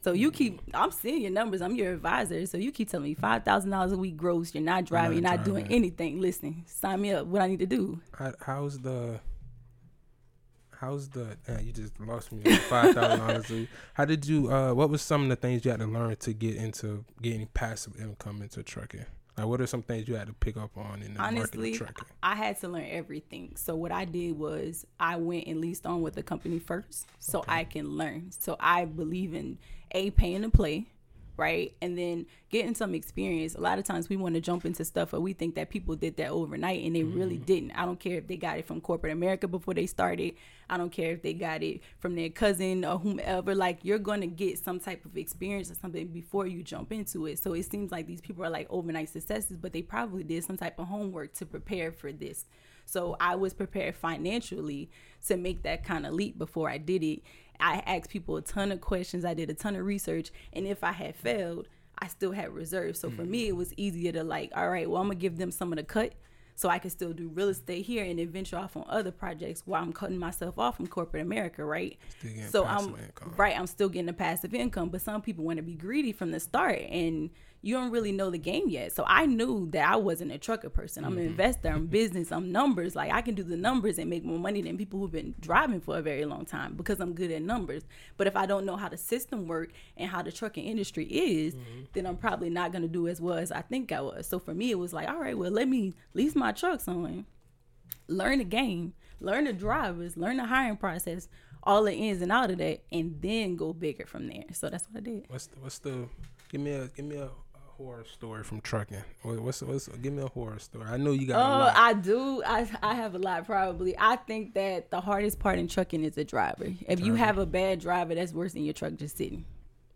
So 0.02 0.12
you 0.12 0.30
keep, 0.30 0.62
I'm 0.72 0.90
seeing 0.92 1.20
your 1.20 1.30
numbers. 1.30 1.60
I'm 1.60 1.74
your 1.74 1.92
advisor. 1.92 2.46
So 2.46 2.56
you 2.56 2.72
keep 2.72 2.88
telling 2.88 3.04
me 3.04 3.14
five 3.14 3.44
thousand 3.44 3.70
dollars 3.70 3.92
a 3.92 3.98
week 3.98 4.16
gross. 4.16 4.54
You're 4.54 4.64
not 4.64 4.86
driving. 4.86 5.18
You're 5.18 5.30
not, 5.30 5.44
doing 5.44 5.64
driving. 5.64 5.76
anything. 5.76 6.20
Listen, 6.20 6.64
sign 6.66 7.02
me 7.02 7.12
up. 7.12 7.26
What 7.26 7.42
I 7.42 7.48
need 7.48 7.58
to 7.58 7.66
do? 7.66 8.00
How, 8.12 8.32
how's 8.40 8.78
the 8.78 9.20
how's 10.80 11.08
the 11.10 11.36
uh, 11.48 11.58
you 11.62 11.72
just 11.72 11.98
lost 12.00 12.32
me 12.32 12.42
five 12.70 12.94
thousand 12.94 13.18
dollars 13.18 13.52
how 13.94 14.04
did 14.04 14.26
you 14.26 14.50
uh 14.50 14.72
what 14.72 14.88
was 14.88 15.02
some 15.02 15.22
of 15.24 15.28
the 15.28 15.36
things 15.36 15.64
you 15.64 15.70
had 15.70 15.80
to 15.80 15.86
learn 15.86 16.16
to 16.16 16.32
get 16.32 16.56
into 16.56 17.04
getting 17.20 17.46
passive 17.48 17.94
income 18.00 18.40
into 18.42 18.62
trucking 18.62 19.04
like 19.36 19.46
what 19.46 19.60
are 19.60 19.66
some 19.66 19.82
things 19.82 20.08
you 20.08 20.14
had 20.16 20.26
to 20.26 20.32
pick 20.32 20.56
up 20.56 20.76
on 20.76 21.02
in 21.02 21.14
the 21.14 21.20
market 21.20 21.54
of 21.72 21.78
trucking 21.78 22.06
I 22.22 22.34
had 22.34 22.60
to 22.60 22.68
learn 22.68 22.86
everything. 22.90 23.52
So 23.56 23.74
what 23.74 23.92
I 23.92 24.04
did 24.04 24.38
was 24.38 24.86
I 24.98 25.16
went 25.16 25.46
and 25.46 25.60
leased 25.60 25.86
on 25.86 26.02
with 26.02 26.14
the 26.14 26.22
company 26.22 26.58
first, 26.58 27.06
so 27.18 27.42
I 27.48 27.64
can 27.64 27.88
learn. 27.96 28.30
So 28.32 28.56
I 28.60 28.84
believe 28.84 29.32
in 29.34 29.58
a 29.92 30.10
paying 30.10 30.42
to 30.42 30.50
play, 30.50 30.86
right, 31.40 31.74
and 31.80 31.96
then 31.98 32.26
getting 32.50 32.74
some 32.74 32.94
experience. 32.94 33.54
A 33.54 33.60
lot 33.60 33.78
of 33.78 33.84
times 33.84 34.08
we 34.08 34.16
want 34.16 34.34
to 34.34 34.40
jump 34.40 34.64
into 34.64 34.84
stuff, 34.84 35.10
but 35.10 35.22
we 35.22 35.32
think 35.32 35.54
that 35.54 35.70
people 35.70 35.96
did 35.96 36.16
that 36.18 36.28
overnight, 36.28 36.84
and 36.84 36.94
they 36.94 37.02
really 37.02 37.36
mm-hmm. 37.36 37.44
didn't. 37.44 37.72
I 37.72 37.86
don't 37.86 37.98
care 37.98 38.18
if 38.18 38.28
they 38.28 38.36
got 38.36 38.58
it 38.58 38.66
from 38.66 38.80
corporate 38.80 39.14
America 39.14 39.48
before 39.48 39.74
they 39.74 39.86
started. 39.86 40.34
I 40.68 40.76
don't 40.76 40.92
care 40.92 41.12
if 41.12 41.22
they 41.22 41.32
got 41.32 41.62
it 41.62 41.80
from 41.98 42.14
their 42.14 42.28
cousin 42.28 42.84
or 42.84 42.98
whomever. 42.98 43.54
Like 43.54 43.80
you're 43.82 43.98
gonna 43.98 44.26
get 44.28 44.58
some 44.58 44.78
type 44.78 45.04
of 45.04 45.16
experience 45.16 45.70
or 45.70 45.74
something 45.74 46.08
before 46.08 46.46
you 46.46 46.62
jump 46.62 46.92
into 46.92 47.26
it. 47.26 47.38
So 47.38 47.54
it 47.54 47.68
seems 47.70 47.90
like 47.90 48.06
these 48.06 48.20
people 48.20 48.44
are 48.44 48.50
like 48.50 48.66
overnight 48.70 49.08
successes, 49.08 49.56
but 49.56 49.72
they 49.72 49.82
probably 49.82 50.22
did 50.22 50.44
some 50.44 50.58
type 50.58 50.78
of 50.78 50.86
homework 50.86 51.32
to 51.34 51.46
prepare 51.46 51.90
for 51.90 52.12
this. 52.12 52.44
So 52.84 53.16
I 53.20 53.36
was 53.36 53.54
prepared 53.54 53.94
financially 53.94 54.90
to 55.26 55.36
make 55.36 55.62
that 55.62 55.84
kind 55.84 56.04
of 56.04 56.12
leap 56.12 56.38
before 56.38 56.68
I 56.68 56.78
did 56.78 57.02
it. 57.04 57.22
I 57.60 57.82
asked 57.86 58.10
people 58.10 58.36
a 58.36 58.42
ton 58.42 58.72
of 58.72 58.80
questions. 58.80 59.24
I 59.24 59.34
did 59.34 59.50
a 59.50 59.54
ton 59.54 59.76
of 59.76 59.84
research, 59.84 60.30
and 60.52 60.66
if 60.66 60.82
I 60.82 60.92
had 60.92 61.16
failed, 61.16 61.68
I 61.98 62.08
still 62.08 62.32
had 62.32 62.50
reserves. 62.50 62.98
So 63.00 63.10
for 63.10 63.24
me, 63.24 63.48
it 63.48 63.56
was 63.56 63.74
easier 63.76 64.12
to 64.12 64.24
like, 64.24 64.50
all 64.56 64.70
right, 64.70 64.88
well, 64.88 65.00
I'm 65.02 65.08
gonna 65.08 65.16
give 65.16 65.36
them 65.36 65.50
some 65.50 65.72
of 65.72 65.76
the 65.76 65.84
cut 65.84 66.14
so 66.54 66.68
I 66.68 66.78
can 66.78 66.90
still 66.90 67.12
do 67.14 67.28
real 67.28 67.48
estate 67.48 67.86
here 67.86 68.04
and 68.04 68.18
then 68.18 68.28
venture 68.28 68.56
off 68.58 68.76
on 68.76 68.84
other 68.88 69.10
projects 69.10 69.62
while 69.66 69.82
I'm 69.82 69.92
cutting 69.94 70.18
myself 70.18 70.58
off 70.58 70.76
from 70.76 70.88
corporate 70.88 71.22
America, 71.22 71.64
right? 71.64 71.98
So 72.50 72.64
I'm 72.66 72.88
income. 72.96 73.34
right. 73.36 73.58
I'm 73.58 73.66
still 73.66 73.88
getting 73.88 74.10
a 74.10 74.14
passive 74.14 74.52
income, 74.54 74.90
but 74.90 75.00
some 75.00 75.22
people 75.22 75.44
want 75.44 75.56
to 75.56 75.62
be 75.62 75.74
greedy 75.74 76.12
from 76.12 76.30
the 76.32 76.40
start, 76.40 76.80
and 76.90 77.30
you 77.62 77.74
don't 77.74 77.90
really 77.90 78.12
know 78.12 78.30
the 78.30 78.38
game 78.38 78.68
yet. 78.68 78.92
So 78.92 79.04
I 79.06 79.26
knew 79.26 79.68
that 79.72 79.86
I 79.86 79.96
wasn't 79.96 80.32
a 80.32 80.38
trucker 80.38 80.70
person. 80.70 81.04
I'm 81.04 81.12
an 81.12 81.18
mm-hmm. 81.18 81.30
investor. 81.30 81.68
I'm 81.68 81.86
business. 81.88 82.32
I'm 82.32 82.50
numbers. 82.50 82.96
Like 82.96 83.12
I 83.12 83.20
can 83.20 83.34
do 83.34 83.42
the 83.42 83.56
numbers 83.56 83.98
and 83.98 84.08
make 84.08 84.24
more 84.24 84.38
money 84.38 84.62
than 84.62 84.78
people 84.78 84.98
who've 84.98 85.12
been 85.12 85.34
driving 85.40 85.80
for 85.80 85.98
a 85.98 86.02
very 86.02 86.24
long 86.24 86.46
time 86.46 86.74
because 86.74 87.00
I'm 87.00 87.12
good 87.12 87.30
at 87.30 87.42
numbers. 87.42 87.82
But 88.16 88.26
if 88.26 88.36
I 88.36 88.46
don't 88.46 88.64
know 88.64 88.76
how 88.76 88.88
the 88.88 88.96
system 88.96 89.46
work 89.46 89.72
and 89.96 90.10
how 90.10 90.22
the 90.22 90.32
trucking 90.32 90.64
industry 90.64 91.04
is, 91.04 91.54
mm-hmm. 91.54 91.82
then 91.92 92.06
I'm 92.06 92.16
probably 92.16 92.50
not 92.50 92.72
gonna 92.72 92.88
do 92.88 93.08
as 93.08 93.20
well 93.20 93.36
as 93.36 93.52
I 93.52 93.60
think 93.60 93.92
I 93.92 94.00
was. 94.00 94.26
So 94.26 94.38
for 94.38 94.54
me, 94.54 94.70
it 94.70 94.78
was 94.78 94.92
like, 94.92 95.08
all 95.08 95.20
right, 95.20 95.36
well, 95.36 95.50
let 95.50 95.68
me 95.68 95.94
lease 96.14 96.34
my 96.34 96.52
trucks 96.52 96.88
on 96.88 97.26
learn 98.08 98.38
the 98.38 98.44
game, 98.44 98.92
learn 99.20 99.44
the 99.44 99.52
drivers, 99.52 100.16
learn 100.16 100.36
the 100.36 100.46
hiring 100.46 100.76
process, 100.76 101.28
all 101.62 101.84
the 101.84 101.92
ins 101.92 102.22
and 102.22 102.32
out 102.32 102.50
of 102.50 102.58
that, 102.58 102.82
and 102.90 103.20
then 103.20 103.56
go 103.56 103.72
bigger 103.72 104.06
from 104.06 104.28
there. 104.28 104.44
So 104.52 104.68
that's 104.68 104.86
what 104.90 104.98
I 104.98 105.00
did. 105.00 105.24
what's 105.28 105.46
the, 105.46 105.60
what's 105.60 105.78
the 105.78 106.08
give 106.48 106.60
me 106.60 106.72
a 106.72 106.88
give 106.88 107.04
me 107.04 107.16
a 107.16 107.30
horror 107.80 108.04
story 108.04 108.42
from 108.44 108.60
trucking 108.60 109.02
What- 109.22 109.40
what's, 109.40 109.62
what's 109.62 109.88
give 109.88 110.12
me 110.12 110.22
a 110.22 110.26
horror 110.28 110.58
story 110.58 110.84
i 110.86 110.96
know 110.98 111.12
you 111.12 111.26
got 111.26 111.36
a 111.40 111.44
Oh, 111.44 111.58
lot. 111.60 111.76
I 111.76 111.92
do. 111.94 112.42
I 112.44 112.68
I 112.82 112.94
have 112.94 113.14
a 113.14 113.18
lot 113.18 113.46
probably. 113.46 113.94
I 113.98 114.16
think 114.16 114.54
that 114.54 114.90
the 114.90 115.00
hardest 115.00 115.38
part 115.38 115.58
in 115.58 115.66
trucking 115.68 116.04
is 116.04 116.14
the 116.14 116.24
driver. 116.24 116.66
If 116.88 117.00
you 117.00 117.14
have 117.14 117.38
a 117.38 117.46
bad 117.46 117.80
driver, 117.80 118.14
that's 118.14 118.32
worse 118.32 118.52
than 118.52 118.64
your 118.64 118.74
truck 118.74 118.94
just 118.96 119.16
sitting. 119.16 119.44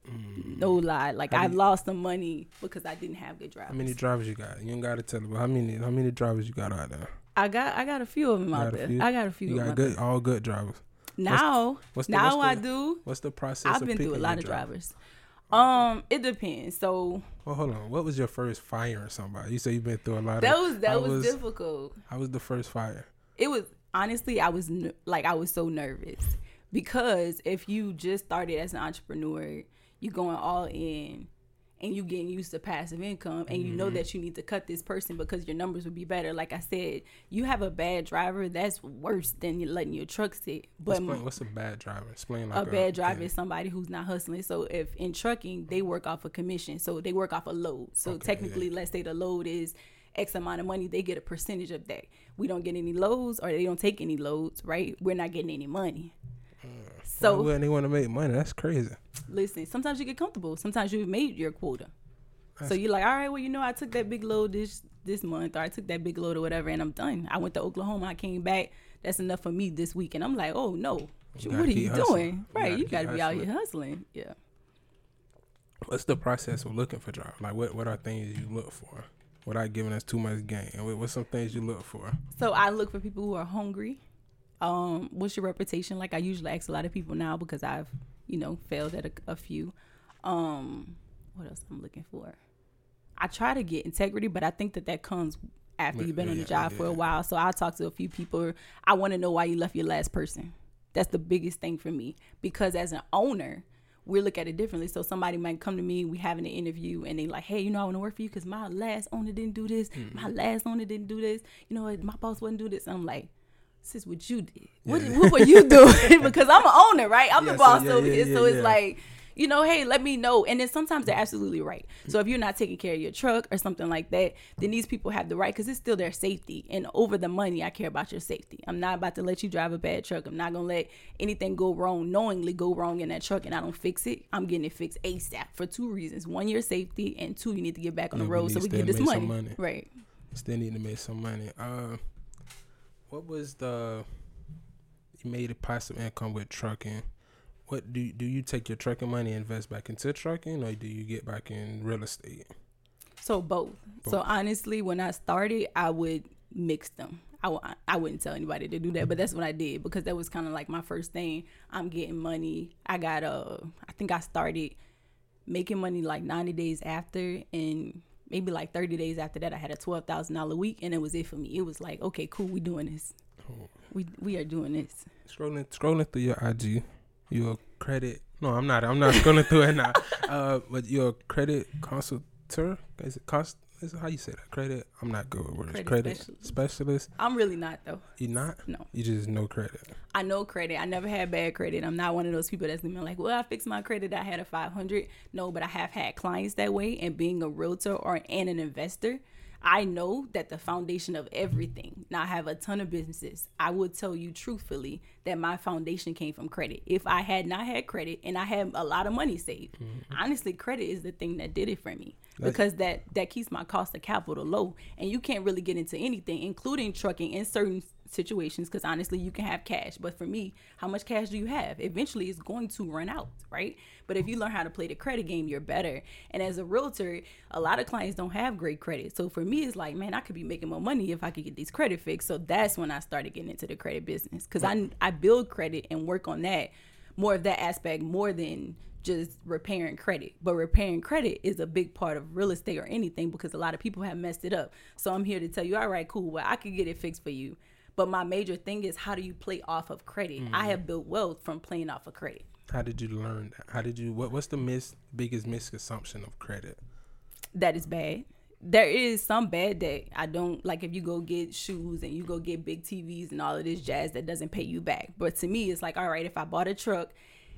Mm. 0.09 0.59
No 0.59 0.73
lie. 0.75 1.13
Like 1.13 1.33
How 1.33 1.43
I 1.43 1.47
lost 1.47 1.85
some 1.87 1.99
money 1.99 2.47
because 2.61 2.85
I 2.87 2.95
didn't 2.95 3.17
have 3.17 3.39
good 3.39 3.51
drivers. 3.51 3.73
how 3.73 3.77
many 3.79 3.95
drivers 3.95 4.29
you 4.29 4.35
got 4.35 4.63
you 4.63 4.71
don't 4.73 4.81
gotta 4.81 5.03
tell 5.03 5.23
about 5.25 5.39
how 5.39 5.47
many 5.47 5.77
how 5.77 5.91
many 5.91 6.11
drivers 6.11 6.47
you 6.49 6.55
got 6.55 6.73
out 6.73 6.89
there 6.91 7.09
I 7.37 7.49
got 7.49 7.77
I 7.77 7.85
got 7.85 8.01
a 8.03 8.07
few 8.07 8.31
of 8.33 8.41
them 8.41 8.55
out 8.55 8.73
there. 8.73 8.89
I 9.01 9.13
got 9.13 9.27
a 9.27 9.31
few 9.31 9.49
you 9.49 9.55
of 9.61 9.67
them 9.67 9.69
got 9.69 9.77
good 9.77 9.99
all 9.99 10.21
good 10.21 10.43
drivers 10.43 10.77
Now, 11.17 11.79
what's 11.95 12.07
the- 12.07 12.13
now 12.13 12.37
what's 12.39 12.59
I 12.59 12.63
do. 12.63 13.01
what's 13.05 13.21
the 13.21 13.31
process 13.31 13.73
I've 13.75 13.87
been 13.87 13.97
through 13.97 14.17
a 14.17 14.19
lot 14.19 14.39
of 14.39 14.45
driver? 14.45 14.67
drivers. 14.73 14.95
Um, 15.55 16.03
it 16.11 16.23
depends. 16.23 16.77
So 16.79 17.23
well 17.45 17.55
hold 17.55 17.71
on 17.71 17.91
what 17.91 18.05
was 18.05 18.19
your 18.19 18.27
first 18.27 18.61
fire 18.61 19.03
or 19.05 19.09
somebody 19.09 19.53
you 19.53 19.59
say 19.59 19.73
you've 19.73 19.85
been 19.85 19.99
through 19.99 20.19
a 20.19 20.21
lot 20.21 20.41
that 20.41 20.55
of 20.57 20.61
was 20.63 20.79
that 20.79 20.91
how 20.91 21.01
was, 21.01 21.25
difficult. 21.25 21.95
I 22.11 22.17
was 22.17 22.31
the 22.31 22.41
first 22.41 22.71
fire 22.71 23.07
It 23.37 23.49
was 23.49 23.65
honestly, 23.93 24.41
I 24.41 24.49
was 24.49 24.71
like 25.05 25.25
I 25.25 25.35
was 25.35 25.51
so 25.53 25.69
nervous 25.69 26.37
because 26.73 27.41
if 27.45 27.69
you 27.69 27.93
just 27.93 28.25
started 28.27 28.59
as 28.59 28.75
an 28.75 28.81
entrepreneur, 28.81 29.63
you're 30.01 30.13
going 30.13 30.37
all 30.37 30.65
in 30.65 31.29
and 31.81 31.95
you 31.95 32.03
getting 32.03 32.29
used 32.29 32.53
to 32.53 32.59
passive 32.59 33.03
income 33.03 33.45
and 33.49 33.59
you 33.63 33.75
know 33.75 33.87
Mm-hmm. 33.87 33.97
that 33.97 34.15
you 34.15 34.21
need 34.21 34.35
to 34.37 34.43
cut 34.43 34.67
this 34.67 34.83
person 34.83 35.17
because 35.17 35.47
your 35.47 35.57
numbers 35.57 35.85
would 35.85 35.95
be 35.95 36.05
better. 36.05 36.33
Like 36.33 36.53
I 36.53 36.61
said, 36.61 37.03
you 37.29 37.45
have 37.45 37.61
a 37.63 37.71
bad 37.71 38.07
driver, 38.07 38.49
that's 38.49 38.83
worse 38.83 39.33
than 39.41 39.61
you 39.61 39.69
letting 39.69 39.93
your 39.93 40.07
truck 40.07 40.35
sit. 40.35 40.69
But 40.81 40.99
Explain, 40.99 41.25
what's 41.25 41.41
a 41.41 41.45
bad 41.45 41.79
driver 41.81 42.07
explain 42.11 42.49
like 42.49 42.67
a 42.67 42.71
bad 42.71 42.95
driver 42.95 43.21
yeah. 43.21 43.27
is 43.27 43.33
somebody 43.33 43.69
who's 43.69 43.91
not 43.91 44.07
hustling. 44.07 44.43
So 44.43 44.63
if 44.63 44.95
in 44.97 45.13
trucking, 45.13 45.67
they 45.67 45.83
work 45.83 46.07
off 46.07 46.25
a 46.25 46.31
commission. 46.31 46.79
So 46.79 47.01
they 47.01 47.13
work 47.13 47.33
off 47.33 47.47
a 47.47 47.51
load. 47.51 47.91
So 47.93 48.13
Okay, 48.13 48.27
technically, 48.27 48.69
yeah. 48.69 48.75
let's 48.77 48.91
say 48.93 49.03
the 49.03 49.13
load 49.15 49.47
is 49.47 49.75
X 50.17 50.35
amount 50.37 50.61
of 50.61 50.67
money, 50.67 50.87
they 50.87 51.03
get 51.03 51.19
a 51.19 51.21
percentage 51.21 51.73
of 51.73 51.89
that. 51.89 52.05
We 52.37 52.47
don't 52.47 52.63
get 52.65 52.77
any 52.77 52.93
loads 52.93 53.41
or 53.41 53.51
they 53.51 53.65
don't 53.65 53.81
take 53.81 54.01
any 54.01 54.17
loads, 54.17 54.65
right? 54.65 54.97
We're 55.01 55.17
not 55.17 55.33
getting 55.33 55.51
any 55.51 55.67
money. 55.67 56.15
So 57.21 57.43
wouldn't 57.43 57.63
they 57.63 57.69
want 57.69 57.85
to 57.85 57.89
make 57.89 58.09
money 58.09 58.33
that's 58.35 58.53
crazy 58.53 58.95
listen, 59.29 59.65
sometimes 59.67 59.99
you 59.99 60.05
get 60.05 60.17
comfortable. 60.19 60.57
Sometimes 60.57 60.93
you've 60.93 61.09
made 61.09 61.37
your 61.37 61.53
quota. 61.53 61.87
so 62.69 62.75
you're 62.75 62.91
like, 62.93 63.05
all 63.05 63.15
right, 63.17 63.29
well, 63.29 63.39
you 63.39 63.49
know, 63.49 63.63
I 63.63 63.73
took 63.73 63.91
that 63.93 64.09
big 64.11 64.23
load 64.25 64.53
this 64.53 64.83
this 65.05 65.23
month, 65.23 65.55
or 65.57 65.61
I 65.61 65.69
took 65.69 65.87
that 65.89 66.03
big 66.03 66.19
load 66.19 66.37
or 66.37 66.41
whatever, 66.41 66.69
and 66.71 66.81
I'm 66.83 66.91
done. 66.93 67.29
I 67.31 67.39
went 67.39 67.55
to 67.55 67.63
Oklahoma, 67.63 68.07
I 68.07 68.15
came 68.15 68.43
back. 68.43 68.71
That's 69.03 69.21
enough 69.21 69.41
for 69.41 69.53
me 69.53 69.71
this 69.71 69.95
week, 69.95 70.15
and 70.15 70.25
I'm 70.25 70.35
like, 70.37 70.53
oh 70.55 70.75
no, 70.75 71.09
what 71.45 71.47
are 71.47 71.71
you 71.71 71.91
hustling. 71.91 72.07
doing? 72.07 72.35
You 72.37 72.45
Right, 72.61 72.71
gotta 72.71 72.79
you 72.83 72.89
got 72.89 73.03
to 73.03 73.13
be 73.13 73.21
out 73.21 73.35
here 73.35 73.53
hustling. 73.53 74.05
Yeah. 74.15 74.33
what's 75.87 76.05
the 76.05 76.17
process 76.17 76.65
of 76.65 76.75
looking 76.75 76.99
for 77.01 77.13
jobs? 77.13 77.41
like 77.41 77.55
what 77.55 77.75
what 77.75 77.87
are 77.87 77.97
things 77.97 78.39
you 78.39 78.47
look 78.51 78.71
for 78.73 79.05
without 79.45 79.73
giving 79.73 79.93
us 79.93 80.03
too 80.03 80.19
much 80.19 80.47
game 80.47 80.71
What- 80.79 80.97
what's 80.97 81.13
some 81.13 81.25
things 81.27 81.55
you 81.55 81.61
look 81.61 81.83
for 81.85 82.13
So 82.39 82.53
I 82.53 82.71
look 82.71 82.91
for 82.91 83.01
people 83.01 83.25
who 83.25 83.35
are 83.35 83.45
hungry. 83.45 84.01
Um, 84.61 85.09
what's 85.13 85.37
your 85.37 85.45
reputation? 85.45 85.99
Like 85.99 86.15
I 86.15 86.19
usually 86.19 86.51
ask 86.51 86.69
a 86.69 86.73
lot 86.73 86.85
of 86.85 86.93
people 86.93 87.15
now 87.15 87.37
because 87.37 87.63
I've, 87.63 87.89
you 88.27 88.39
know, 88.39 88.59
failed 88.69 88.95
at 88.95 89.05
a, 89.07 89.13
a 89.27 89.37
few. 89.37 89.73
Um, 90.23 90.97
what 91.35 91.49
else 91.49 91.65
I'm 91.71 91.83
looking 91.83 92.05
for? 92.11 92.35
I 93.19 93.27
try 93.27 93.55
to 93.55 93.63
get 93.63 93.85
integrity, 93.85 94.29
but 94.29 94.43
I 94.43 94.51
think 94.51 94.73
that 94.75 94.87
that 94.87 95.03
comes 95.03 95.39
after 95.79 96.03
you've 96.05 96.17
been 96.17 96.29
on 96.29 96.37
the 96.37 96.43
yeah, 96.43 96.69
job 96.69 96.73
for 96.73 96.87
a 96.87 96.93
while. 96.93 97.23
So 97.23 97.37
I 97.37 97.51
talk 97.53 97.75
to 97.77 97.87
a 97.87 97.91
few 97.91 98.09
people. 98.09 98.53
I 98.85 98.95
want 98.95 99.13
to 99.13 99.19
know 99.19 99.31
why 99.33 99.45
you 99.45 99.57
left 99.57 99.75
your 99.77 99.87
last 99.87 100.13
person. 100.13 100.53
That's 100.93 101.09
the 101.09 101.19
biggest 101.19 101.61
thing 101.61 101.77
for 101.79 101.91
me 101.91 102.15
because 102.41 102.75
as 102.77 102.93
an 102.93 103.03
owner, 103.13 103.65
we 104.07 104.21
look 104.21 104.39
at 104.39 104.47
it 104.47 104.57
differently. 104.57 104.87
So 104.87 105.03
somebody 105.03 105.37
might 105.37 105.61
come 105.61 105.77
to 105.77 105.83
me, 105.83 106.05
we 106.05 106.19
having 106.19 106.47
an 106.47 106.53
interview, 106.53 107.05
and 107.05 107.19
they 107.19 107.27
like, 107.27 107.45
hey, 107.45 107.61
you 107.61 107.71
know, 107.71 107.81
I 107.81 107.85
want 107.85 107.95
to 107.97 107.99
work 107.99 108.17
for 108.17 108.23
you 108.23 108.29
because 108.29 108.47
my 108.47 108.69
last 108.69 109.09
owner 109.13 109.33
didn't 109.33 109.55
do 109.55 109.67
this, 109.67 109.89
Mm-hmm. 109.89 110.17
my 110.21 110.29
last 110.29 110.67
owner 110.67 110.85
didn't 110.85 111.09
do 111.09 111.21
this. 111.21 111.43
You 111.69 111.77
know, 111.77 111.97
my 112.03 112.15
boss 112.21 112.41
wouldn't 112.41 112.59
do 112.59 112.69
this. 112.69 112.87
And 112.87 112.97
I'm 112.97 113.05
like, 113.07 113.29
this 113.85 113.95
is 113.95 114.07
what 114.07 114.29
you 114.31 114.43
did. 114.43 114.69
What, 114.85 115.03
what 115.03 115.31
were 115.33 115.39
you 115.41 115.69
doing? 115.69 115.95
because 116.23 116.49
I'm 116.49 116.65
an 116.65 116.73
owner, 116.75 117.09
right? 117.09 117.31
I'm 117.33 117.45
Yeah, 117.47 117.53
the 117.53 117.59
so 117.59 117.65
boss 117.65 117.85
yeah, 117.85 117.93
over 117.93 118.07
yeah, 118.07 118.13
here. 118.15 118.27
yeah, 118.27 118.35
so 118.35 118.45
it's 118.45 118.63
like, 118.63 118.99
you 119.37 119.49
know, 119.49 119.63
hey, 119.65 119.85
let 119.85 120.01
me 120.03 120.17
know. 120.17 120.45
And 120.45 120.61
then 120.61 120.69
sometimes 120.69 121.07
they're 121.07 121.17
absolutely 121.19 121.61
right. 121.61 121.85
So 122.07 122.21
if 122.21 122.29
you're 122.29 122.39
not 122.39 122.57
taking 122.57 122.77
care 122.77 122.95
of 122.95 123.01
your 123.01 123.11
truck 123.11 123.49
or 123.51 123.59
something 123.59 123.89
like 123.89 124.11
that, 124.11 124.35
then 124.59 124.71
these 124.71 124.87
people 124.87 125.11
have 125.11 125.29
the 125.29 125.35
right 125.37 125.53
because 125.53 125.67
it's 125.69 125.79
still 125.79 125.97
their 125.97 126.13
safety. 126.13 126.65
And 126.71 126.87
over 126.95 127.19
the 127.19 127.29
money, 127.29 127.63
I 127.63 127.71
care 127.71 127.89
about 127.89 128.13
your 128.13 128.21
safety. 128.21 128.61
I'm 128.69 128.79
not 128.79 128.95
about 128.99 129.17
to 129.17 129.23
let 129.23 129.43
you 129.43 129.49
drive 129.49 129.73
a 129.73 129.79
bad 129.79 130.05
truck. 130.05 130.27
I'm 130.27 130.37
not 130.37 130.53
gonna 130.53 130.65
let 130.67 130.89
anything 131.19 131.57
go 131.57 131.75
wrong, 131.75 132.13
knowingly 132.13 132.53
go 132.53 132.75
wrong 132.75 133.01
in 133.01 133.09
that 133.09 133.23
truck, 133.23 133.45
and 133.45 133.55
I 133.55 133.61
don't 133.61 133.77
fix 133.77 134.07
it. 134.07 134.25
I'm 134.33 134.47
getting 134.47 134.67
it 134.67 134.73
fixed 134.73 134.99
ASAP 135.03 135.47
for 135.53 135.67
two 135.67 135.91
reasons: 135.91 136.27
one, 136.29 136.47
your 136.49 136.63
safety, 136.63 137.17
and 137.19 137.37
two, 137.37 137.55
you 137.55 137.61
need 137.63 137.75
to 137.75 137.81
get 137.81 137.95
back 137.97 138.15
on 138.15 138.21
Yeah, 138.21 138.27
the 138.27 138.31
road 138.31 138.53
so 138.53 138.61
we 138.61 138.69
can 138.69 138.87
get 138.87 138.97
this 138.97 139.01
money. 139.01 139.27
money. 139.27 139.51
Right. 139.59 139.91
Still 140.35 140.59
need 140.59 140.75
to 140.75 140.81
make 140.81 140.99
some 140.99 141.21
money. 141.21 141.51
Uh, 141.59 141.97
what 143.15 143.27
was 143.29 143.55
the 143.55 144.05
you 145.23 145.31
made 145.31 145.51
a 145.51 145.55
passive 145.55 145.99
income 146.01 146.33
with 146.33 146.49
trucking? 146.49 147.03
What 147.69 147.93
do 147.93 148.13
do 148.13 148.27
you 148.27 148.43
take 148.43 148.69
your 148.69 148.77
trucking 148.77 149.09
money 149.09 149.33
and 149.33 149.43
invest 149.43 149.71
back 149.71 149.89
into 149.89 150.13
trucking, 150.13 150.65
or 150.65 150.73
do 150.73 150.89
you 150.89 151.05
get 151.05 151.25
back 151.25 151.51
in 151.51 151.85
real 151.85 152.03
estate? 152.03 152.47
So 153.21 153.41
both. 153.41 153.71
So 154.09 154.21
honestly, 154.21 154.83
when 154.83 154.99
I 154.99 155.13
started, 155.13 155.69
I 155.77 155.91
would 155.91 156.25
mix 156.53 156.89
them. 156.91 157.21
I 157.43 157.47
w- 157.49 157.75
I 157.87 157.97
wouldn't 157.97 158.21
tell 158.21 158.35
anybody 158.35 158.67
to 158.69 158.79
do 158.81 158.91
that, 158.93 159.09
but 159.09 159.17
that's 159.17 159.33
what 159.33 159.45
I 159.45 159.53
did 159.53 159.83
because 159.85 160.05
that 160.05 160.17
was 160.17 160.29
kind 160.29 160.47
of 160.47 160.53
like 160.53 160.69
my 160.69 160.81
first 160.81 161.13
thing. 161.13 161.45
I'm 161.71 161.89
getting 161.89 162.19
money. 162.19 162.71
I 162.85 162.99
got 162.99 163.23
uh, 163.23 163.59
I 163.89 163.93
think 163.93 164.11
I 164.11 164.21
started 164.21 164.75
making 165.47 165.79
money 165.79 166.03
like 166.03 166.23
90 166.25 166.53
days 166.53 166.83
after, 166.83 167.43
and 167.53 168.03
maybe 168.35 168.51
like 168.51 168.73
30 168.73 168.97
days 168.97 169.17
after 169.17 169.39
that, 169.39 169.53
I 169.53 169.57
had 169.57 169.71
a 169.71 169.77
twelve 169.77 170.07
thousand 170.07 170.35
dollar 170.35 170.57
week, 170.57 170.81
and 170.83 170.93
it 170.93 170.99
was 170.99 171.15
it 171.15 171.27
for 171.27 171.37
me. 171.37 171.57
It 171.57 171.63
was 171.63 171.81
like, 171.81 172.03
okay, 172.03 172.27
cool, 172.27 172.47
we 172.47 172.61
doing 172.61 172.93
this. 172.93 173.15
We 173.93 174.07
we 174.19 174.37
are 174.37 174.45
doing 174.45 174.73
this. 174.73 175.05
Scrolling 175.29 175.67
scrolling 175.69 176.11
through 176.11 176.23
your 176.23 176.39
IG, 176.43 176.83
your 177.31 177.59
credit 177.79 178.21
No, 178.41 178.49
I'm 178.51 178.67
not. 178.67 178.83
I'm 178.85 178.99
not 178.99 179.15
going 179.23 179.43
through 179.45 179.63
it 179.63 179.77
now. 179.77 179.93
Uh, 180.29 180.61
but 180.71 180.87
you're 180.87 181.13
credit 181.29 181.67
consultor. 181.83 182.79
Is 183.05 183.17
it 183.17 183.27
cost? 183.27 183.57
How 184.01 184.07
you 184.09 184.17
say 184.19 184.33
that? 184.33 184.51
Credit. 184.51 184.87
I'm 185.03 185.11
not 185.11 185.29
good 185.29 185.45
with 185.47 185.57
words. 185.57 185.71
Credit 185.73 185.87
Credit, 185.87 186.17
specialist. 186.17 186.47
specialist. 186.47 187.11
I'm 187.19 187.37
really 187.37 187.57
not 187.57 187.81
though. 187.85 188.01
You 188.19 188.29
not? 188.29 188.57
No. 188.67 188.87
You 188.93 189.05
just 189.05 189.29
know 189.29 189.47
credit. 189.47 189.81
I 190.15 190.23
know 190.23 190.45
credit. 190.45 190.81
I 190.81 190.87
never 190.87 191.07
had 191.09 191.31
bad 191.31 191.55
credit. 191.55 191.85
I'm 191.85 191.97
not 191.97 192.15
one 192.15 192.25
of 192.27 192.33
those 192.33 192.49
people 192.49 192.67
that's 192.67 192.83
gonna 192.83 192.95
be 192.95 193.01
like, 193.01 193.19
well, 193.19 193.39
I 193.39 193.43
fixed 193.43 193.67
my 193.67 193.83
credit. 193.83 194.15
I 194.15 194.23
had 194.23 194.41
a 194.41 194.45
500. 194.45 195.07
No, 195.33 195.51
but 195.51 195.63
I 195.63 195.67
have 195.67 195.91
had 195.91 196.17
clients 196.17 196.55
that 196.55 196.73
way. 196.73 196.97
And 196.99 197.17
being 197.17 197.43
a 197.43 197.49
realtor 197.49 197.95
or 197.95 198.21
and 198.29 198.49
an 198.49 198.59
investor, 198.59 199.21
I 199.63 199.85
know 199.85 200.27
that 200.33 200.49
the 200.49 200.59
foundation 200.59 201.17
of 201.17 201.29
everything. 201.33 202.05
Now 202.11 202.23
I 202.23 202.27
have 202.27 202.47
a 202.47 202.55
ton 202.55 202.81
of 202.81 202.91
businesses. 202.91 203.49
I 203.59 203.71
would 203.71 203.95
tell 203.95 204.15
you 204.15 204.31
truthfully 204.31 205.01
that 205.25 205.39
my 205.39 205.57
foundation 205.57 206.15
came 206.15 206.35
from 206.35 206.49
credit. 206.49 206.83
If 206.87 207.07
I 207.07 207.23
had 207.23 207.47
not 207.47 207.67
had 207.67 207.87
credit 207.87 208.21
and 208.25 208.37
I 208.37 208.45
had 208.45 208.73
a 208.75 208.85
lot 208.85 209.07
of 209.07 209.13
money 209.13 209.39
saved, 209.39 209.79
mm-hmm. 209.79 210.23
honestly, 210.23 210.53
credit 210.53 210.85
is 210.85 211.03
the 211.03 211.13
thing 211.13 211.39
that 211.39 211.55
did 211.55 211.69
it 211.69 211.83
for 211.83 211.95
me 211.95 212.15
because 212.41 212.75
that 212.75 213.03
that 213.15 213.31
keeps 213.31 213.51
my 213.51 213.65
cost 213.65 213.95
of 213.95 214.03
capital 214.03 214.45
low. 214.45 214.75
And 214.99 215.11
you 215.11 215.21
can't 215.21 215.45
really 215.45 215.63
get 215.63 215.77
into 215.77 215.97
anything, 215.97 216.43
including 216.43 216.93
trucking 216.93 217.33
in 217.33 217.45
certain 217.45 217.83
situations 218.09 218.69
because 218.69 218.85
honestly 218.85 219.19
you 219.19 219.31
can 219.31 219.45
have 219.45 219.65
cash 219.65 219.97
but 219.97 220.17
for 220.17 220.27
me 220.27 220.55
how 220.77 220.87
much 220.87 221.05
cash 221.05 221.31
do 221.31 221.39
you 221.39 221.47
have 221.47 221.81
eventually 221.81 222.27
it's 222.27 222.41
going 222.41 222.69
to 222.69 222.91
run 222.91 223.09
out 223.09 223.29
right 223.51 223.77
but 224.07 224.17
if 224.17 224.29
you 224.29 224.39
learn 224.39 224.51
how 224.51 224.63
to 224.63 224.71
play 224.71 224.87
the 224.87 224.95
credit 224.95 225.27
game 225.27 225.49
you're 225.49 225.61
better 225.61 226.03
and 226.31 226.43
as 226.43 226.59
a 226.59 226.65
realtor 226.65 227.21
a 227.53 227.61
lot 227.61 227.79
of 227.79 227.87
clients 227.87 228.17
don't 228.17 228.31
have 228.31 228.57
great 228.57 228.79
credit 228.79 229.17
so 229.17 229.29
for 229.29 229.41
me 229.41 229.65
it's 229.65 229.77
like 229.77 229.95
man 229.97 230.15
i 230.15 230.21
could 230.21 230.35
be 230.35 230.45
making 230.45 230.69
more 230.69 230.81
money 230.81 231.13
if 231.13 231.25
i 231.25 231.31
could 231.31 231.45
get 231.45 231.57
these 231.57 231.71
credit 231.71 232.01
fixed 232.01 232.29
so 232.29 232.39
that's 232.39 232.77
when 232.77 232.91
i 232.91 233.01
started 233.01 233.33
getting 233.33 233.51
into 233.51 233.67
the 233.67 233.77
credit 233.77 234.05
business 234.05 234.47
because 234.47 234.65
i 234.65 234.89
i 235.01 235.11
build 235.11 235.49
credit 235.49 235.87
and 235.91 236.07
work 236.07 236.29
on 236.29 236.43
that 236.43 236.71
more 237.17 237.35
of 237.35 237.43
that 237.45 237.61
aspect 237.61 238.03
more 238.03 238.33
than 238.33 238.75
just 239.05 239.39
repairing 239.45 239.97
credit. 239.97 240.33
But 240.43 240.55
repairing 240.55 241.03
credit 241.03 241.41
is 241.43 241.61
a 241.61 241.67
big 241.67 241.95
part 241.95 242.17
of 242.17 242.35
real 242.35 242.51
estate 242.51 242.79
or 242.79 242.87
anything 242.87 243.31
because 243.31 243.55
a 243.55 243.59
lot 243.59 243.75
of 243.75 243.81
people 243.81 244.03
have 244.03 244.17
messed 244.17 244.45
it 244.45 244.53
up. 244.53 244.73
So 244.97 245.15
I'm 245.15 245.25
here 245.25 245.39
to 245.39 245.47
tell 245.47 245.65
you, 245.65 245.77
all 245.77 245.89
right, 245.89 246.09
cool. 246.09 246.31
Well, 246.31 246.45
I 246.47 246.57
could 246.57 246.75
get 246.75 246.89
it 246.89 246.99
fixed 246.99 247.23
for 247.23 247.31
you. 247.31 247.57
But 247.97 248.09
my 248.09 248.25
major 248.25 248.57
thing 248.57 248.85
is 248.85 248.97
how 248.97 249.15
do 249.15 249.23
you 249.23 249.35
play 249.35 249.63
off 249.67 249.91
of 249.91 250.05
credit? 250.07 250.43
I 250.53 250.67
mm. 250.67 250.71
have 250.71 250.87
built 250.87 251.07
wealth 251.07 251.39
from 251.43 251.61
playing 251.61 251.91
off 251.91 252.07
of 252.07 252.15
credit. 252.15 252.45
How 252.73 252.83
did 252.83 253.01
you 253.01 253.09
learn 253.09 253.53
that? 253.57 253.73
How 253.73 253.83
did 253.83 253.99
you? 253.99 254.13
What 254.13 254.33
What's 254.33 254.49
the 254.49 254.57
mis 254.57 254.95
biggest 255.15 255.47
misconception 255.47 256.25
of 256.25 256.39
credit? 256.39 256.79
That 257.55 257.77
is 257.77 257.87
bad. 257.87 258.25
There 258.61 258.89
is 258.89 259.23
some 259.23 259.49
bad 259.49 259.81
that 259.81 260.05
I 260.17 260.27
don't 260.27 260.65
like 260.65 260.83
if 260.83 260.95
you 260.95 261.03
go 261.03 261.21
get 261.21 261.55
shoes 261.55 262.03
and 262.03 262.13
you 262.13 262.23
go 262.23 262.39
get 262.39 262.65
big 262.65 262.83
TVs 262.83 263.31
and 263.31 263.43
all 263.43 263.57
of 263.57 263.65
this 263.65 263.81
jazz 263.81 264.13
that 264.13 264.25
doesn't 264.25 264.51
pay 264.51 264.63
you 264.63 264.81
back. 264.81 265.13
But 265.19 265.37
to 265.37 265.47
me, 265.47 265.71
it's 265.71 265.83
like, 265.83 265.99
all 265.99 266.09
right, 266.09 266.25
if 266.25 266.39
I 266.39 266.45
bought 266.45 266.67
a 266.67 266.75
truck 266.75 267.11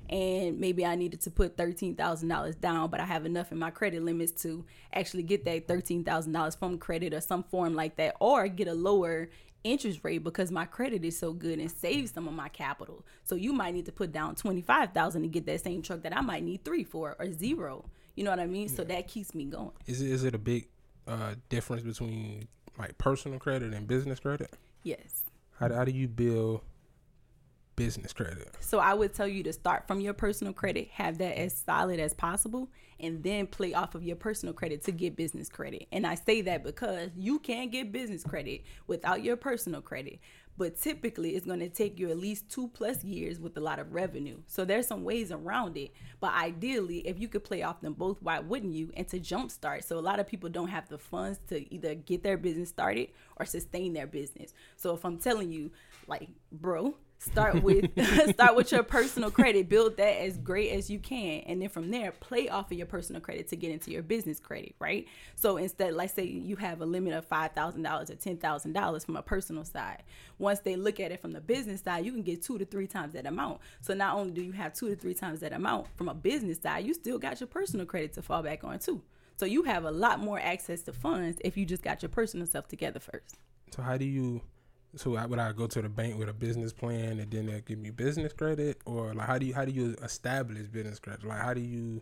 and 0.09 0.59
maybe 0.59 0.85
I 0.85 0.95
needed 0.95 1.21
to 1.21 1.31
put 1.31 1.57
thirteen 1.57 1.95
thousand 1.95 2.29
dollars 2.29 2.55
down, 2.55 2.89
but 2.89 2.99
I 2.99 3.05
have 3.05 3.25
enough 3.25 3.51
in 3.51 3.59
my 3.59 3.71
credit 3.71 4.03
limits 4.03 4.31
to 4.43 4.65
actually 4.93 5.23
get 5.23 5.45
that 5.45 5.67
thirteen 5.67 6.03
thousand 6.03 6.33
dollars 6.33 6.55
from 6.55 6.77
credit 6.77 7.13
or 7.13 7.21
some 7.21 7.43
form 7.43 7.75
like 7.75 7.97
that, 7.97 8.15
or 8.19 8.47
get 8.47 8.67
a 8.67 8.73
lower 8.73 9.29
interest 9.63 9.99
rate 10.03 10.23
because 10.23 10.51
my 10.51 10.65
credit 10.65 11.03
is 11.03 11.17
so 11.17 11.33
good 11.33 11.59
and 11.59 11.69
save 11.69 12.09
some 12.09 12.27
of 12.27 12.33
my 12.33 12.47
capital. 12.47 13.05
So 13.23 13.35
you 13.35 13.51
might 13.51 13.73
need 13.73 13.85
to 13.87 13.91
put 13.91 14.11
down 14.11 14.35
twenty 14.35 14.61
five 14.61 14.93
thousand 14.93 15.23
to 15.23 15.27
get 15.27 15.45
that 15.47 15.61
same 15.61 15.81
truck 15.81 16.03
that 16.03 16.15
I 16.15 16.21
might 16.21 16.43
need 16.43 16.63
three 16.63 16.83
for 16.83 17.15
or 17.19 17.33
zero. 17.33 17.85
You 18.15 18.23
know 18.23 18.31
what 18.31 18.39
I 18.39 18.47
mean? 18.47 18.69
So 18.69 18.83
that 18.85 19.07
keeps 19.07 19.35
me 19.35 19.45
going. 19.45 19.71
Is 19.85 20.01
it 20.01 20.09
is 20.09 20.23
it 20.23 20.33
a 20.33 20.39
big 20.39 20.67
uh, 21.07 21.35
difference 21.49 21.83
between 21.83 22.47
like 22.79 22.97
personal 22.97 23.39
credit 23.39 23.73
and 23.73 23.87
business 23.87 24.19
credit? 24.19 24.51
Yes. 24.83 25.23
How, 25.59 25.73
how 25.73 25.83
do 25.83 25.91
you 25.91 26.07
build 26.07 26.61
business 27.77 28.11
credit? 28.11 28.49
So 28.59 28.79
I 28.79 28.93
would 28.93 29.13
tell 29.13 29.27
you 29.27 29.41
to 29.43 29.53
start 29.53 29.87
from 29.87 30.01
your 30.01 30.13
personal 30.13 30.51
credit, 30.51 30.89
have 30.89 31.17
that 31.19 31.37
as 31.39 31.55
solid 31.55 32.01
as 32.01 32.13
possible, 32.13 32.69
and 32.99 33.23
then 33.23 33.47
play 33.47 33.73
off 33.73 33.95
of 33.95 34.03
your 34.03 34.17
personal 34.17 34.53
credit 34.53 34.83
to 34.83 34.91
get 34.91 35.15
business 35.15 35.47
credit. 35.47 35.87
And 35.93 36.05
I 36.05 36.15
say 36.15 36.41
that 36.41 36.63
because 36.63 37.11
you 37.15 37.39
can 37.39 37.69
get 37.69 37.93
business 37.93 38.23
credit 38.23 38.63
without 38.87 39.23
your 39.23 39.37
personal 39.37 39.81
credit. 39.81 40.19
But 40.57 40.81
typically, 40.81 41.35
it's 41.35 41.45
going 41.45 41.59
to 41.59 41.69
take 41.69 41.99
you 41.99 42.09
at 42.09 42.17
least 42.17 42.49
two 42.49 42.67
plus 42.69 43.03
years 43.03 43.39
with 43.39 43.55
a 43.57 43.59
lot 43.59 43.77
of 43.77 43.93
revenue. 43.93 44.39
So 44.47 44.65
there's 44.65 44.87
some 44.87 45.03
ways 45.03 45.31
around 45.31 45.77
it. 45.77 45.91
But 46.19 46.33
ideally, 46.33 47.07
if 47.07 47.19
you 47.19 47.27
could 47.27 47.43
play 47.43 47.61
off 47.61 47.79
them 47.81 47.93
both, 47.93 48.23
why 48.23 48.39
wouldn't 48.39 48.73
you? 48.73 48.91
And 48.97 49.07
to 49.09 49.19
jumpstart. 49.19 49.83
So 49.83 49.99
a 49.99 50.01
lot 50.01 50.19
of 50.19 50.25
people 50.25 50.49
don't 50.49 50.69
have 50.69 50.89
the 50.89 50.97
funds 50.97 51.39
to 51.49 51.71
either 51.71 51.93
get 51.93 52.23
their 52.23 52.37
business 52.37 52.69
started 52.69 53.09
or 53.35 53.45
sustain 53.45 53.93
their 53.93 54.07
business. 54.07 54.55
So 54.77 54.95
if 54.95 55.05
I'm 55.05 55.19
telling 55.19 55.51
you, 55.51 55.69
like, 56.07 56.29
bro, 56.51 56.95
start 57.19 57.61
with 57.63 57.91
start 58.33 58.55
with 58.55 58.71
your 58.71 58.83
personal 58.83 59.31
credit. 59.31 59.69
Build 59.69 59.97
that 59.97 60.21
as 60.21 60.37
great 60.37 60.71
as 60.71 60.89
you 60.89 60.99
can. 60.99 61.41
And 61.41 61.61
then 61.61 61.69
from 61.69 61.91
there 61.91 62.11
play 62.11 62.49
off 62.49 62.71
of 62.71 62.77
your 62.77 62.87
personal 62.87 63.21
credit 63.21 63.47
to 63.49 63.55
get 63.55 63.71
into 63.71 63.91
your 63.91 64.03
business 64.03 64.39
credit 64.39 64.75
right? 64.79 65.07
So 65.35 65.57
instead 65.57 65.93
like 65.93 66.09
say 66.09 66.25
you 66.25 66.55
have 66.57 66.81
a 66.81 66.85
limit 66.85 67.13
of 67.13 67.27
$5000 67.27 68.09
or 68.09 68.15
$10000 68.15 69.05
from 69.05 69.15
a 69.15 69.21
personal 69.21 69.65
side. 69.65 70.03
Once 70.37 70.59
they 70.59 70.75
look 70.75 70.99
at 70.99 71.11
it 71.11 71.21
from 71.21 71.31
the 71.31 71.41
business 71.41 71.81
side 71.81 72.05
you 72.05 72.11
can 72.11 72.23
get 72.23 72.41
two 72.41 72.57
to 72.57 72.65
three 72.65 72.87
times 72.87 73.13
that 73.13 73.25
amount. 73.25 73.59
So 73.81 73.93
not 73.93 74.15
only 74.15 74.31
do 74.31 74.41
you 74.41 74.51
have 74.53 74.73
two 74.73 74.89
to 74.89 74.95
three 74.95 75.13
times 75.13 75.39
that 75.41 75.53
amount 75.53 75.87
from 75.95 76.09
a 76.09 76.13
business 76.13 76.59
side 76.61 76.85
you 76.85 76.93
still 76.93 77.17
got 77.17 77.39
your 77.39 77.47
personal 77.47 77.85
credit 77.85 78.13
to 78.13 78.21
fall 78.21 78.43
back 78.43 78.63
on 78.63 78.79
too. 78.79 79.01
So 79.37 79.45
you 79.45 79.63
have 79.63 79.85
a 79.85 79.91
lot 79.91 80.19
more 80.19 80.39
access 80.39 80.81
to 80.83 80.93
funds 80.93 81.37
if 81.41 81.57
you 81.57 81.65
just 81.65 81.83
got 81.83 82.01
your 82.01 82.09
personal 82.09 82.47
self 82.47 82.67
together 82.67 82.99
first. 82.99 83.37
So 83.71 83.83
how 83.83 83.97
do 83.97 84.05
you? 84.05 84.41
So 84.95 85.15
I, 85.15 85.25
would 85.25 85.37
I 85.39 85.51
go 85.51 85.67
to 85.67 85.81
the 85.81 85.89
bank 85.89 86.17
with 86.17 86.29
a 86.29 86.33
business 86.33 86.73
plan 86.73 87.19
and 87.19 87.29
then 87.29 87.45
they'll 87.45 87.59
give 87.59 87.77
me 87.77 87.91
business 87.91 88.33
credit, 88.33 88.79
or 88.85 89.13
like 89.13 89.27
how 89.27 89.37
do 89.37 89.45
you 89.45 89.53
how 89.53 89.65
do 89.65 89.71
you 89.71 89.95
establish 90.01 90.67
business 90.67 90.99
credit? 90.99 91.25
Like 91.25 91.41
how 91.41 91.53
do 91.53 91.61
you? 91.61 92.01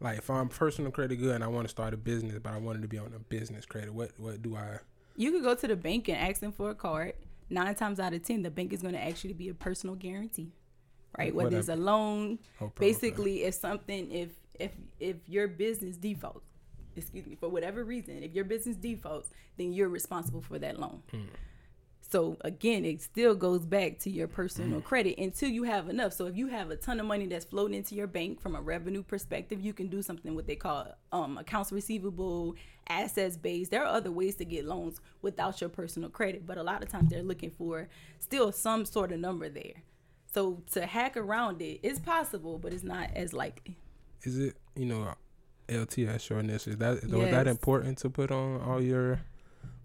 Like 0.00 0.18
if 0.18 0.30
I'm 0.30 0.48
personal 0.48 0.90
credit 0.90 1.16
good 1.16 1.34
and 1.34 1.44
I 1.44 1.46
want 1.46 1.66
to 1.66 1.70
start 1.70 1.94
a 1.94 1.96
business, 1.96 2.38
but 2.42 2.52
I 2.52 2.58
wanted 2.58 2.82
to 2.82 2.88
be 2.88 2.98
on 2.98 3.12
a 3.14 3.18
business 3.18 3.64
credit, 3.64 3.92
what 3.92 4.10
what 4.16 4.42
do 4.42 4.56
I? 4.56 4.78
You 5.16 5.30
could 5.32 5.42
go 5.42 5.54
to 5.54 5.66
the 5.66 5.76
bank 5.76 6.08
and 6.08 6.18
ask 6.18 6.40
them 6.40 6.52
for 6.52 6.70
a 6.70 6.74
card. 6.74 7.14
Nine 7.50 7.74
times 7.74 8.00
out 8.00 8.12
of 8.14 8.22
ten, 8.24 8.42
the 8.42 8.50
bank 8.50 8.72
is 8.72 8.80
going 8.82 8.94
to 8.94 9.02
actually 9.02 9.34
be 9.34 9.48
a 9.48 9.54
personal 9.54 9.94
guarantee, 9.94 10.52
right? 11.18 11.34
Whether 11.34 11.58
it's 11.58 11.68
a 11.68 11.76
loan, 11.76 12.38
Oh, 12.60 12.72
basically, 12.78 13.44
if 13.44 13.54
something, 13.54 14.10
if 14.10 14.30
if 14.58 14.72
if 15.00 15.16
your 15.26 15.48
business 15.48 15.96
defaults, 15.96 16.48
excuse 16.96 17.26
me, 17.26 17.34
for 17.34 17.48
whatever 17.48 17.84
reason, 17.84 18.22
if 18.22 18.32
your 18.32 18.44
business 18.44 18.76
defaults, 18.76 19.30
then 19.58 19.72
you're 19.72 19.88
responsible 19.88 20.40
for 20.40 20.58
that 20.58 20.78
loan. 20.78 21.02
Hmm. 21.10 21.22
So 22.12 22.36
again, 22.42 22.84
it 22.84 23.00
still 23.00 23.34
goes 23.34 23.64
back 23.64 23.98
to 24.00 24.10
your 24.10 24.28
personal 24.28 24.82
credit 24.82 25.18
until 25.18 25.48
you 25.48 25.62
have 25.62 25.88
enough. 25.88 26.12
So 26.12 26.26
if 26.26 26.36
you 26.36 26.46
have 26.48 26.70
a 26.70 26.76
ton 26.76 27.00
of 27.00 27.06
money 27.06 27.24
that's 27.26 27.46
floating 27.46 27.74
into 27.74 27.94
your 27.94 28.06
bank 28.06 28.38
from 28.38 28.54
a 28.54 28.60
revenue 28.60 29.02
perspective, 29.02 29.62
you 29.62 29.72
can 29.72 29.88
do 29.88 30.02
something 30.02 30.34
what 30.34 30.46
they 30.46 30.54
call 30.54 30.88
um, 31.10 31.38
accounts 31.38 31.72
receivable, 31.72 32.54
assets 32.86 33.38
based. 33.38 33.70
There 33.70 33.82
are 33.82 33.86
other 33.86 34.10
ways 34.12 34.36
to 34.36 34.44
get 34.44 34.66
loans 34.66 35.00
without 35.22 35.62
your 35.62 35.70
personal 35.70 36.10
credit, 36.10 36.46
but 36.46 36.58
a 36.58 36.62
lot 36.62 36.82
of 36.82 36.90
times 36.90 37.08
they're 37.08 37.22
looking 37.22 37.50
for 37.50 37.88
still 38.20 38.52
some 38.52 38.84
sort 38.84 39.10
of 39.10 39.18
number 39.18 39.48
there. 39.48 39.82
So 40.34 40.62
to 40.72 40.84
hack 40.84 41.16
around 41.16 41.62
it 41.62 41.80
is 41.82 41.98
possible, 41.98 42.58
but 42.58 42.74
it's 42.74 42.84
not 42.84 43.08
as 43.16 43.32
likely. 43.32 43.78
Is 44.22 44.38
it 44.38 44.56
you 44.76 44.84
know 44.84 45.14
LTS 45.66 46.20
shortness? 46.20 46.66
Is 46.66 46.76
that 46.76 46.98
is 46.98 47.10
that 47.10 47.46
Yes. 47.46 47.46
important 47.46 47.96
to 47.98 48.10
put 48.10 48.30
on 48.30 48.60
all 48.60 48.82
your 48.82 49.20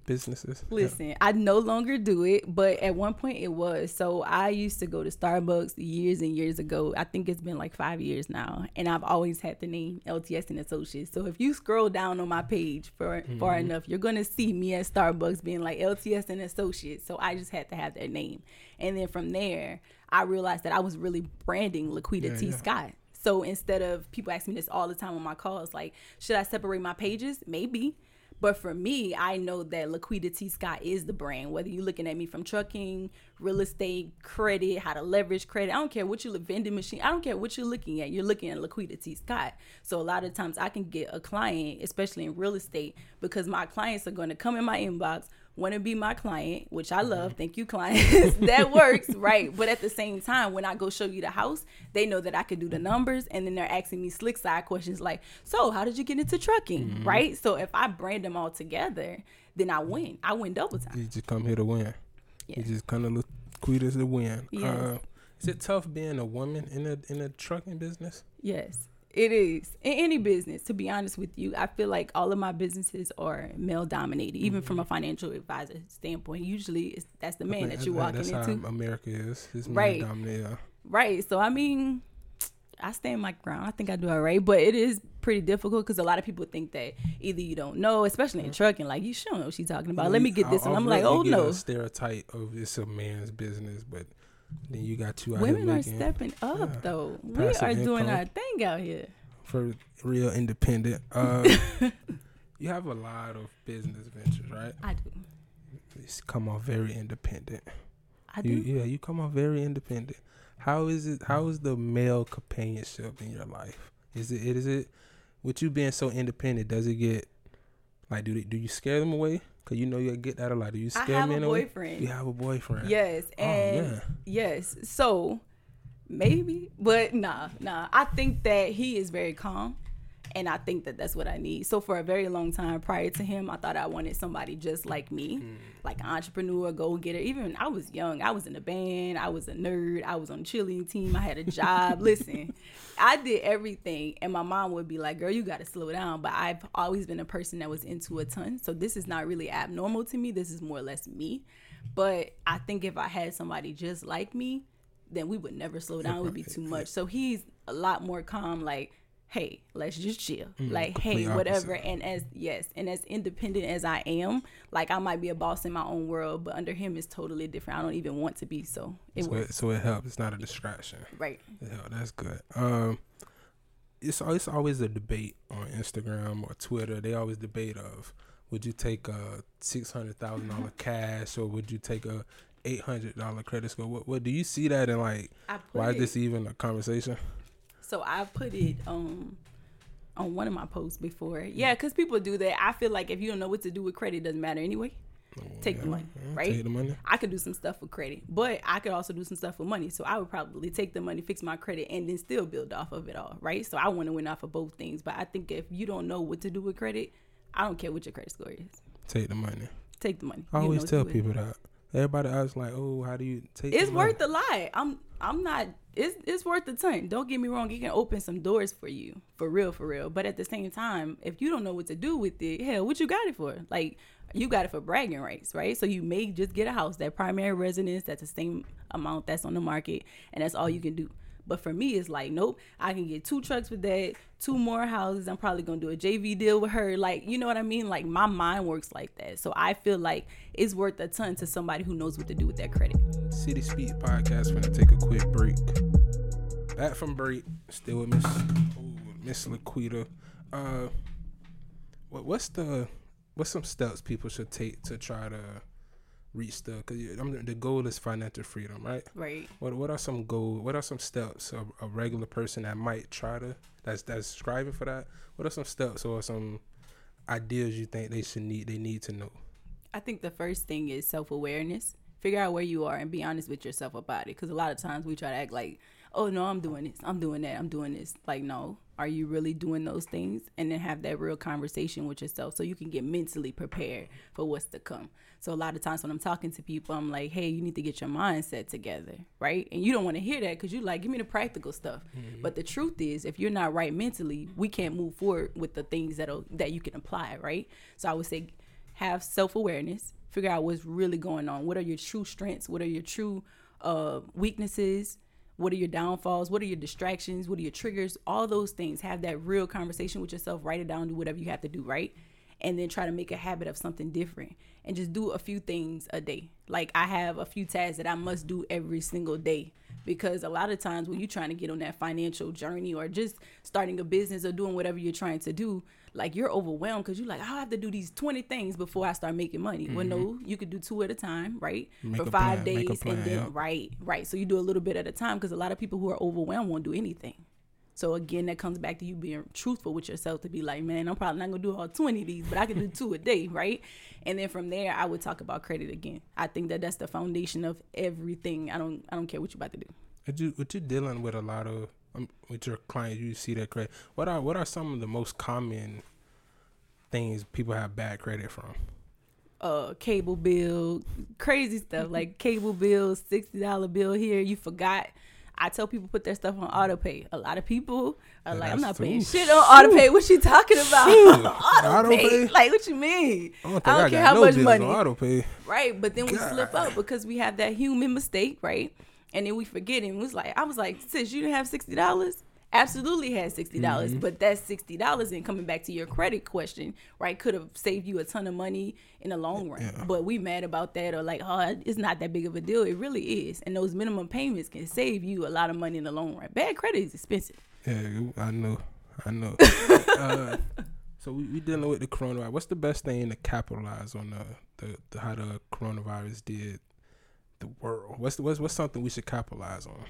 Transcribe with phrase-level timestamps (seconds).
[0.07, 0.65] businesses?
[0.71, 3.93] Listen, I no longer do it, but at one point it was.
[3.93, 6.95] So I used to go to Starbucks years and years ago.
[6.97, 10.49] I think it's been like five years now, and I've always had the name LTS
[10.49, 11.11] and Associates.
[11.13, 13.69] So if you scroll down on my page for far mm-hmm.
[13.69, 17.05] enough, you're gonna see me at Starbucks being like LTS and Associates.
[17.05, 18.41] So I just had to have that name,
[18.79, 22.45] and then from there, I realized that I was really branding Laquita Yeah, T.
[22.47, 22.55] yeah.
[22.55, 22.91] Scott.
[23.11, 26.37] So instead of people asking me this all the time on my calls, like, should
[26.37, 27.43] I separate my pages?
[27.45, 27.97] Maybe.
[28.39, 30.49] But for me, I know that Laquita T.
[30.49, 31.51] Scott is the brand.
[31.51, 35.75] Whether you're looking at me from trucking, real estate, credit, how to leverage credit, I
[35.75, 37.01] don't care what you look vending machine.
[37.01, 38.11] I don't care what you're looking at.
[38.11, 39.15] You're looking at Laquita T.
[39.15, 39.53] Scott.
[39.81, 43.47] So a lot of times I can get a client, especially in real estate, because
[43.47, 46.91] my clients are going to come in my inbox, want to be my client, which
[46.91, 47.31] I love.
[47.31, 47.37] Mm-hmm.
[47.37, 48.35] Thank you, clients.
[48.41, 49.55] that works, right?
[49.55, 52.35] But at the same time, when I go show you the house, they know that
[52.35, 52.83] I can do the mm-hmm.
[52.83, 56.19] numbers, and then they're asking me slick side questions like, "So, how did you get
[56.19, 57.07] into trucking?" Mm-hmm.
[57.07, 57.37] Right?
[57.37, 59.23] So if I brand them all together,
[59.55, 60.19] then I win.
[60.23, 60.97] I win double time.
[60.97, 61.93] You just come here to win.
[62.47, 62.59] Yeah.
[62.59, 63.25] You just kind of look
[63.61, 64.47] Quita's to win.
[64.51, 64.63] Yes.
[64.63, 64.97] Uh,
[65.41, 68.23] Is it tough being a woman in a in a trucking business?
[68.41, 69.75] Yes, it is.
[69.81, 73.11] In any business, to be honest with you, I feel like all of my businesses
[73.17, 74.89] are male dominated, even from a Mm-hmm.
[74.89, 76.43] financial advisor standpoint.
[76.43, 78.61] Usually, it's, that's the man that you're walking that's into.
[78.61, 79.47] how America is.
[79.53, 79.99] It's Right.
[79.99, 80.01] right.
[80.01, 80.57] dominated.
[80.83, 81.27] Right.
[81.27, 82.01] So I mean,
[82.79, 83.65] I stand my ground.
[83.65, 86.25] I think I do all right, but it is pretty difficult because a lot of
[86.25, 89.53] people think that either you don't know, especially in trucking, like you should know what
[89.55, 90.11] she's talking about.
[90.11, 93.83] Let me get this, and I'm like, oh no, stereotype of it's a man's business,
[93.83, 94.05] but
[94.69, 97.19] then you got two out women are stepping up yeah, though.
[97.23, 99.07] We passive are doing our thing out here.
[99.43, 101.01] for real independent.
[101.11, 101.47] Uh,
[102.59, 104.73] you have a lot of business ventures, right?
[104.83, 105.11] I do.
[105.95, 107.63] You come off very independent.
[108.35, 108.49] I do.
[108.49, 110.17] You, yeah, you come off very independent.
[110.57, 111.21] How is it?
[111.23, 113.91] How is the male companionship in your life?
[114.13, 114.41] Is it?
[114.41, 114.89] Is it?
[115.43, 117.27] With you being so independent, does it get
[118.09, 119.41] like do they, do you scare them away?
[119.67, 120.71] Cause you know you get that a lot.
[120.71, 121.99] Do you I scare have a boyfriend.
[122.01, 122.89] You have a boyfriend.
[122.89, 124.01] Yes, Oh and man.
[124.25, 124.77] yes.
[124.83, 125.41] So
[126.07, 127.89] maybe, but nah, nah.
[127.91, 129.75] I think that he is very calm,
[130.37, 131.65] and I think that that's what I need.
[131.65, 134.85] So for a very long time prior to him, I thought I wanted somebody just
[134.85, 135.55] like me, mm.
[135.83, 137.17] like an entrepreneur, go getter.
[137.17, 140.29] Even I was young, I was in a band, I was a nerd, I was
[140.29, 142.01] on the cheerleading team, I had a job.
[142.07, 142.53] Listen,
[142.99, 146.21] I did everything, and my mom would be like, "Girl, you got to slow down."
[146.21, 149.25] But I've always been a person that was into a ton, so this is not
[149.25, 150.29] really abnormal to me.
[150.29, 151.45] This is more or less me.
[151.95, 154.65] But I think if I had somebody just like me,
[155.09, 156.17] then we would never slow down.
[156.17, 156.87] It would be too much.
[156.87, 158.91] So he's a lot more calm, like,
[159.29, 160.47] hey, let's just chill.
[160.57, 161.73] like, hey, whatever.
[161.75, 161.85] opposite.
[161.87, 165.65] And as yes, and as independent as I am, like I might be a boss
[165.65, 167.79] in my own world, but under him it's totally different.
[167.79, 168.63] I don't even want to be.
[168.63, 169.49] So it So works.
[169.49, 170.07] it, so it helps.
[170.07, 170.99] It's not a distraction.
[171.17, 171.39] Right.
[171.61, 172.39] Yeah, that's good.
[172.55, 172.99] Um,
[174.01, 177.01] it's it's always a debate on Instagram or Twitter.
[177.01, 178.13] They always debate of
[178.51, 182.23] would you take a six hundred thousand dollar cash or would you take a
[182.63, 183.87] eight hundred dollar credit score?
[183.87, 185.31] What what do you see that and like
[185.73, 187.17] why is this even a conversation?
[187.87, 189.37] So I put it um
[190.15, 191.41] on one of my posts before.
[191.41, 192.61] Yeah, because people do that.
[192.61, 194.59] I feel like if you don't know what to do with credit, it doesn't matter
[194.59, 194.91] anyway.
[195.61, 196.51] Take the money, right?
[196.51, 196.95] Take the money.
[197.05, 199.67] I could do some stuff with credit, but I could also do some stuff with
[199.67, 199.89] money.
[199.89, 202.91] So I would probably take the money, fix my credit, and then still build off
[202.91, 203.63] of it all, right?
[203.63, 205.03] So I want to win off of both things.
[205.03, 207.11] But I think if you don't know what to do with credit,
[207.53, 208.81] I don't care what your credit score is.
[209.07, 209.67] Take the money.
[209.99, 210.43] Take the money.
[210.51, 211.55] I You always know tell people that.
[211.93, 213.73] Everybody else like, oh, how do you take?
[213.73, 214.13] It's the money?
[214.13, 214.69] worth a lot.
[214.73, 217.07] I'm I'm not it's it's worth a ton.
[217.07, 219.21] Don't get me wrong, it can open some doors for you.
[219.37, 220.09] For real, for real.
[220.09, 222.85] But at the same time, if you don't know what to do with it, hell,
[222.85, 223.55] what you got it for?
[223.69, 223.97] Like
[224.33, 225.75] you got it for bragging rights, right?
[225.75, 229.45] So you may just get a house, that primary residence, that's the same amount that's
[229.45, 230.03] on the market,
[230.33, 231.09] and that's all you can do.
[231.47, 234.85] But for me, it's like, nope, I can get two trucks with that, two more
[234.85, 235.27] houses.
[235.27, 236.97] I'm probably gonna do a JV deal with her.
[236.97, 237.87] Like, you know what I mean?
[237.87, 239.39] Like, my mind works like that.
[239.39, 242.45] So I feel like it's worth a ton to somebody who knows what to do
[242.45, 242.97] with that credit.
[243.29, 244.53] City Speed Podcast.
[244.53, 245.55] Gonna take a quick break.
[246.75, 248.25] Back from break, still with Miss
[249.23, 250.05] Miss Laquita.
[250.53, 250.87] Uh,
[252.09, 252.87] what what's the
[253.35, 255.39] what's some steps people should take to try to
[256.33, 256.83] reach the?
[256.85, 259.03] Cause I'm, the goal is financial freedom, right?
[259.15, 259.49] Right.
[259.59, 260.59] What what are some goal?
[260.59, 264.73] What are some steps a, a regular person that might try to that's that's striving
[264.73, 265.07] for that?
[265.35, 266.59] What are some steps or some
[267.29, 269.31] ideas you think they should need they need to know?
[269.93, 271.95] I think the first thing is self awareness.
[272.19, 274.35] Figure out where you are and be honest with yourself about it.
[274.35, 275.79] Because a lot of times we try to act like,
[276.13, 278.15] oh, no, I'm doing this, I'm doing that, I'm doing this.
[278.25, 280.43] Like, no, are you really doing those things?
[280.57, 284.45] And then have that real conversation with yourself so you can get mentally prepared for
[284.45, 285.09] what's to come.
[285.39, 287.75] So a lot of times when I'm talking to people, I'm like, hey, you need
[287.75, 289.67] to get your mindset together, right?
[289.71, 292.01] And you don't want to hear that because you like, give me the practical stuff.
[292.41, 295.83] But the truth is, if you're not right mentally, we can't move forward with the
[295.83, 297.67] things that'll that you can apply, right?
[297.97, 298.47] So I would say
[298.93, 301.65] have self awareness, figure out what's really going on.
[301.65, 302.67] What are your true strengths?
[302.67, 303.43] What are your true
[303.81, 305.19] uh, weaknesses?
[305.57, 306.49] What are your downfalls?
[306.49, 307.49] What are your distractions?
[307.49, 308.17] What are your triggers?
[308.25, 309.01] All those things.
[309.01, 310.61] Have that real conversation with yourself.
[310.63, 311.07] Write it down.
[311.07, 312.13] Do whatever you have to do, right?
[312.61, 315.59] And then try to make a habit of something different and just do a few
[315.59, 316.49] things a day.
[316.67, 319.73] Like I have a few tasks that I must do every single day
[320.07, 323.09] because a lot of times when you're trying to get on that financial journey or
[323.09, 327.19] just starting a business or doing whatever you're trying to do, like you're overwhelmed because
[327.19, 329.89] you're like, oh, I have to do these 20 things before I start making money.
[329.89, 330.09] Well, mm-hmm.
[330.09, 331.89] no, you could do two at a time, right?
[332.01, 333.47] Make For five plan, days plan, and then, yeah.
[333.51, 334.25] right, right.
[334.25, 336.09] So you do a little bit at a time because a lot of people who
[336.09, 337.35] are overwhelmed won't do anything.
[337.97, 341.07] So again, that comes back to you being truthful with yourself to be like, man,
[341.07, 343.17] I'm probably not gonna do all 20 of these, but I can do two a
[343.17, 343.81] day, right?
[344.21, 346.21] And then from there, I would talk about credit again.
[346.37, 348.69] I think that that's the foundation of everything.
[348.69, 349.87] I don't, I don't care what you're about to do.
[350.25, 353.55] What you what you dealing with a lot of um, with your clients, you see
[353.55, 353.89] that credit.
[354.13, 356.03] What are what are some of the most common
[357.09, 358.75] things people have bad credit from?
[359.59, 361.01] uh cable bill,
[361.39, 364.39] crazy stuff like cable bill, sixty dollar bill here.
[364.39, 365.07] You forgot.
[365.57, 367.27] I tell people put their stuff on autopay.
[367.31, 370.11] A lot of people are Yeah, like, I'm not paying shit on autopay.
[370.11, 371.09] What you talking about?
[371.09, 372.29] auto Auto pay?
[372.29, 372.47] pay?
[372.47, 373.53] Like what you mean?
[373.65, 374.85] I don't I I, don't care got how no much money.
[374.85, 375.45] on auto pay.
[375.65, 378.93] Right, but then we slip up because we have that human mistake, right?
[379.33, 380.07] And then we forget it.
[380.07, 382.43] And it was like, I was like, sis, you didn't have sixty dollars.
[382.73, 384.19] Absolutely had sixty dollars, Mm-hmm.
[384.19, 388.05] but that sixty dollars and coming back to your credit question, right, could have saved
[388.05, 389.81] you a ton of money in the long run.
[389.81, 390.03] Yeah.
[390.05, 392.83] But we mad about that or like, oh, it's not that big of a deal.
[392.83, 396.03] It really is, and those minimum payments can save you a lot of money in
[396.03, 396.49] the long run.
[396.53, 397.55] Bad credit is expensive.
[397.85, 398.01] Yeah,
[398.35, 398.77] I know,
[399.25, 399.55] I know.
[400.19, 400.57] uh,
[401.19, 402.51] so we, we dealing with the coronavirus.
[402.51, 406.81] What's the best thing to capitalize on the, the, the how the coronavirus did
[407.59, 408.15] the world?
[408.19, 410.03] What's the, what's what's something we should capitalize on?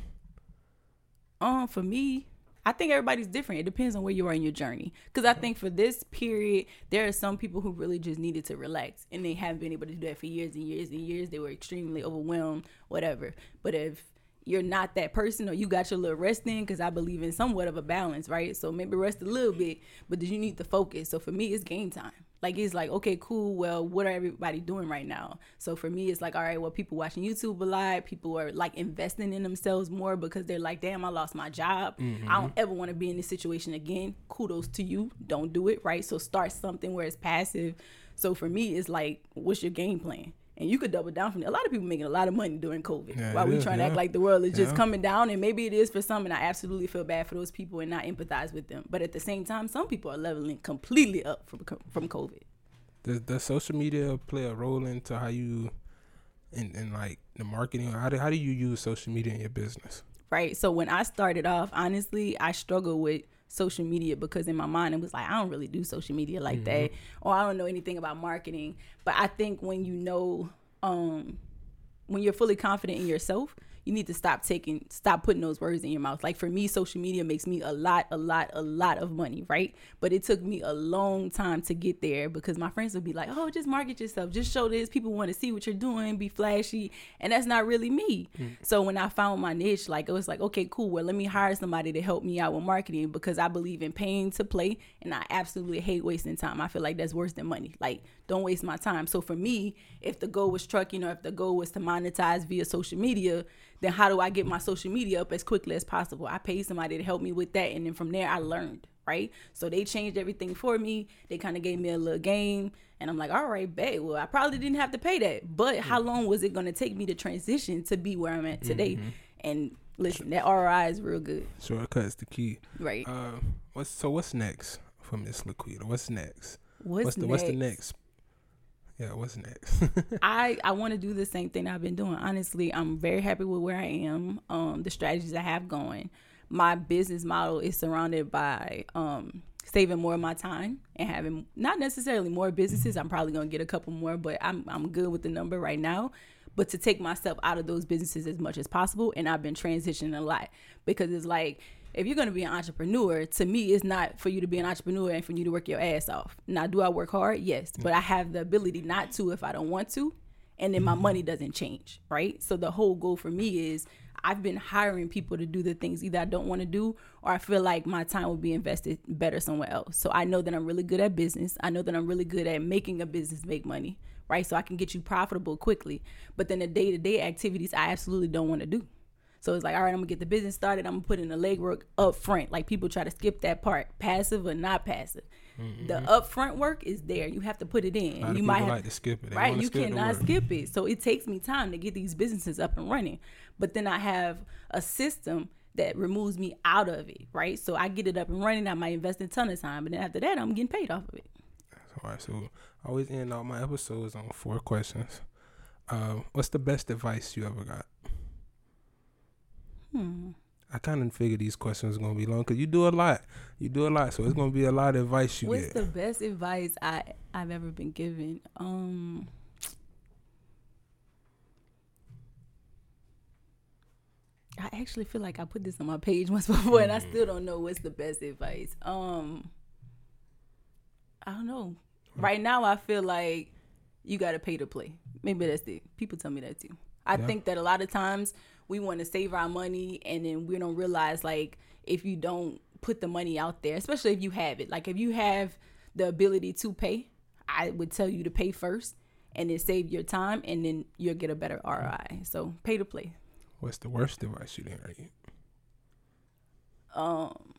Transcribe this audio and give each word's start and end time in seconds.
Um, 1.39 1.67
for 1.67 1.83
me, 1.83 2.25
I 2.67 2.73
think 2.73 2.91
everybody's 2.91 3.27
different. 3.27 3.61
It 3.61 3.63
depends 3.63 3.95
on 3.95 4.03
where 4.03 4.11
you 4.11 4.27
are 4.27 4.33
in 4.33 4.43
your 4.43 4.51
journey. 4.51 4.91
Because 5.05 5.23
I 5.23 5.33
think 5.33 5.57
for 5.57 5.69
this 5.69 6.03
period, 6.11 6.65
there 6.89 7.07
are 7.07 7.13
some 7.13 7.37
people 7.37 7.61
who 7.61 7.71
really 7.71 7.97
just 7.97 8.19
needed 8.19 8.43
to 8.43 8.57
relax, 8.57 9.07
and 9.09 9.23
they 9.23 9.35
haven't 9.35 9.59
been 9.59 9.71
able 9.71 9.87
to 9.87 9.95
do 9.95 10.05
that 10.07 10.17
for 10.17 10.25
years 10.25 10.53
and 10.53 10.65
years 10.65 10.89
and 10.89 10.99
years. 10.99 11.29
They 11.29 11.39
were 11.39 11.49
extremely 11.49 12.03
overwhelmed, 12.03 12.65
whatever. 12.89 13.33
But 13.63 13.73
if 13.73 14.03
you're 14.43 14.61
not 14.61 14.95
that 14.95 15.13
person, 15.13 15.47
or 15.47 15.53
you 15.53 15.65
got 15.65 15.89
your 15.89 15.97
little 15.97 16.17
rest 16.17 16.41
in, 16.45 16.59
because 16.59 16.81
I 16.81 16.89
believe 16.89 17.23
in 17.23 17.31
somewhat 17.31 17.69
of 17.69 17.77
a 17.77 17.81
balance, 17.81 18.27
right? 18.27 18.53
So 18.53 18.69
maybe 18.69 18.97
rest 18.97 19.21
a 19.21 19.25
little 19.25 19.53
bit, 19.53 19.77
but 20.09 20.21
you 20.21 20.37
need 20.37 20.57
to 20.57 20.65
focus. 20.65 21.07
So 21.07 21.19
for 21.19 21.31
me, 21.31 21.53
it's 21.53 21.63
game 21.63 21.89
time. 21.89 22.11
Like 22.41 22.57
it's 22.57 22.73
like 22.73 22.89
okay, 22.89 23.17
cool. 23.19 23.55
Well, 23.55 23.85
what 23.87 24.05
are 24.05 24.11
everybody 24.11 24.59
doing 24.59 24.87
right 24.87 25.05
now? 25.05 25.39
So 25.57 25.75
for 25.75 25.89
me, 25.89 26.09
it's 26.09 26.21
like 26.21 26.35
all 26.35 26.43
right. 26.43 26.59
Well, 26.61 26.71
people 26.71 26.97
watching 26.97 27.23
YouTube 27.23 27.59
a 27.61 27.65
lot. 27.65 28.05
People 28.05 28.39
are 28.39 28.51
like 28.51 28.75
investing 28.75 29.33
in 29.33 29.43
themselves 29.43 29.89
more 29.89 30.15
because 30.15 30.45
they're 30.45 30.59
like, 30.59 30.81
damn, 30.81 31.03
I 31.03 31.09
lost 31.09 31.35
my 31.35 31.49
job. 31.49 31.97
Mm-hmm. 31.97 32.29
I 32.29 32.41
don't 32.41 32.53
ever 32.57 32.71
want 32.71 32.89
to 32.89 32.95
be 32.95 33.09
in 33.09 33.17
this 33.17 33.27
situation 33.27 33.73
again. 33.73 34.15
Kudos 34.29 34.67
to 34.69 34.83
you. 34.83 35.11
Don't 35.25 35.51
do 35.51 35.67
it. 35.67 35.79
Right. 35.83 36.05
So 36.05 36.17
start 36.17 36.51
something 36.51 36.93
where 36.93 37.05
it's 37.05 37.15
passive. 37.15 37.75
So 38.15 38.33
for 38.33 38.49
me, 38.49 38.75
it's 38.75 38.89
like, 38.89 39.23
what's 39.33 39.61
your 39.61 39.71
game 39.71 39.99
plan? 39.99 40.33
And 40.59 40.67
you 40.69 40.79
could 40.79 40.91
double 40.91 41.11
down 41.11 41.31
from 41.31 41.43
it. 41.43 41.45
A 41.45 41.51
lot 41.51 41.63
of 41.65 41.71
people 41.71 41.85
making 41.85 42.05
a 42.07 42.09
lot 42.09 42.27
of 42.27 42.33
money 42.33 42.57
during 42.57 42.81
COVID. 42.81 43.15
Yeah, 43.15 43.33
while 43.33 43.45
we 43.47 43.57
is, 43.57 43.63
trying 43.63 43.77
to 43.77 43.83
act 43.83 43.95
like 43.95 44.11
the 44.11 44.19
world 44.19 44.43
is 44.43 44.53
just 44.57 44.71
Yeah. 44.71 44.77
coming 44.77 45.01
down, 45.03 45.29
and 45.29 45.39
maybe 45.39 45.67
it 45.67 45.73
is 45.73 45.91
for 45.91 46.01
some, 46.01 46.25
and 46.25 46.33
I 46.33 46.41
absolutely 46.41 46.87
feel 46.87 47.03
bad 47.03 47.27
for 47.27 47.35
those 47.35 47.51
people 47.51 47.79
and 47.79 47.91
not 47.91 48.05
empathize 48.05 48.51
with 48.53 48.67
them. 48.67 48.83
But 48.89 49.03
at 49.03 49.11
the 49.11 49.19
same 49.19 49.45
time, 49.45 49.67
some 49.67 49.87
people 49.87 50.09
are 50.11 50.17
leveling 50.17 50.57
completely 50.57 51.23
up 51.23 51.47
from 51.47 51.59
from 51.91 52.09
COVID. 52.09 52.41
Does, 53.03 53.19
does 53.21 53.43
social 53.43 53.75
media 53.75 54.17
play 54.17 54.45
a 54.45 54.53
role 54.55 54.85
into 54.85 55.17
how 55.17 55.27
you, 55.27 55.69
in, 56.51 56.75
in 56.75 56.91
like 56.91 57.19
the 57.35 57.43
marketing? 57.43 57.91
How 57.91 58.09
do 58.09 58.17
how 58.17 58.29
do 58.31 58.35
you 58.35 58.51
use 58.51 58.79
social 58.81 59.13
media 59.13 59.33
in 59.35 59.39
your 59.41 59.49
business? 59.49 60.03
right? 60.29 60.57
So 60.57 60.71
when 60.71 60.89
I 60.89 61.03
started 61.03 61.45
off, 61.45 61.69
honestly, 61.71 62.37
I 62.39 62.51
struggled 62.51 62.99
with 62.99 63.21
social 63.47 63.85
media 63.85 64.15
because 64.15 64.47
in 64.47 64.55
my 64.55 64.65
mind 64.65 64.93
it 64.93 65.01
was 65.01 65.13
like 65.13 65.29
I 65.29 65.39
don't 65.39 65.49
really 65.49 65.67
do 65.67 65.83
social 65.83 66.15
media 66.15 66.39
like 66.41 66.63
that, 66.65 66.91
or 67.21 67.33
I 67.33 67.43
don't 67.43 67.57
know 67.57 67.65
anything 67.65 67.97
about 67.97 68.17
marketing. 68.17 68.75
But 69.05 69.15
I 69.17 69.27
think 69.27 69.61
when 69.61 69.85
you 69.85 69.93
know, 69.93 70.49
um, 70.83 71.37
when 72.07 72.23
you're 72.23 72.33
fully 72.33 72.55
confident 72.55 72.99
in 72.99 73.07
yourself, 73.07 73.55
you 73.87 73.93
need 73.93 74.07
to 74.07 74.13
stop 74.13 74.43
taking, 74.43 74.85
stop 74.89 75.23
putting 75.23 75.41
those 75.41 75.61
words 75.61 75.83
in 75.83 75.91
your 75.91 76.01
mouth. 76.01 76.23
Like 76.23 76.35
for 76.35 76.49
me, 76.49 76.67
social 76.67 76.99
media 76.99 77.23
makes 77.23 77.47
me 77.47 77.61
a 77.61 77.71
lot, 77.71 78.05
a 78.11 78.17
lot, 78.17 78.51
a 78.53 78.61
lot 78.61 78.97
of 78.97 79.11
money, 79.11 79.45
right? 79.47 79.73
But 80.01 80.11
it 80.11 80.23
took 80.23 80.41
me 80.41 80.61
a 80.61 80.73
long 80.73 81.29
time 81.29 81.61
to 81.63 81.73
get 81.73 82.01
there 82.01 82.27
because 82.27 82.57
my 82.57 82.69
friends 82.69 82.93
would 82.95 83.05
be 83.05 83.13
like, 83.13 83.29
"Oh, 83.31 83.49
just 83.49 83.67
market 83.67 84.01
yourself, 84.01 84.31
just 84.31 84.51
show 84.51 84.67
this. 84.67 84.89
People 84.89 85.13
want 85.13 85.29
to 85.29 85.33
see 85.33 85.53
what 85.53 85.65
you're 85.65 85.73
doing, 85.73 86.17
be 86.17 86.27
flashy," 86.27 86.91
and 87.21 87.31
that's 87.31 87.45
not 87.45 87.65
really 87.65 87.89
me. 87.89 88.27
Mm. 88.37 88.57
So 88.61 88.81
when 88.81 88.97
I 88.97 89.07
found 89.07 89.41
my 89.41 89.53
niche, 89.53 89.87
like 89.87 90.09
it 90.09 90.11
was 90.11 90.27
like, 90.27 90.41
okay, 90.41 90.67
cool. 90.69 90.89
Well, 90.89 91.05
let 91.05 91.15
me 91.15 91.25
hire 91.25 91.55
somebody 91.55 91.93
to 91.93 92.01
help 92.01 92.23
me 92.23 92.39
out 92.41 92.53
with 92.53 92.63
marketing 92.63 93.09
because 93.09 93.37
I 93.37 93.47
believe 93.47 93.81
in 93.81 93.93
paying 93.93 94.31
to 94.31 94.43
play, 94.43 94.77
and 95.01 95.13
I 95.13 95.23
absolutely 95.29 95.79
hate 95.79 96.03
wasting 96.03 96.35
time. 96.35 96.59
I 96.59 96.67
feel 96.67 96.81
like 96.81 96.97
that's 96.97 97.13
worse 97.13 97.33
than 97.33 97.45
money. 97.45 97.73
Like, 97.79 98.03
don't 98.27 98.43
waste 98.43 98.63
my 98.63 98.77
time. 98.77 99.07
So 99.07 99.21
for 99.21 99.35
me, 99.35 99.75
if 100.01 100.19
the 100.19 100.27
goal 100.27 100.51
was 100.51 100.67
trucking 100.67 101.03
or 101.03 101.11
if 101.11 101.21
the 101.23 101.31
goal 101.31 101.57
was 101.57 101.71
to 101.71 101.79
monetize 101.79 102.45
via 102.45 102.65
social 102.65 102.97
media, 102.97 103.45
then 103.81 103.93
how 103.93 104.09
do 104.09 104.19
I 104.19 104.29
get 104.29 104.45
my 104.45 104.57
social 104.57 104.91
media 104.91 105.21
up 105.21 105.31
as 105.31 105.43
quickly 105.43 105.75
as 105.75 105.83
possible? 105.83 106.27
I 106.27 106.37
paid 106.37 106.65
somebody 106.65 106.97
to 106.97 107.03
help 107.03 107.21
me 107.21 107.31
with 107.31 107.53
that, 107.53 107.71
and 107.71 107.85
then 107.85 107.93
from 107.93 108.11
there 108.11 108.27
I 108.29 108.39
learned. 108.39 108.87
Right, 109.07 109.31
so 109.53 109.69
they 109.69 109.85
changed 109.85 110.17
everything 110.17 110.53
for 110.53 110.77
me. 110.77 111.07
They 111.29 111.37
kind 111.37 111.55
of 111.55 111.63
gave 111.63 111.79
me 111.79 111.91
a 111.91 111.97
little 111.97 112.19
game, 112.19 112.73
and 112.99 113.09
I'm 113.09 113.17
like, 113.17 113.31
all 113.31 113.47
right, 113.47 113.73
babe. 113.73 114.01
Well, 114.01 114.17
I 114.17 114.25
probably 114.25 114.57
didn't 114.57 114.79
have 114.79 114.91
to 114.91 114.97
pay 114.97 115.17
that, 115.19 115.55
but 115.55 115.77
how 115.79 116.01
long 116.01 116.27
was 116.27 116.43
it 116.43 116.51
going 116.51 116.65
to 116.65 116.73
take 116.73 116.93
me 116.97 117.05
to 117.05 117.15
transition 117.15 117.83
to 117.85 117.95
be 117.95 118.17
where 118.17 118.33
I'm 118.33 118.45
at 118.45 118.61
today? 118.63 118.99
And 119.39 119.71
listen, 119.97 120.29
that 120.31 120.43
ROI 120.43 120.89
is 120.89 120.99
real 120.99 121.21
good, 121.21 121.47
Shortcuts 121.61 122.15
the 122.15 122.25
key. 122.25 122.59
right? 122.79 123.07
Uh, 123.07 123.39
what's 123.71 123.89
so 123.89 124.09
what's 124.09 124.33
next 124.33 124.79
for 124.99 125.15
Miss 125.15 125.43
Laquita? 125.43 125.83
What's 125.83 126.09
next? 126.09 126.57
What's, 126.83 127.05
what's 127.05 127.15
the 127.15 127.21
next? 127.21 127.29
what's 127.29 127.43
the 127.43 127.53
next? 127.53 127.93
Yeah, 128.99 129.13
what's 129.13 129.37
next? 129.37 129.83
I 130.21 130.57
I 130.63 130.71
want 130.71 130.93
to 130.93 130.97
do 130.97 131.13
the 131.13 131.25
same 131.25 131.49
thing 131.49 131.67
I've 131.67 131.81
been 131.81 131.95
doing. 131.95 132.15
Honestly, 132.15 132.73
I'm 132.73 132.97
very 132.97 133.21
happy 133.21 133.43
with 133.43 133.61
where 133.61 133.77
I 133.77 133.85
am. 133.85 134.39
Um, 134.49 134.83
the 134.83 134.89
strategies 134.89 135.33
I 135.33 135.41
have 135.41 135.67
going. 135.67 136.09
My 136.49 136.75
business 136.75 137.23
model 137.23 137.59
is 137.59 137.77
surrounded 137.77 138.31
by 138.31 138.85
um 138.95 139.43
saving 139.65 139.99
more 139.99 140.13
of 140.13 140.19
my 140.19 140.33
time 140.33 140.79
and 140.95 141.09
having 141.09 141.45
not 141.55 141.77
necessarily 141.77 142.29
more 142.29 142.51
businesses. 142.51 142.97
I'm 142.97 143.09
probably 143.09 143.33
gonna 143.33 143.47
get 143.47 143.61
a 143.61 143.65
couple 143.65 143.93
more, 143.93 144.17
but 144.17 144.37
I'm 144.41 144.63
I'm 144.67 144.89
good 144.89 145.09
with 145.09 145.21
the 145.21 145.29
number 145.29 145.59
right 145.59 145.79
now. 145.79 146.11
But 146.55 146.69
to 146.69 146.79
take 146.79 146.99
myself 146.99 147.37
out 147.43 147.59
of 147.59 147.67
those 147.67 147.85
businesses 147.85 148.25
as 148.25 148.39
much 148.39 148.57
as 148.57 148.65
possible, 148.65 149.13
and 149.15 149.29
I've 149.29 149.43
been 149.43 149.53
transitioning 149.53 150.17
a 150.17 150.21
lot 150.21 150.49
because 150.85 151.11
it's 151.11 151.25
like 151.25 151.59
if 151.97 152.05
you're 152.05 152.15
going 152.15 152.27
to 152.27 152.33
be 152.33 152.43
an 152.43 152.53
entrepreneur, 152.53 153.25
to 153.25 153.45
me, 153.45 153.73
it's 153.73 153.83
not 153.83 154.19
for 154.19 154.29
you 154.29 154.39
to 154.41 154.47
be 154.47 154.59
an 154.59 154.65
entrepreneur 154.67 155.09
and 155.09 155.25
for 155.25 155.31
you 155.31 155.43
to 155.43 155.49
work 155.49 155.67
your 155.67 155.81
ass 155.81 156.09
off. 156.09 156.37
Now, 156.45 156.67
do 156.67 156.81
I 156.81 156.89
work 156.89 157.09
hard? 157.09 157.39
Yes, 157.39 157.71
but 157.81 157.91
I 157.91 157.99
have 157.99 158.33
the 158.33 158.41
ability 158.41 158.83
not 158.83 159.11
to 159.13 159.31
if 159.31 159.43
I 159.43 159.51
don't 159.51 159.69
want 159.69 159.89
to, 159.93 160.13
and 160.59 160.75
then 160.75 160.83
my 160.83 160.93
mm-hmm. 160.93 161.01
money 161.01 161.21
doesn't 161.23 161.53
change, 161.53 161.99
right? 162.07 162.41
So 162.41 162.55
the 162.55 162.69
whole 162.69 162.93
goal 162.93 163.17
for 163.17 163.31
me 163.31 163.71
is 163.71 163.87
I've 164.23 164.43
been 164.43 164.57
hiring 164.57 165.09
people 165.09 165.37
to 165.37 165.47
do 165.47 165.63
the 165.63 165.73
things 165.73 166.03
either 166.03 166.19
I 166.19 166.25
don't 166.25 166.45
want 166.45 166.61
to 166.61 166.67
do 166.67 166.95
or 167.23 167.31
I 167.31 167.39
feel 167.39 167.61
like 167.61 167.87
my 167.87 168.03
time 168.03 168.29
would 168.29 168.41
be 168.41 168.53
invested 168.53 168.99
better 169.07 169.39
somewhere 169.39 169.71
else. 169.71 169.97
So 169.97 170.11
I 170.13 170.23
know 170.23 170.41
that 170.43 170.53
I'm 170.53 170.65
really 170.65 170.83
good 170.83 170.99
at 170.99 171.15
business. 171.15 171.57
I 171.61 171.71
know 171.71 171.81
that 171.81 171.95
I'm 171.95 172.05
really 172.05 172.25
good 172.25 172.45
at 172.45 172.61
making 172.61 173.01
a 173.01 173.05
business 173.07 173.43
make 173.43 173.65
money, 173.65 173.97
right? 174.27 174.45
So 174.45 174.55
I 174.55 174.61
can 174.61 174.75
get 174.75 174.93
you 174.93 175.01
profitable 175.01 175.57
quickly. 175.57 176.03
But 176.35 176.47
then 176.47 176.59
the 176.59 176.67
day 176.67 176.91
to 176.91 176.97
day 176.97 177.21
activities, 177.21 177.73
I 177.73 177.91
absolutely 177.91 178.27
don't 178.27 178.49
want 178.49 178.61
to 178.61 178.67
do. 178.67 178.85
So 179.47 179.53
it's 179.55 179.63
like, 179.63 179.75
all 179.75 179.83
right, 179.83 179.89
I'm 179.89 179.95
gonna 179.95 180.07
get 180.07 180.19
the 180.19 180.25
business 180.25 180.55
started. 180.55 180.85
I'm 180.85 180.95
gonna 180.95 181.03
put 181.03 181.19
in 181.19 181.29
the 181.29 181.37
legwork 181.37 181.83
up 181.97 182.15
front. 182.15 182.51
Like 182.51 182.67
people 182.67 182.89
try 182.89 183.05
to 183.05 183.11
skip 183.11 183.41
that 183.41 183.61
part, 183.61 183.87
passive 183.97 184.45
or 184.45 184.53
not 184.53 184.85
passive. 184.85 185.23
The 185.87 186.01
upfront 186.01 186.57
work 186.57 186.83
is 186.83 187.01
there. 187.01 187.27
You 187.27 187.39
have 187.39 187.57
to 187.59 187.65
put 187.65 187.85
it 187.85 187.95
in. 187.95 188.21
Mm-hmm. 188.21 188.37
You 188.37 188.43
might 188.43 188.59
have 188.59 188.67
like 188.67 188.83
to 188.83 188.91
skip 188.91 189.23
it. 189.23 189.29
They 189.31 189.35
right 189.35 189.55
you 189.55 189.67
skip 189.67 189.87
cannot 189.87 190.17
skip 190.17 190.51
it 190.51 190.71
so 190.73 190.85
it 190.85 191.01
takes 191.01 191.25
me 191.27 191.39
time 191.39 191.71
to 191.71 191.77
get 191.77 191.93
these 191.93 192.13
businesses 192.13 192.59
up 192.59 192.77
and 192.77 192.89
running 192.89 193.19
but 193.57 193.73
then 193.73 193.87
i 193.87 193.97
have 193.97 194.37
a 194.71 194.81
system 194.81 195.49
that 195.75 195.95
removes 195.95 196.37
me 196.37 196.55
out 196.65 196.89
of 196.89 197.09
it 197.09 197.23
right 197.33 197.57
so 197.57 197.75
i 197.75 197.87
get 197.87 198.07
it 198.07 198.17
up 198.17 198.29
and 198.29 198.43
running 198.43 198.67
i 198.67 198.73
might 198.73 198.93
invest 198.93 199.21
a 199.21 199.27
ton 199.27 199.49
of 199.49 199.59
time 199.59 199.83
but 199.83 199.93
then 199.93 200.01
after 200.01 200.19
that 200.19 200.37
i'm 200.37 200.49
getting 200.53 200.67
paid 200.67 200.91
off 200.91 201.07
of 201.09 201.15
it 201.15 201.25
All 202.03 202.11
right, 202.11 202.21
so 202.21 202.49
I 202.85 202.89
always 202.89 203.09
end 203.09 203.33
all 203.33 203.43
my 203.43 203.61
episodes 203.63 204.13
on 204.15 204.29
four 204.33 204.59
questions. 204.59 205.21
Uh, 205.89 206.17
what's 206.33 206.49
the 206.49 206.59
best 206.59 206.91
advice 206.91 207.35
you 207.35 207.45
ever 207.45 207.63
got? 207.63 207.85
Hmm. 210.01 210.29
I 210.73 210.79
kind 210.79 211.01
of 211.01 211.13
figured 211.13 211.39
these 211.39 211.55
questions 211.55 211.95
are 211.97 211.99
gonna 211.99 212.13
be 212.15 212.25
long 212.25 212.39
because 212.39 212.57
you 212.57 212.67
do 212.67 212.87
a 212.87 212.89
lot. 212.89 213.21
You 213.57 213.69
do 213.69 213.87
a 213.87 213.89
lot, 213.89 214.13
so 214.13 214.23
it's 214.23 214.33
gonna 214.33 214.51
be 214.51 214.65
a 214.65 214.71
lot 214.71 214.95
of 214.95 215.03
advice 215.03 215.41
you 215.41 215.47
what's 215.47 215.67
get. 215.67 215.73
the 215.75 215.83
best 215.83 216.21
advice 216.21 216.73
i 216.81 217.01
i've 217.33 217.51
ever 217.51 217.67
been 217.71 217.91
given 217.91 218.39
um 218.57 219.27
I 224.59 224.69
actually 224.79 225.05
feel 225.05 225.21
like 225.21 225.39
I 225.39 225.45
put 225.45 225.63
this 225.63 225.79
on 225.79 225.85
my 225.85 225.97
page 225.97 226.29
once 226.31 226.47
before, 226.47 226.81
and 226.81 226.91
I 226.91 226.99
Mm. 226.99 227.09
still 227.09 227.25
don't 227.25 227.45
know 227.45 227.59
what's 227.59 227.79
the 227.79 227.91
best 227.91 228.21
advice. 228.21 228.75
Um, 228.81 229.49
I 231.25 231.31
don't 231.31 231.45
know. 231.47 231.75
Right 232.15 232.41
now, 232.41 232.63
I 232.63 232.75
feel 232.75 233.03
like 233.03 233.51
you 234.03 234.17
got 234.17 234.31
to 234.31 234.39
pay 234.39 234.57
to 234.57 234.65
play. 234.65 234.93
Maybe 235.21 235.45
that's 235.45 235.67
it. 235.67 235.83
People 235.97 236.17
tell 236.17 236.31
me 236.31 236.41
that 236.41 236.59
too. 236.59 236.75
I 237.05 237.17
Yeah. 237.17 237.27
think 237.27 237.45
that 237.45 237.57
a 237.57 237.61
lot 237.61 237.81
of 237.81 237.91
times 237.91 238.33
we 238.67 238.79
want 238.79 238.99
to 238.99 239.05
save 239.05 239.33
our 239.33 239.49
money, 239.49 239.99
and 240.05 240.25
then 240.25 240.47
we 240.47 240.57
don't 240.59 240.75
realize 240.75 241.23
like 241.23 241.57
if 241.83 242.05
you 242.05 242.15
don't 242.15 242.61
put 242.81 243.01
the 243.01 243.07
money 243.07 243.39
out 243.39 243.63
there, 243.63 243.75
especially 243.75 244.13
if 244.13 244.21
you 244.21 244.31
have 244.31 244.59
it. 244.59 244.69
Like 244.69 244.87
if 244.87 244.97
you 244.97 245.11
have 245.13 245.57
the 245.95 246.07
ability 246.07 246.53
to 246.53 246.73
pay, 246.73 247.07
I 247.47 247.71
would 247.71 247.91
tell 247.91 248.09
you 248.09 248.23
to 248.23 248.29
pay 248.29 248.51
first, 248.51 248.95
and 249.35 249.49
then 249.49 249.59
save 249.59 249.89
your 249.89 250.03
time, 250.03 250.41
and 250.45 250.65
then 250.65 250.85
you'll 250.97 251.15
get 251.15 251.29
a 251.29 251.35
better 251.35 251.61
ROI. 251.63 252.23
So 252.23 252.55
pay 252.63 252.77
to 252.77 252.85
play. 252.85 253.13
What's 253.59 253.77
the 253.77 253.89
worst 253.89 254.23
advice 254.23 254.57
you 254.57 254.65
didn't 254.65 254.97
get? 254.97 255.11
Um, 256.93 257.53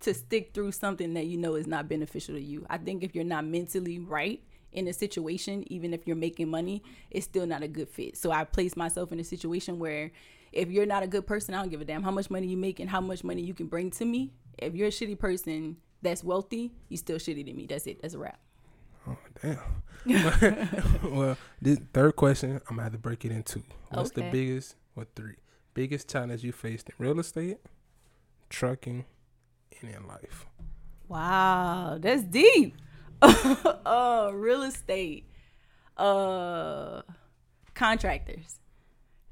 to 0.00 0.14
stick 0.14 0.52
through 0.54 0.72
something 0.72 1.14
that 1.14 1.26
you 1.26 1.36
know 1.36 1.54
is 1.54 1.66
not 1.66 1.88
beneficial 1.88 2.34
to 2.34 2.40
you. 2.40 2.66
I 2.70 2.78
think 2.78 3.02
if 3.02 3.14
you're 3.14 3.24
not 3.24 3.44
mentally 3.44 3.98
right 3.98 4.42
in 4.72 4.88
a 4.88 4.92
situation, 4.92 5.64
even 5.72 5.92
if 5.92 6.06
you're 6.06 6.16
making 6.16 6.48
money, 6.48 6.82
it's 7.10 7.24
still 7.24 7.46
not 7.46 7.62
a 7.62 7.68
good 7.68 7.88
fit. 7.88 8.16
So 8.16 8.30
I 8.30 8.44
place 8.44 8.76
myself 8.76 9.12
in 9.12 9.20
a 9.20 9.24
situation 9.24 9.78
where 9.78 10.12
if 10.52 10.70
you're 10.70 10.86
not 10.86 11.02
a 11.02 11.06
good 11.06 11.26
person, 11.26 11.54
I 11.54 11.58
don't 11.60 11.70
give 11.70 11.80
a 11.80 11.84
damn 11.84 12.02
how 12.02 12.10
much 12.10 12.30
money 12.30 12.46
you 12.46 12.56
make 12.56 12.80
and 12.80 12.90
how 12.90 13.00
much 13.00 13.24
money 13.24 13.42
you 13.42 13.54
can 13.54 13.66
bring 13.66 13.90
to 13.92 14.04
me. 14.04 14.32
If 14.58 14.74
you're 14.74 14.88
a 14.88 14.92
shitty 14.92 15.18
person 15.18 15.76
that's 16.02 16.24
wealthy, 16.24 16.72
you 16.88 16.96
still 16.96 17.18
shitty 17.18 17.44
to 17.46 17.52
me. 17.52 17.66
That's 17.66 17.86
it. 17.86 18.02
That's 18.02 18.14
a 18.14 18.18
wrap. 18.18 18.38
Oh 19.08 19.16
damn. 19.42 19.58
well, 21.04 21.36
this 21.60 21.78
third 21.92 22.16
question, 22.16 22.60
I'm 22.68 22.76
gonna 22.76 22.84
have 22.84 22.92
to 22.92 22.98
break 22.98 23.24
it 23.24 23.32
in 23.32 23.42
two. 23.42 23.62
What's 23.90 24.10
the 24.10 24.22
biggest 24.22 24.76
what 24.94 25.08
three 25.14 25.36
biggest 25.74 26.08
challenge 26.08 26.42
you 26.42 26.52
faced 26.52 26.88
in 26.88 26.94
real 26.98 27.18
estate, 27.20 27.58
trucking, 28.48 29.04
and 29.80 29.90
in 29.90 30.06
life? 30.06 30.46
Wow, 31.08 31.98
that's 32.00 32.22
deep. 32.22 32.76
uh, 33.86 34.30
real 34.32 34.62
estate, 34.62 35.24
uh, 35.96 37.02
contractors, 37.74 38.56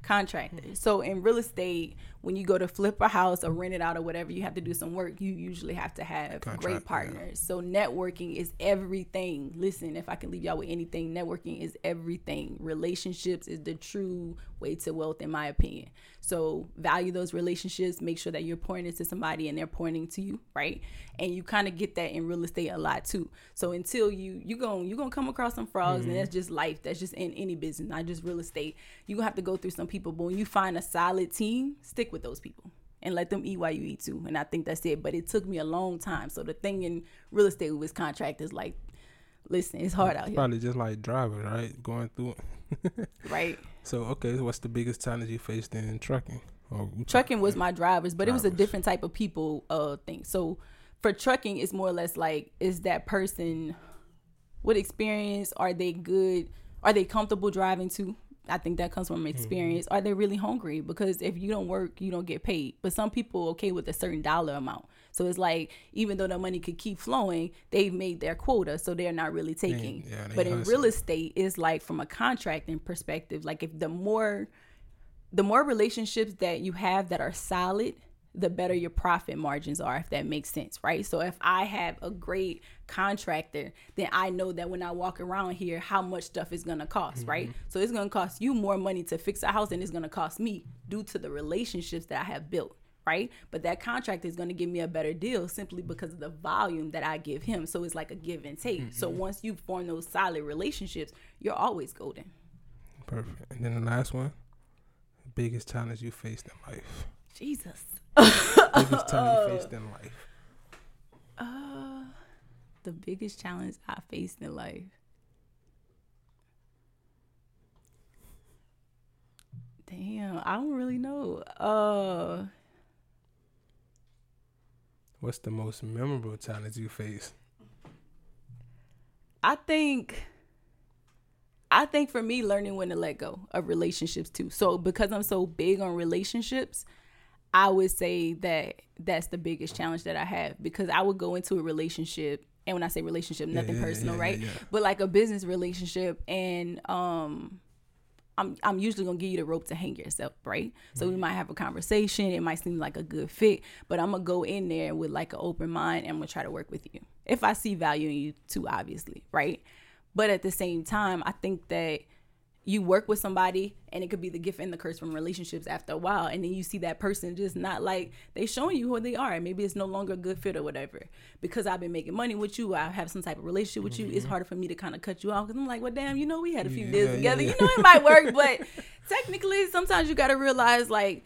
contractors. 0.03 0.79
So 0.79 1.01
in 1.01 1.21
real 1.21 1.37
estate, 1.37 1.95
when 2.21 2.35
you 2.35 2.45
go 2.45 2.57
to 2.57 2.67
flip 2.67 2.99
a 2.99 3.07
house 3.07 3.43
or 3.43 3.51
rent 3.51 3.73
it 3.73 3.81
out 3.81 3.95
or 3.95 4.01
whatever, 4.01 4.31
you 4.31 4.41
have 4.41 4.55
to 4.55 4.61
do 4.61 4.73
some 4.73 4.93
work. 4.93 5.21
You 5.21 5.31
usually 5.31 5.73
have 5.73 5.93
to 5.95 6.03
have 6.03 6.41
Contract, 6.41 6.61
great 6.61 6.73
yeah. 6.73 6.79
partners. 6.85 7.39
So 7.39 7.61
networking 7.61 8.35
is 8.35 8.51
everything. 8.59 9.53
Listen, 9.55 9.95
if 9.95 10.09
I 10.09 10.15
can 10.15 10.31
leave 10.31 10.43
y'all 10.43 10.57
with 10.57 10.69
anything, 10.69 11.13
networking 11.13 11.61
is 11.61 11.77
everything. 11.83 12.57
Relationships 12.59 13.47
is 13.47 13.61
the 13.63 13.75
true 13.75 14.35
way 14.59 14.75
to 14.75 14.93
wealth, 14.93 15.21
in 15.21 15.31
my 15.31 15.47
opinion. 15.47 15.89
So 16.19 16.67
value 16.77 17.11
those 17.11 17.33
relationships. 17.33 18.01
Make 18.01 18.19
sure 18.19 18.31
that 18.33 18.43
you're 18.43 18.57
pointing 18.57 18.93
to 18.93 19.05
somebody 19.05 19.47
and 19.47 19.57
they're 19.57 19.65
pointing 19.67 20.07
to 20.09 20.21
you, 20.21 20.39
right? 20.53 20.81
And 21.17 21.33
you 21.33 21.43
kind 21.43 21.67
of 21.67 21.77
get 21.77 21.95
that 21.95 22.11
in 22.11 22.27
real 22.27 22.43
estate 22.43 22.67
a 22.67 22.77
lot 22.77 23.05
too. 23.05 23.29
So 23.55 23.71
until 23.71 24.11
you 24.11 24.41
you 24.43 24.57
going 24.57 24.87
you 24.87 24.95
gonna 24.95 25.09
come 25.09 25.29
across 25.29 25.55
some 25.55 25.67
frogs, 25.67 26.01
and 26.01 26.11
mm-hmm. 26.11 26.19
that's 26.19 26.29
just 26.29 26.49
life. 26.49 26.83
That's 26.83 26.99
just 26.99 27.13
in 27.13 27.33
any 27.33 27.55
business, 27.55 27.89
not 27.89 28.05
just 28.05 28.23
real 28.23 28.39
estate. 28.39 28.75
You 29.07 29.15
gonna 29.15 29.25
have 29.25 29.35
to 29.35 29.41
go 29.41 29.57
through 29.57 29.71
some 29.71 29.87
people, 29.87 30.11
but 30.11 30.23
when 30.23 30.37
you 30.37 30.45
find 30.45 30.77
a 30.77 30.81
solid 30.81 31.31
team, 31.33 31.77
stick 31.81 32.08
with 32.11 32.23
those 32.23 32.39
people 32.39 32.71
and 33.01 33.15
let 33.15 33.29
them 33.29 33.45
eat 33.45 33.57
while 33.57 33.71
you 33.71 33.83
eat 33.83 34.01
too. 34.01 34.23
And 34.27 34.37
I 34.37 34.43
think 34.43 34.65
that's 34.65 34.85
it. 34.85 35.01
But 35.01 35.13
it 35.13 35.27
took 35.27 35.45
me 35.45 35.57
a 35.57 35.63
long 35.63 35.99
time. 35.99 36.29
So 36.29 36.43
the 36.43 36.53
thing 36.53 36.83
in 36.83 37.03
real 37.31 37.45
estate 37.45 37.71
with 37.71 37.93
contractors, 37.93 38.53
like, 38.53 38.75
listen, 39.49 39.79
it's 39.79 39.93
hard 39.93 40.17
out 40.17 40.27
here, 40.27 40.35
Probably 40.35 40.59
just 40.59 40.77
like 40.77 41.01
driving, 41.01 41.43
right? 41.43 41.81
Going 41.81 42.09
through 42.15 42.35
it. 42.35 43.09
right? 43.29 43.59
So 43.83 44.03
okay, 44.03 44.35
what's 44.39 44.59
the 44.59 44.69
biggest 44.69 45.01
challenge 45.01 45.29
you 45.29 45.39
faced 45.39 45.73
in 45.75 45.99
trucking? 45.99 46.41
Or 46.71 46.89
trucking 47.07 47.41
was 47.41 47.55
my 47.55 47.71
drivers, 47.71 48.13
but 48.13 48.27
it 48.27 48.31
was 48.31 48.45
a 48.45 48.51
different 48.51 48.85
type 48.85 49.01
of 49.01 49.11
people 49.13 49.65
uh 49.69 49.97
thing. 50.05 50.23
So 50.23 50.59
for 51.01 51.11
trucking, 51.13 51.57
it's 51.57 51.73
more 51.73 51.87
or 51.87 51.93
less 51.93 52.15
like 52.15 52.51
is 52.59 52.81
that 52.81 53.07
person 53.07 53.75
what 54.61 54.77
experience 54.77 55.53
are 55.57 55.73
they 55.73 55.93
good? 55.93 56.49
Are 56.83 56.93
they 56.93 57.05
comfortable 57.05 57.49
driving 57.49 57.89
too? 57.89 58.15
I 58.49 58.57
think 58.57 58.77
that 58.77 58.91
comes 58.91 59.07
from 59.07 59.25
experience. 59.27 59.87
Are 59.89 60.01
they 60.01 60.13
really 60.13 60.35
hungry? 60.35 60.81
Because 60.81 61.21
if 61.21 61.37
you 61.37 61.49
don't 61.49 61.67
work, 61.67 62.01
you 62.01 62.11
don't 62.11 62.25
get 62.25 62.43
paid. 62.43 62.75
But 62.81 62.93
some 62.93 63.09
people 63.09 63.49
okay 63.49 63.71
with 63.71 63.87
a 63.87 63.93
certain 63.93 64.21
dollar 64.21 64.53
amount. 64.53 64.85
So 65.11 65.25
it's 65.25 65.37
like 65.37 65.71
even 65.93 66.17
though 66.17 66.27
the 66.27 66.37
money 66.37 66.59
could 66.59 66.77
keep 66.77 66.99
flowing, 66.99 67.51
they've 67.71 67.93
made 67.93 68.19
their 68.19 68.35
quota, 68.35 68.77
so 68.77 68.93
they're 68.93 69.11
not 69.11 69.33
really 69.33 69.55
taking. 69.55 70.03
yeah, 70.09 70.27
they 70.27 70.35
but 70.35 70.47
in 70.47 70.63
real 70.63 70.85
estate, 70.85 71.33
it's 71.35 71.57
like 71.57 71.81
from 71.81 71.99
a 71.99 72.05
contracting 72.05 72.79
perspective, 72.79 73.45
like 73.45 73.63
if 73.63 73.77
the 73.77 73.89
more 73.89 74.47
the 75.31 75.43
more 75.43 75.63
relationships 75.63 76.33
that 76.39 76.61
you 76.61 76.71
have 76.71 77.09
that 77.09 77.21
are 77.21 77.31
solid, 77.31 77.93
the 78.35 78.49
better 78.49 78.73
your 78.73 78.89
profit 78.89 79.37
margins 79.37 79.81
are, 79.81 79.97
if 79.97 80.09
that 80.11 80.25
makes 80.25 80.51
sense, 80.51 80.79
right? 80.83 81.05
So 81.05 81.21
if 81.21 81.35
I 81.41 81.63
have 81.65 81.97
a 82.01 82.11
great 82.11 82.63
contractor, 82.87 83.73
then 83.95 84.09
I 84.11 84.29
know 84.29 84.51
that 84.51 84.69
when 84.69 84.83
I 84.83 84.91
walk 84.91 85.19
around 85.19 85.53
here, 85.53 85.79
how 85.79 86.01
much 86.01 86.23
stuff 86.25 86.53
is 86.53 86.63
gonna 86.63 86.87
cost, 86.87 87.21
mm-hmm. 87.21 87.29
right? 87.29 87.51
So 87.67 87.79
it's 87.79 87.91
gonna 87.91 88.09
cost 88.09 88.41
you 88.41 88.53
more 88.53 88.77
money 88.77 89.03
to 89.03 89.17
fix 89.17 89.43
a 89.43 89.47
house 89.47 89.69
than 89.69 89.81
it's 89.81 89.91
gonna 89.91 90.09
cost 90.09 90.39
me 90.39 90.63
due 90.87 91.03
to 91.03 91.17
the 91.17 91.29
relationships 91.29 92.05
that 92.07 92.21
I 92.21 92.23
have 92.25 92.49
built. 92.49 92.75
Right, 93.07 93.31
but 93.49 93.63
that 93.63 93.79
contractor 93.79 94.27
is 94.27 94.35
going 94.35 94.49
to 94.49 94.53
give 94.53 94.69
me 94.69 94.81
a 94.81 94.87
better 94.87 95.13
deal 95.13 95.47
simply 95.47 95.81
because 95.81 96.13
of 96.13 96.19
the 96.19 96.29
volume 96.29 96.91
that 96.91 97.03
I 97.03 97.17
give 97.17 97.41
him. 97.41 97.65
So 97.65 97.83
it's 97.83 97.95
like 97.95 98.11
a 98.11 98.15
give 98.15 98.45
and 98.45 98.59
take. 98.59 98.93
So 98.93 99.09
mm-hmm. 99.09 99.17
once 99.17 99.39
you 99.41 99.55
form 99.55 99.87
those 99.87 100.07
solid 100.07 100.43
relationships, 100.43 101.11
you're 101.39 101.55
always 101.55 101.91
golden. 101.91 102.25
perfect. 103.07 103.51
And 103.51 103.65
then 103.65 103.73
the 103.73 103.89
last 103.89 104.13
one, 104.13 104.31
biggest 105.33 105.71
challenge 105.71 106.03
you 106.03 106.11
faced 106.11 106.49
in 106.49 106.71
life. 106.71 107.07
Jesus. 107.33 107.83
Biggest 108.19 109.09
challenge 109.09 109.51
you 109.51 109.57
faced 109.57 109.73
in 109.73 109.91
life. 109.91 110.27
Uh, 111.37 112.03
the 112.83 112.91
biggest 112.91 113.39
challenge 113.39 113.75
I 113.87 113.99
faced 114.09 114.41
in 114.41 114.55
life. 114.55 114.83
Damn, 119.89 120.41
I 120.43 120.55
don't 120.55 120.73
really 120.73 120.97
know. 120.97 121.37
Uh, 121.57 122.45
What's 125.19 125.39
the 125.39 125.51
most 125.51 125.83
memorable 125.83 126.37
challenge 126.37 126.77
you 126.77 126.87
faced? 126.89 127.33
I 129.43 129.55
think 129.55 130.25
I 131.71 131.85
think 131.85 132.09
for 132.09 132.21
me 132.21 132.43
learning 132.43 132.75
when 132.75 132.89
to 132.89 132.95
let 132.95 133.17
go 133.17 133.39
of 133.51 133.67
relationships 133.67 134.29
too. 134.29 134.49
So 134.49 134.77
because 134.77 135.11
I'm 135.11 135.23
so 135.23 135.45
big 135.45 135.81
on 135.81 135.95
relationships, 135.95 136.85
I 137.53 137.69
would 137.69 137.91
say 137.91 138.33
that 138.33 138.81
that's 138.99 139.27
the 139.27 139.37
biggest 139.37 139.75
challenge 139.75 140.03
that 140.03 140.15
I 140.15 140.25
have 140.25 140.61
because 140.61 140.89
I 140.89 141.01
would 141.01 141.17
go 141.17 141.35
into 141.35 141.57
a 141.57 141.61
relationship 141.61 142.45
and 142.67 142.75
when 142.75 142.83
I 142.83 142.87
say 142.87 143.01
relationship, 143.01 143.49
nothing 143.49 143.75
yeah, 143.75 143.81
personal, 143.81 144.15
yeah, 144.15 144.21
right? 144.21 144.37
yeah, 144.39 144.45
yeah. 144.45 144.59
But 144.69 144.83
like 144.83 144.99
a 144.99 145.07
business 145.07 145.43
relationship 145.43 146.21
and 146.27 146.79
um 146.89 147.59
I'm 148.37 148.55
I'm 148.63 148.79
usually 148.79 149.05
gonna 149.05 149.17
give 149.17 149.31
you 149.31 149.37
the 149.37 149.45
rope 149.45 149.67
to 149.67 149.75
hang 149.75 149.95
yourself, 149.95 150.33
right? 150.45 150.71
So 150.93 151.09
we 151.09 151.15
might 151.15 151.33
have 151.33 151.49
a 151.49 151.53
conversation. 151.53 152.31
It 152.31 152.41
might 152.41 152.59
seem 152.59 152.77
like 152.79 152.95
a 152.95 153.03
good 153.03 153.29
fit, 153.29 153.61
but 153.87 153.99
I'm 153.99 154.11
gonna 154.11 154.23
go 154.23 154.43
in 154.43 154.69
there 154.69 154.95
with 154.95 155.11
like 155.11 155.33
an 155.33 155.39
open 155.41 155.69
mind 155.69 156.05
and 156.05 156.11
I'm 156.11 156.17
gonna 156.17 156.27
try 156.27 156.43
to 156.43 156.51
work 156.51 156.71
with 156.71 156.87
you 156.93 157.01
if 157.29 157.43
I 157.43 157.53
see 157.53 157.75
value 157.75 158.09
in 158.09 158.15
you 158.15 158.33
too, 158.47 158.67
obviously, 158.67 159.23
right? 159.31 159.61
But 160.15 160.29
at 160.29 160.41
the 160.41 160.51
same 160.51 160.83
time, 160.83 161.23
I 161.25 161.31
think 161.31 161.67
that 161.69 162.01
you 162.69 162.83
work 162.83 163.07
with 163.07 163.17
somebody 163.17 163.75
and 163.91 164.03
it 164.03 164.11
could 164.11 164.21
be 164.21 164.29
the 164.29 164.37
gift 164.37 164.59
and 164.59 164.71
the 164.71 164.77
curse 164.77 164.99
from 164.99 165.11
relationships 165.11 165.65
after 165.65 165.93
a 165.93 165.97
while 165.97 166.27
and 166.27 166.43
then 166.43 166.53
you 166.53 166.61
see 166.61 166.77
that 166.77 166.99
person 166.99 167.35
just 167.35 167.55
not 167.55 167.81
like 167.81 168.11
they 168.35 168.45
showing 168.45 168.77
you 168.77 168.87
who 168.87 168.99
they 168.99 169.15
are 169.15 169.33
and 169.33 169.43
maybe 169.43 169.63
it's 169.63 169.75
no 169.75 169.85
longer 169.85 170.13
a 170.13 170.17
good 170.17 170.37
fit 170.37 170.55
or 170.55 170.61
whatever. 170.61 171.01
Because 171.41 171.65
i've 171.65 171.79
been 171.79 171.91
making 171.91 172.13
money 172.13 172.35
with 172.35 172.59
you 172.59 172.75
i 172.75 172.89
have 172.89 173.09
some 173.09 173.23
type 173.23 173.39
of 173.39 173.43
relationship 173.43 173.83
with 173.83 173.97
you 173.97 174.05
it's 174.05 174.17
mm-hmm. 174.17 174.29
harder 174.29 174.45
for 174.45 174.53
me 174.53 174.67
to 174.67 174.75
kind 174.75 174.93
of 174.93 175.01
cut 175.01 175.23
you 175.23 175.31
off 175.31 175.47
because 175.47 175.59
i'm 175.59 175.65
like 175.65 175.81
well 175.81 175.91
damn 175.91 176.15
you 176.15 176.27
know 176.27 176.41
we 176.41 176.53
had 176.53 176.67
a 176.67 176.69
few 176.69 176.85
Yeah, 176.85 176.91
deals 176.91 177.15
together. 177.15 177.41
yeah. 177.41 177.53
you 177.53 177.55
know 177.59 177.71
it 177.75 177.81
might 177.81 178.03
work 178.03 178.33
but 178.35 178.67
technically 179.09 179.65
sometimes 179.71 180.07
you 180.07 180.13
got 180.13 180.27
to 180.27 180.35
realize 180.35 180.91
like 180.91 181.25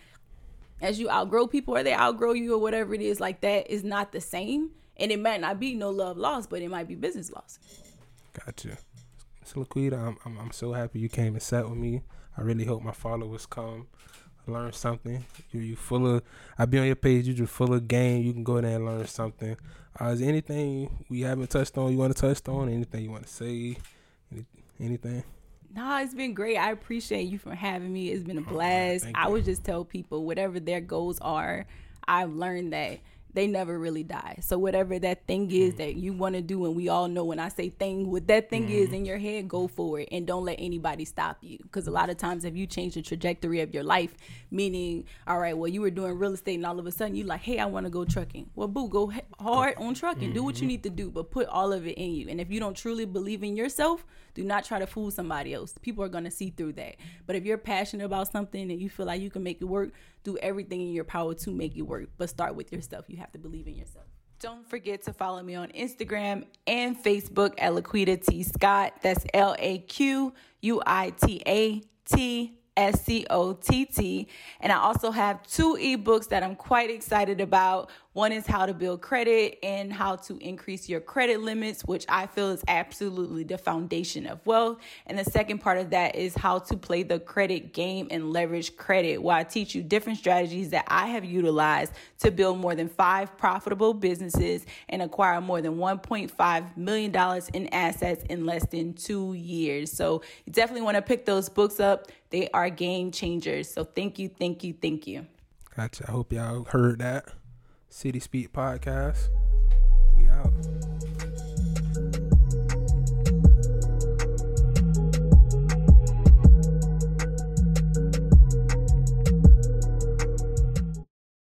as 0.82 0.98
you 0.98 1.10
outgrow 1.10 1.46
people 1.46 1.76
or 1.76 1.84
they 1.84 1.94
outgrow 1.94 2.32
you 2.32 2.54
or 2.54 2.58
whatever 2.58 2.94
it 2.94 3.02
is 3.02 3.20
like 3.20 3.42
that 3.42 3.70
is 3.70 3.84
not 3.84 4.14
the 4.14 4.22
same 4.22 4.70
and 4.96 5.12
it 5.12 5.20
might 5.20 5.42
not 5.42 5.60
be 5.60 5.76
no 5.76 5.90
love 5.90 6.16
lost 6.16 6.50
but 6.50 6.62
it 6.62 6.70
might 6.70 6.88
be 6.88 6.96
business 6.96 7.30
loss 7.32 7.60
Got 8.46 8.64
you. 9.56 9.66
Laquita, 9.66 9.94
I'm, 9.94 10.18
I'm 10.26 10.38
I'm 10.38 10.52
so 10.52 10.74
happy 10.74 11.00
you 11.00 11.10
came 11.10 11.34
and 11.34 11.42
sat 11.42 11.70
with 11.70 11.78
me. 11.78 12.02
I 12.38 12.42
really 12.42 12.66
hope 12.66 12.82
my 12.82 12.92
followers 12.92 13.46
come, 13.46 13.88
learn 14.48 14.74
something. 14.74 15.24
You 15.52 15.62
you 15.62 15.76
full 15.76 16.16
of. 16.16 16.24
I 16.58 16.66
be 16.66 16.80
on 16.80 16.86
your 16.86 16.96
page. 16.96 17.28
You 17.28 17.34
just 17.34 17.54
full 17.54 17.74
of 17.74 17.88
game. 17.88 18.24
You 18.24 18.34
can 18.34 18.44
go 18.44 18.60
there 18.62 18.76
and 18.76 18.86
learn 18.86 19.08
something. 19.08 19.58
Uh, 20.00 20.06
is 20.06 20.20
there 20.20 20.30
anything 20.30 21.06
we 21.10 21.22
haven't 21.22 21.50
touched 21.50 21.78
on? 21.78 21.92
You 21.92 21.98
want 21.98 22.16
to 22.16 22.22
touch 22.22 22.48
on? 22.48 22.70
Anything 22.70 23.04
you 23.04 23.12
want 23.12 23.28
to 23.28 23.34
say? 23.34 23.78
Any, 24.32 24.46
anything? 24.80 25.24
Nah, 25.76 26.02
it's 26.02 26.14
been 26.14 26.34
great. 26.34 26.58
I 26.58 26.72
appreciate 26.72 27.24
you 27.24 27.40
for 27.40 27.56
having 27.56 27.92
me. 27.92 28.10
It's 28.10 28.24
been 28.24 28.38
a 28.38 28.42
blast. 28.42 29.06
thank 29.06 29.18
I 29.18 29.28
would 29.28 29.46
just 29.46 29.64
tell 29.64 29.84
people 29.86 30.24
whatever 30.24 30.60
their 30.60 30.82
goals 30.82 31.20
are, 31.20 31.66
I've 32.08 32.34
learned 32.34 32.74
that 32.74 33.00
they 33.34 33.48
never 33.48 33.80
really 33.80 34.04
die. 34.04 34.38
So 34.42 34.58
whatever 34.58 35.00
that 35.00 35.26
thing 35.26 35.50
Mm. 35.50 35.52
is 35.54 35.76
that 35.76 35.96
you 35.96 36.14
want 36.14 36.36
to 36.36 36.42
do, 36.42 36.66
and 36.66 36.76
we 36.76 36.88
all 36.90 37.08
know 37.08 37.26
when 37.26 37.40
I 37.40 37.50
say 37.50 37.70
thing, 37.70 38.12
what 38.12 38.28
that 38.28 38.50
thing 38.50 38.70
is 38.70 38.94
in 38.94 39.06
your 39.06 39.18
head, 39.18 39.48
go 39.48 39.68
for 39.68 40.00
it, 40.00 40.10
and 40.12 40.28
don't 40.28 40.46
let 40.46 40.58
anybody 40.60 41.06
stop 41.06 41.38
you. 41.42 41.58
Because 41.64 41.88
a 41.88 41.92
lot 41.92 42.10
of 42.10 42.18
times, 42.18 42.46
if 42.46 42.56
you 42.56 42.68
change 42.68 42.94
the 42.94 43.02
trajectory 43.02 43.62
of 43.62 43.74
your 43.74 43.84
life, 43.84 44.16
meaning, 44.52 45.06
all 45.28 45.40
right, 45.40 45.58
well, 45.58 45.68
you 45.68 45.82
were 45.82 45.90
doing 45.90 46.18
real 46.18 46.34
estate, 46.34 46.56
and 46.56 46.66
all 46.66 46.80
of 46.80 46.86
a 46.86 46.92
sudden 46.92 47.16
you 47.16 47.24
like, 47.24 47.42
hey, 47.42 47.60
I 47.60 47.66
want 47.66 47.86
to 47.86 47.90
go 47.90 48.06
trucking. 48.06 48.50
Well, 48.56 48.68
boo, 48.68 48.88
go 48.88 49.12
hard 49.40 49.76
on 49.78 49.94
trucking. 49.96 50.34
Do 50.34 50.44
what 50.44 50.62
you 50.62 50.68
need 50.68 50.84
to 50.84 50.90
do, 50.90 51.10
but 51.10 51.32
put 51.32 51.48
all 51.48 51.74
of 51.74 51.88
it 51.88 51.98
in 51.98 52.14
you. 52.14 52.30
And 52.30 52.40
if 52.40 52.52
you 52.52 52.60
don't 52.60 52.78
truly 52.78 53.06
believe 53.06 53.44
in 53.44 53.56
yourself, 53.56 54.06
do 54.36 54.44
not 54.44 54.64
try 54.66 54.80
to 54.80 54.88
fool 54.88 55.12
somebody 55.12 55.54
else. 55.54 55.76
People 55.82 56.04
are 56.04 56.10
going 56.10 56.24
to 56.24 56.32
see 56.32 56.50
through 56.52 56.74
that. 56.74 56.96
But 57.26 57.36
if 57.36 57.46
you're 57.46 57.58
passionate 57.58 58.06
about 58.06 58.32
something 58.32 58.72
and 58.72 58.80
you 58.82 58.90
feel 58.90 59.06
like 59.06 59.22
you 59.22 59.30
can 59.30 59.44
make 59.44 59.62
it 59.62 59.66
work, 59.66 59.92
do 60.24 60.38
everything 60.38 60.82
in 60.82 60.94
your 60.94 61.04
power 61.04 61.34
to 61.34 61.52
make 61.52 61.76
it 61.76 61.82
work. 61.84 62.10
But 62.18 62.30
start 62.30 62.56
with 62.56 62.72
yourself. 62.72 63.06
You 63.08 63.18
have 63.18 63.32
to 63.34 63.40
believe 63.40 63.68
in 63.68 63.76
yourself. 63.76 64.06
Don't 64.40 64.68
forget 64.70 65.04
to 65.04 65.14
follow 65.14 65.42
me 65.42 65.56
on 65.56 65.70
Instagram 65.70 66.46
and 66.68 67.02
Facebook 67.02 67.54
at 67.58 67.72
Laquita 67.72 68.24
T. 68.26 68.44
Scott. 68.44 68.94
That's 69.02 69.26
L 69.34 69.56
A 69.58 69.80
Q 69.80 70.34
U 70.62 70.82
I 70.86 71.12
T 71.12 71.42
A 71.48 71.82
T 72.06 72.58
S 72.76 73.04
C 73.04 73.26
O 73.30 73.54
T 73.54 73.86
T. 73.86 74.28
And 74.60 74.72
I 74.72 74.78
also 74.78 75.12
have 75.12 75.46
two 75.48 75.78
ebooks 75.80 76.30
that 76.30 76.44
I'm 76.44 76.56
quite 76.56 76.90
excited 76.90 77.42
about. 77.42 77.90
One 78.14 78.32
is 78.32 78.46
how 78.46 78.68
to 78.68 78.76
build 78.76 79.02
credit 79.02 79.58
and 79.64 79.92
how 79.92 80.18
to 80.18 80.38
increase 80.38 80.88
your 80.88 81.00
credit 81.00 81.42
limits, 81.42 81.84
which 81.84 82.06
I 82.08 82.28
feel 82.28 82.52
is 82.52 82.64
absolutely 82.68 83.44
the 83.44 83.58
foundation 83.58 84.28
of 84.28 84.46
wealth. 84.46 84.78
And 85.08 85.18
the 85.18 85.26
second 85.26 85.60
part 85.60 85.80
of 85.80 85.90
that 85.90 86.16
is 86.16 86.36
how 86.36 86.60
to 86.60 86.78
play 86.78 87.02
the 87.02 87.20
credit 87.20 87.74
game 87.74 88.08
and 88.12 88.32
leverage 88.32 88.78
credit, 88.78 89.18
where 89.18 89.36
I 89.36 89.44
teach 89.44 89.74
you 89.74 89.82
different 89.82 90.20
strategies 90.20 90.70
that 90.70 90.86
I 90.88 91.08
have 91.08 91.26
utilized 91.26 91.94
to 92.20 92.30
build 92.30 92.60
more 92.60 92.76
than 92.76 92.88
five 92.88 93.36
profitable 93.36 93.96
businesses 93.96 94.68
and 94.90 95.02
acquire 95.02 95.42
more 95.42 95.62
than 95.62 95.78
$1.5 95.78 96.78
million 96.78 97.42
in 97.54 97.68
assets 97.74 98.24
in 98.30 98.46
less 98.46 98.66
than 98.68 98.94
two 98.94 99.34
years. 99.34 99.92
So 99.92 100.22
you 100.46 100.54
definitely 100.54 100.84
want 100.84 100.98
to 100.98 101.02
pick 101.02 101.26
those 101.26 101.50
books 101.50 101.80
up. 101.80 102.12
They 102.34 102.50
are 102.50 102.72
game 102.72 103.12
changers. 103.12 103.70
So 103.70 103.84
thank 103.84 104.18
you, 104.18 104.28
thank 104.28 104.64
you, 104.64 104.74
thank 104.74 105.06
you. 105.06 105.28
Gotcha. 105.78 106.06
I 106.08 106.12
hope 106.12 106.34
y'all 106.34 106.64
heard 106.64 106.98
that. 106.98 107.26
City 107.90 108.20
Speak 108.20 108.52
Podcast. 108.52 109.30
We 110.18 110.26
out. 110.26 110.52